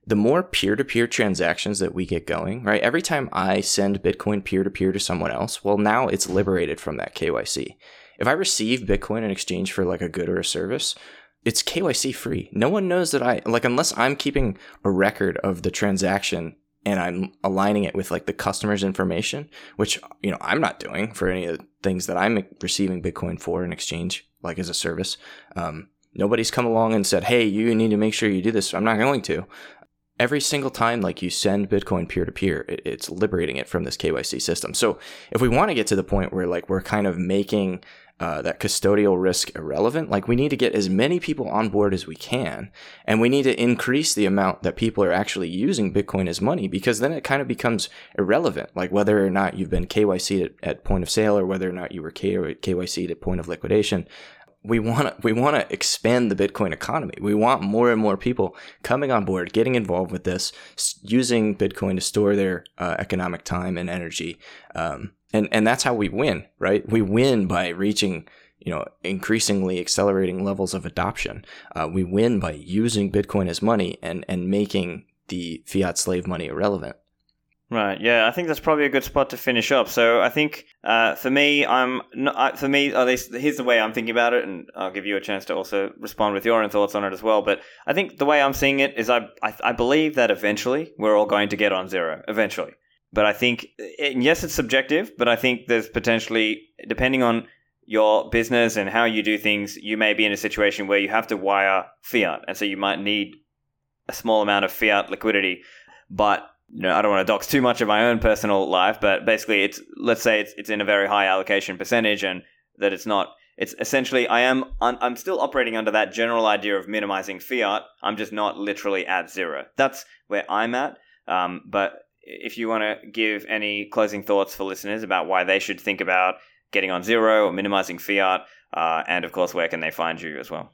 the 0.06 0.16
more 0.16 0.42
peer-to-peer 0.42 1.06
transactions 1.06 1.80
that 1.80 1.94
we 1.94 2.06
get 2.06 2.26
going, 2.26 2.64
right? 2.64 2.82
Every 2.82 3.02
time 3.02 3.28
I 3.34 3.60
send 3.60 4.02
Bitcoin 4.02 4.42
peer-to-peer 4.42 4.94
to 4.94 5.00
someone 5.02 5.32
else, 5.32 5.66
well, 5.66 5.78
now 5.78 6.08
it's 6.08 6.30
liberated 6.30 6.80
from 6.80 6.96
that 6.96 7.14
KYC. 7.14 7.76
If 8.18 8.28
I 8.28 8.32
receive 8.32 8.82
Bitcoin 8.82 9.24
in 9.24 9.32
exchange 9.32 9.72
for 9.72 9.86
like 9.86 10.02
a 10.02 10.10
good 10.10 10.30
or 10.30 10.40
a 10.40 10.46
service, 10.46 10.96
it's 11.46 11.64
KYC 11.64 12.14
free. 12.14 12.50
No 12.52 12.70
one 12.70 12.88
knows 12.88 13.12
that 13.12 13.24
I 13.24 13.42
like 13.46 13.66
unless 13.66 13.98
I'm 13.98 14.16
keeping 14.16 14.58
a 14.84 14.92
record 14.92 15.38
of 15.38 15.62
the 15.62 15.72
transaction 15.72 16.56
and 16.86 17.00
I'm 17.00 17.34
aligning 17.44 17.84
it 17.84 17.96
with 17.96 18.12
like 18.12 18.28
the 18.28 18.34
customer's 18.34 18.84
information, 18.84 19.50
which 19.76 20.00
you 20.22 20.32
know 20.32 20.38
I'm 20.42 20.62
not 20.62 20.80
doing 20.80 21.14
for 21.14 21.30
any 21.30 21.46
of 21.46 21.58
the 21.58 21.66
things 21.84 22.08
that 22.08 22.18
I'm 22.18 22.46
receiving 22.62 23.02
Bitcoin 23.02 23.40
for 23.40 23.64
in 23.64 23.74
exchange, 23.74 24.28
like 24.42 24.58
as 24.58 24.70
a 24.70 24.74
service. 24.74 25.18
Um, 25.56 25.90
nobody's 26.14 26.52
come 26.52 26.66
along 26.66 26.94
and 26.94 27.06
said, 27.06 27.26
"Hey, 27.26 27.46
you 27.46 27.76
need 27.76 27.90
to 27.90 27.98
make 27.98 28.14
sure 28.14 28.30
you 28.30 28.42
do 28.42 28.52
this." 28.52 28.74
I'm 28.74 28.84
not 28.84 28.98
going 28.98 29.22
to. 29.24 29.46
Every 30.20 30.42
single 30.42 30.72
time, 30.72 31.02
like 31.02 31.22
you 31.22 31.30
send 31.30 31.70
Bitcoin 31.70 32.10
peer 32.10 32.26
to 32.26 32.32
peer, 32.32 32.66
it's 32.68 33.10
liberating 33.10 33.58
it 33.58 33.68
from 33.68 33.84
this 33.84 33.98
KYC 33.98 34.42
system. 34.42 34.74
So 34.74 34.98
if 35.32 35.42
we 35.42 35.48
want 35.48 35.70
to 35.70 35.76
get 35.76 35.88
to 35.88 35.96
the 35.96 36.04
point 36.04 36.34
where 36.34 36.48
like 36.48 36.70
we're 36.70 36.82
kind 36.82 37.06
of 37.06 37.20
making 37.20 37.84
uh, 38.20 38.42
that 38.42 38.60
custodial 38.60 39.22
risk 39.22 39.56
irrelevant. 39.56 40.10
Like 40.10 40.28
we 40.28 40.36
need 40.36 40.50
to 40.50 40.58
get 40.58 40.74
as 40.74 40.90
many 40.90 41.20
people 41.20 41.48
on 41.50 41.70
board 41.70 41.94
as 41.94 42.08
we 42.08 42.16
can, 42.16 42.72
and 43.06 43.22
we 43.22 43.30
need 43.30 43.44
to 43.44 43.62
increase 43.62 44.14
the 44.14 44.26
amount 44.26 44.64
that 44.64 44.76
people 44.76 45.04
are 45.04 45.12
actually 45.12 45.50
using 45.50 45.94
Bitcoin 45.94 46.28
as 46.28 46.42
money 46.42 46.68
because 46.68 47.00
then 47.00 47.12
it 47.12 47.24
kind 47.24 47.42
of 47.42 47.48
becomes 47.48 47.90
irrelevant. 48.18 48.70
Like 48.76 48.92
whether 48.92 49.24
or 49.24 49.30
not 49.30 49.56
you've 49.58 49.70
been 49.70 49.86
KYC 49.86 50.46
at, 50.46 50.52
at 50.64 50.84
point 50.84 51.04
of 51.04 51.10
sale 51.10 51.38
or 51.38 51.46
whether 51.46 51.70
or 51.70 51.74
not 51.74 51.92
you 51.92 52.02
were 52.02 52.12
KYC 52.12 53.10
at 53.10 53.22
point 53.22 53.40
of 53.40 53.48
liquidation. 53.48 54.08
We 54.64 54.80
want 54.80 55.08
to 55.08 55.16
we 55.22 55.32
want 55.32 55.56
to 55.56 55.72
expand 55.72 56.32
the 56.32 56.48
Bitcoin 56.48 56.74
economy. 56.74 57.14
We 57.22 57.36
want 57.36 57.62
more 57.62 57.92
and 57.92 58.02
more 58.02 58.18
people 58.18 58.56
coming 58.82 59.12
on 59.12 59.24
board, 59.24 59.54
getting 59.54 59.76
involved 59.76 60.12
with 60.12 60.24
this, 60.24 60.52
using 61.04 61.56
Bitcoin 61.56 61.96
to 61.96 62.02
store 62.02 62.36
their 62.36 62.66
uh, 62.80 62.96
economic 62.98 63.44
time 63.44 63.78
and 63.78 63.90
energy. 63.90 64.40
Um, 64.74 65.12
and 65.34 65.48
and 65.52 65.66
that's 65.66 65.84
how 65.84 65.94
we 65.94 66.10
win 66.10 66.46
right 66.60 66.88
we 66.90 67.02
win 67.02 67.48
by 67.48 67.70
reaching 67.70 68.28
you 68.60 68.72
know 68.72 68.86
increasingly 69.04 69.80
accelerating 69.80 70.44
levels 70.44 70.74
of 70.74 70.86
adoption 70.86 71.44
uh, 71.76 71.88
we 71.92 72.04
win 72.04 72.40
by 72.40 72.52
using 72.52 73.12
bitcoin 73.12 73.48
as 73.48 73.62
money 73.62 73.98
and 74.02 74.26
and 74.28 74.50
making 74.50 75.06
the 75.28 75.64
fiat 75.66 75.98
slave 75.98 76.28
money 76.28 76.48
irrelevant 76.48 76.96
Right. 77.70 78.00
Yeah, 78.00 78.26
I 78.26 78.32
think 78.32 78.48
that's 78.48 78.62
probably 78.62 78.86
a 78.86 78.90
good 78.90 79.04
spot 79.04 79.32
to 79.32 79.38
finish 79.38 79.74
up. 79.74 79.90
So 79.90 80.22
I 80.22 80.30
think 80.30 80.66
uh, 80.86 81.16
for 81.16 81.30
me, 81.30 81.66
I'm 81.66 82.02
not, 82.16 82.58
for 82.58 82.70
me 82.70 82.94
at 82.94 83.06
least 83.06 83.34
here's 83.34 83.58
the 83.58 83.66
way 83.66 83.78
I'm 83.78 83.92
thinking 83.92 84.12
about 84.12 84.34
it, 84.34 84.46
and 84.46 84.70
I'll 84.74 84.92
give 84.92 85.06
you 85.06 85.18
a 85.18 85.22
chance 85.22 85.44
to 85.46 85.56
also 85.56 85.92
respond 86.00 86.34
with 86.34 86.46
your 86.46 86.64
own 86.64 86.70
thoughts 86.70 86.96
on 86.96 87.04
it 87.04 87.12
as 87.12 87.22
well. 87.22 87.42
But 87.42 87.60
I 87.86 87.92
think 87.92 88.20
the 88.20 88.26
way 88.26 88.42
I'm 88.42 88.54
seeing 88.54 88.80
it 88.80 88.98
is 88.98 89.10
I 89.10 89.28
I, 89.44 89.54
I 89.62 89.72
believe 89.74 90.16
that 90.16 90.32
eventually 90.32 90.94
we're 90.98 91.18
all 91.18 91.26
going 91.26 91.50
to 91.50 91.58
get 91.58 91.74
on 91.74 91.90
zero. 91.90 92.24
Eventually, 92.30 92.72
but 93.14 93.26
I 93.26 93.34
think, 93.34 93.68
yes, 94.00 94.44
it's 94.44 94.54
subjective, 94.54 95.12
but 95.18 95.28
I 95.28 95.36
think 95.36 95.68
there's 95.68 95.90
potentially, 95.90 96.64
depending 96.88 97.24
on 97.24 97.48
your 97.86 98.30
business 98.30 98.76
and 98.76 98.90
how 98.90 99.06
you 99.06 99.24
do 99.24 99.38
things, 99.38 99.78
you 99.78 99.98
may 99.98 100.14
be 100.14 100.26
in 100.26 100.32
a 100.32 100.38
situation 100.38 100.88
where 100.88 101.00
you 101.00 101.10
have 101.10 101.28
to 101.28 101.38
wire 101.38 101.86
fiat. 102.02 102.42
And 102.48 102.58
so 102.58 102.66
you 102.66 102.78
might 102.78 103.00
need 103.00 103.36
a 104.10 104.14
small 104.14 104.42
amount 104.42 104.66
of 104.66 104.72
fiat 104.72 105.10
liquidity. 105.10 105.62
But 106.10 106.50
you 106.70 106.82
know, 106.82 106.94
I 106.94 107.02
don't 107.02 107.12
want 107.12 107.26
to 107.26 107.32
dox 107.32 107.48
too 107.48 107.62
much 107.62 107.82
of 107.82 107.88
my 107.88 108.06
own 108.06 108.20
personal 108.20 108.70
life, 108.70 109.00
but 109.00 109.26
basically, 109.26 109.64
it's 109.64 109.82
let's 109.96 110.22
say 110.22 110.42
it's 110.42 110.54
it's 110.58 110.70
in 110.70 110.82
a 110.82 110.86
very 110.86 111.08
high 111.08 111.28
allocation 111.28 111.78
percentage, 111.78 112.24
and 112.24 112.44
that 112.78 112.94
it's 112.94 113.06
not. 113.06 113.30
It's 113.58 113.74
essentially 113.80 114.28
I 114.28 114.42
am 114.42 114.66
I'm 114.82 115.16
still 115.16 115.40
operating 115.40 115.78
under 115.78 115.92
that 115.92 116.14
general 116.14 116.46
idea 116.46 116.78
of 116.78 116.88
minimizing 116.88 117.40
fiat. 117.40 117.84
I'm 118.04 118.18
just 118.18 118.34
not 118.34 118.58
literally 118.58 119.08
at 119.08 119.32
zero. 119.32 119.66
That's 119.78 120.06
where 120.28 120.44
I'm 120.50 120.76
at. 120.76 120.98
Um, 121.28 121.62
but 121.66 121.94
if 122.28 122.58
you 122.58 122.68
want 122.68 122.84
to 122.84 123.08
give 123.08 123.46
any 123.48 123.86
closing 123.86 124.24
thoughts 124.24 124.54
for 124.54 124.66
listeners 124.66 125.04
about 125.04 125.28
why 125.28 125.44
they 125.44 125.60
should 125.60 125.80
think 125.80 126.02
about 126.02 126.36
getting 126.72 126.92
on 126.92 127.02
zero 127.04 127.48
or 127.48 127.54
minimizing 127.54 127.98
fiat, 127.98 128.46
uh, 128.74 129.04
and 129.08 129.26
of 129.26 129.32
course, 129.32 129.54
where 129.54 129.68
can 129.68 129.80
they 129.80 129.92
find 129.92 130.22
you 130.22 130.38
as 130.38 130.52
well? 130.52 130.74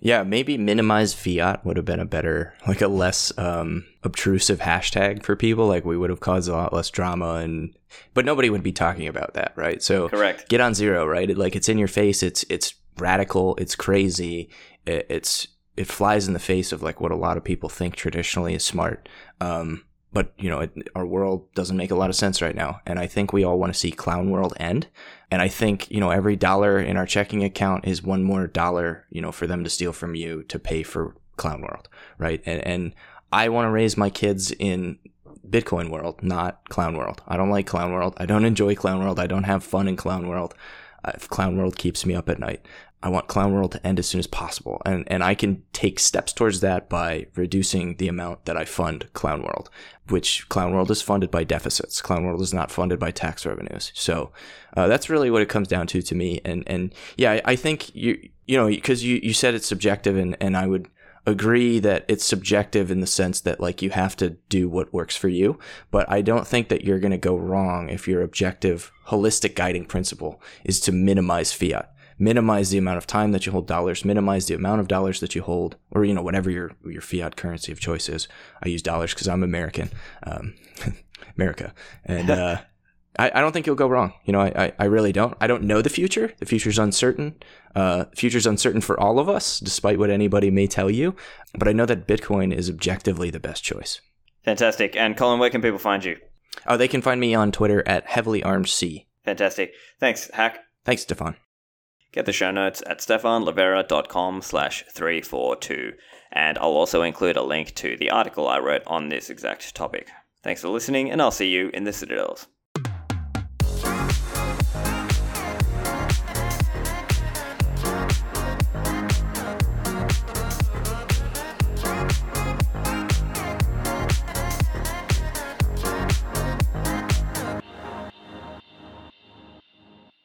Yeah, 0.00 0.22
maybe 0.22 0.58
minimize 0.58 1.14
fiat 1.14 1.64
would 1.64 1.78
have 1.78 1.86
been 1.86 2.00
a 2.00 2.04
better, 2.04 2.52
like 2.66 2.82
a 2.82 2.88
less 2.88 3.32
um, 3.38 3.86
obtrusive 4.02 4.58
hashtag 4.58 5.22
for 5.22 5.34
people. 5.34 5.66
Like 5.66 5.86
we 5.86 5.96
would 5.96 6.10
have 6.10 6.20
caused 6.20 6.48
a 6.48 6.52
lot 6.52 6.74
less 6.74 6.90
drama, 6.90 7.36
and 7.36 7.74
but 8.12 8.26
nobody 8.26 8.50
would 8.50 8.62
be 8.62 8.72
talking 8.72 9.08
about 9.08 9.32
that, 9.34 9.52
right? 9.56 9.82
So 9.82 10.10
correct. 10.10 10.48
Get 10.50 10.60
on 10.60 10.74
zero, 10.74 11.06
right? 11.06 11.30
It, 11.30 11.38
like 11.38 11.56
it's 11.56 11.70
in 11.70 11.78
your 11.78 11.88
face. 11.88 12.22
It's 12.22 12.44
it's 12.50 12.74
radical. 12.98 13.56
It's 13.56 13.74
crazy. 13.74 14.50
It, 14.84 15.06
it's 15.08 15.48
it 15.76 15.86
flies 15.86 16.28
in 16.28 16.34
the 16.34 16.38
face 16.38 16.70
of 16.72 16.82
like 16.82 17.00
what 17.00 17.12
a 17.12 17.16
lot 17.16 17.36
of 17.36 17.44
people 17.44 17.68
think 17.68 17.96
traditionally 17.96 18.54
is 18.54 18.64
smart. 18.64 19.08
Um, 19.40 19.84
but 20.14 20.32
you 20.38 20.48
know, 20.48 20.60
it, 20.60 20.72
our 20.94 21.04
world 21.04 21.52
doesn't 21.54 21.76
make 21.76 21.90
a 21.90 21.96
lot 21.96 22.08
of 22.08 22.16
sense 22.16 22.40
right 22.40 22.54
now. 22.54 22.80
And 22.86 22.98
I 22.98 23.06
think 23.06 23.32
we 23.32 23.44
all 23.44 23.58
want 23.58 23.74
to 23.74 23.78
see 23.78 23.90
clown 23.90 24.30
world 24.30 24.54
end. 24.58 24.86
And 25.30 25.42
I 25.42 25.48
think, 25.48 25.90
you 25.90 26.00
know, 26.00 26.10
every 26.10 26.36
dollar 26.36 26.78
in 26.78 26.96
our 26.96 27.04
checking 27.04 27.42
account 27.42 27.86
is 27.86 28.02
one 28.02 28.22
more 28.22 28.46
dollar, 28.46 29.04
you 29.10 29.20
know, 29.20 29.32
for 29.32 29.48
them 29.48 29.64
to 29.64 29.70
steal 29.70 29.92
from 29.92 30.14
you 30.14 30.44
to 30.44 30.58
pay 30.58 30.84
for 30.84 31.16
clown 31.36 31.60
world. 31.60 31.88
Right. 32.16 32.40
And, 32.46 32.64
and 32.64 32.94
I 33.32 33.48
want 33.48 33.66
to 33.66 33.70
raise 33.70 33.96
my 33.96 34.08
kids 34.08 34.52
in 34.52 34.98
Bitcoin 35.50 35.90
world, 35.90 36.22
not 36.22 36.68
clown 36.68 36.96
world. 36.96 37.20
I 37.26 37.36
don't 37.36 37.50
like 37.50 37.66
clown 37.66 37.92
world. 37.92 38.14
I 38.16 38.26
don't 38.26 38.44
enjoy 38.44 38.76
clown 38.76 39.00
world. 39.00 39.18
I 39.18 39.26
don't 39.26 39.44
have 39.44 39.64
fun 39.64 39.88
in 39.88 39.96
clown 39.96 40.28
world. 40.28 40.54
Uh, 41.04 41.12
if 41.14 41.28
clown 41.28 41.56
world 41.56 41.76
keeps 41.76 42.06
me 42.06 42.14
up 42.14 42.28
at 42.28 42.38
night. 42.38 42.64
I 43.04 43.10
want 43.10 43.28
Clown 43.28 43.52
World 43.52 43.72
to 43.72 43.86
end 43.86 43.98
as 43.98 44.06
soon 44.06 44.18
as 44.18 44.26
possible. 44.26 44.80
And, 44.86 45.04
and 45.08 45.22
I 45.22 45.34
can 45.34 45.62
take 45.74 46.00
steps 46.00 46.32
towards 46.32 46.60
that 46.60 46.88
by 46.88 47.26
reducing 47.36 47.96
the 47.96 48.08
amount 48.08 48.46
that 48.46 48.56
I 48.56 48.64
fund 48.64 49.12
Clown 49.12 49.42
World, 49.42 49.68
which 50.08 50.48
Clown 50.48 50.72
World 50.72 50.90
is 50.90 51.02
funded 51.02 51.30
by 51.30 51.44
deficits. 51.44 52.00
Clown 52.00 52.24
World 52.24 52.40
is 52.40 52.54
not 52.54 52.70
funded 52.70 52.98
by 52.98 53.10
tax 53.10 53.44
revenues. 53.44 53.92
So 53.94 54.32
uh, 54.74 54.88
that's 54.88 55.10
really 55.10 55.30
what 55.30 55.42
it 55.42 55.50
comes 55.50 55.68
down 55.68 55.86
to 55.88 56.00
to 56.00 56.14
me. 56.14 56.40
And, 56.46 56.64
and 56.66 56.94
yeah, 57.18 57.32
I, 57.32 57.42
I 57.44 57.56
think 57.56 57.94
you, 57.94 58.30
you 58.46 58.56
know, 58.56 58.68
because 58.68 59.04
you, 59.04 59.20
you 59.22 59.34
said 59.34 59.54
it's 59.54 59.66
subjective 59.66 60.16
and, 60.16 60.34
and 60.40 60.56
I 60.56 60.66
would 60.66 60.88
agree 61.26 61.78
that 61.78 62.04
it's 62.08 62.24
subjective 62.24 62.90
in 62.90 63.00
the 63.00 63.06
sense 63.06 63.40
that 63.40 63.60
like 63.60 63.80
you 63.82 63.90
have 63.90 64.14
to 64.16 64.30
do 64.48 64.68
what 64.68 64.92
works 64.92 65.16
for 65.16 65.28
you. 65.28 65.58
But 65.90 66.10
I 66.10 66.22
don't 66.22 66.46
think 66.46 66.68
that 66.68 66.84
you're 66.84 66.98
going 66.98 67.12
to 67.12 67.18
go 67.18 67.36
wrong 67.36 67.88
if 67.88 68.06
your 68.06 68.22
objective 68.22 68.92
holistic 69.06 69.54
guiding 69.54 69.86
principle 69.86 70.40
is 70.64 70.80
to 70.80 70.92
minimize 70.92 71.52
fiat 71.52 71.90
minimize 72.18 72.70
the 72.70 72.78
amount 72.78 72.98
of 72.98 73.06
time 73.06 73.32
that 73.32 73.46
you 73.46 73.52
hold 73.52 73.66
dollars, 73.66 74.04
minimize 74.04 74.46
the 74.46 74.54
amount 74.54 74.80
of 74.80 74.88
dollars 74.88 75.20
that 75.20 75.34
you 75.34 75.42
hold, 75.42 75.76
or 75.90 76.04
you 76.04 76.14
know 76.14 76.22
whatever 76.22 76.50
your 76.50 76.72
your 76.84 77.02
fiat 77.02 77.36
currency 77.36 77.72
of 77.72 77.80
choice 77.80 78.08
is. 78.08 78.28
I 78.62 78.68
use 78.68 78.82
dollars 78.82 79.14
because 79.14 79.28
I'm 79.28 79.42
American, 79.42 79.90
um, 80.22 80.54
America, 81.36 81.74
and 82.04 82.30
uh, 82.30 82.60
I, 83.18 83.30
I 83.34 83.40
don't 83.40 83.52
think 83.52 83.66
you'll 83.66 83.76
go 83.76 83.88
wrong. 83.88 84.12
You 84.24 84.32
know, 84.32 84.40
I, 84.40 84.72
I 84.78 84.84
really 84.86 85.12
don't. 85.12 85.36
I 85.40 85.46
don't 85.46 85.64
know 85.64 85.82
the 85.82 85.88
future. 85.88 86.32
The 86.38 86.46
future's 86.46 86.78
uncertain. 86.78 87.36
Uh, 87.74 88.04
future's 88.14 88.46
uncertain 88.46 88.80
for 88.80 88.98
all 88.98 89.18
of 89.18 89.28
us, 89.28 89.60
despite 89.60 89.98
what 89.98 90.10
anybody 90.10 90.50
may 90.50 90.66
tell 90.66 90.90
you. 90.90 91.14
But 91.56 91.68
I 91.68 91.72
know 91.72 91.86
that 91.86 92.06
Bitcoin 92.06 92.52
is 92.52 92.68
objectively 92.68 93.30
the 93.30 93.40
best 93.40 93.62
choice. 93.62 94.00
Fantastic. 94.44 94.96
And 94.96 95.16
Colin, 95.16 95.38
where 95.38 95.50
can 95.50 95.62
people 95.62 95.78
find 95.78 96.04
you? 96.04 96.16
Oh, 96.66 96.76
they 96.76 96.88
can 96.88 97.02
find 97.02 97.20
me 97.20 97.34
on 97.34 97.52
Twitter 97.52 97.86
at 97.86 98.06
heavily 98.06 98.42
armed 98.42 98.68
C. 98.68 99.06
Fantastic. 99.24 99.72
Thanks, 99.98 100.30
Hack. 100.34 100.58
Thanks, 100.84 101.02
Stephan. 101.02 101.36
Get 102.12 102.26
the 102.26 102.32
show 102.32 102.52
notes 102.52 102.80
at 102.86 103.00
stephanlivera.com 103.00 104.42
slash 104.42 104.84
342, 104.92 105.94
and 106.30 106.56
I'll 106.58 106.70
also 106.70 107.02
include 107.02 107.36
a 107.36 107.42
link 107.42 107.74
to 107.76 107.96
the 107.96 108.10
article 108.10 108.46
I 108.46 108.60
wrote 108.60 108.82
on 108.86 109.08
this 109.08 109.30
exact 109.30 109.74
topic. 109.74 110.10
Thanks 110.44 110.60
for 110.60 110.68
listening, 110.68 111.10
and 111.10 111.20
I'll 111.20 111.32
see 111.32 111.48
you 111.48 111.70
in 111.74 111.82
the 111.82 111.92
Citadels. 111.92 112.46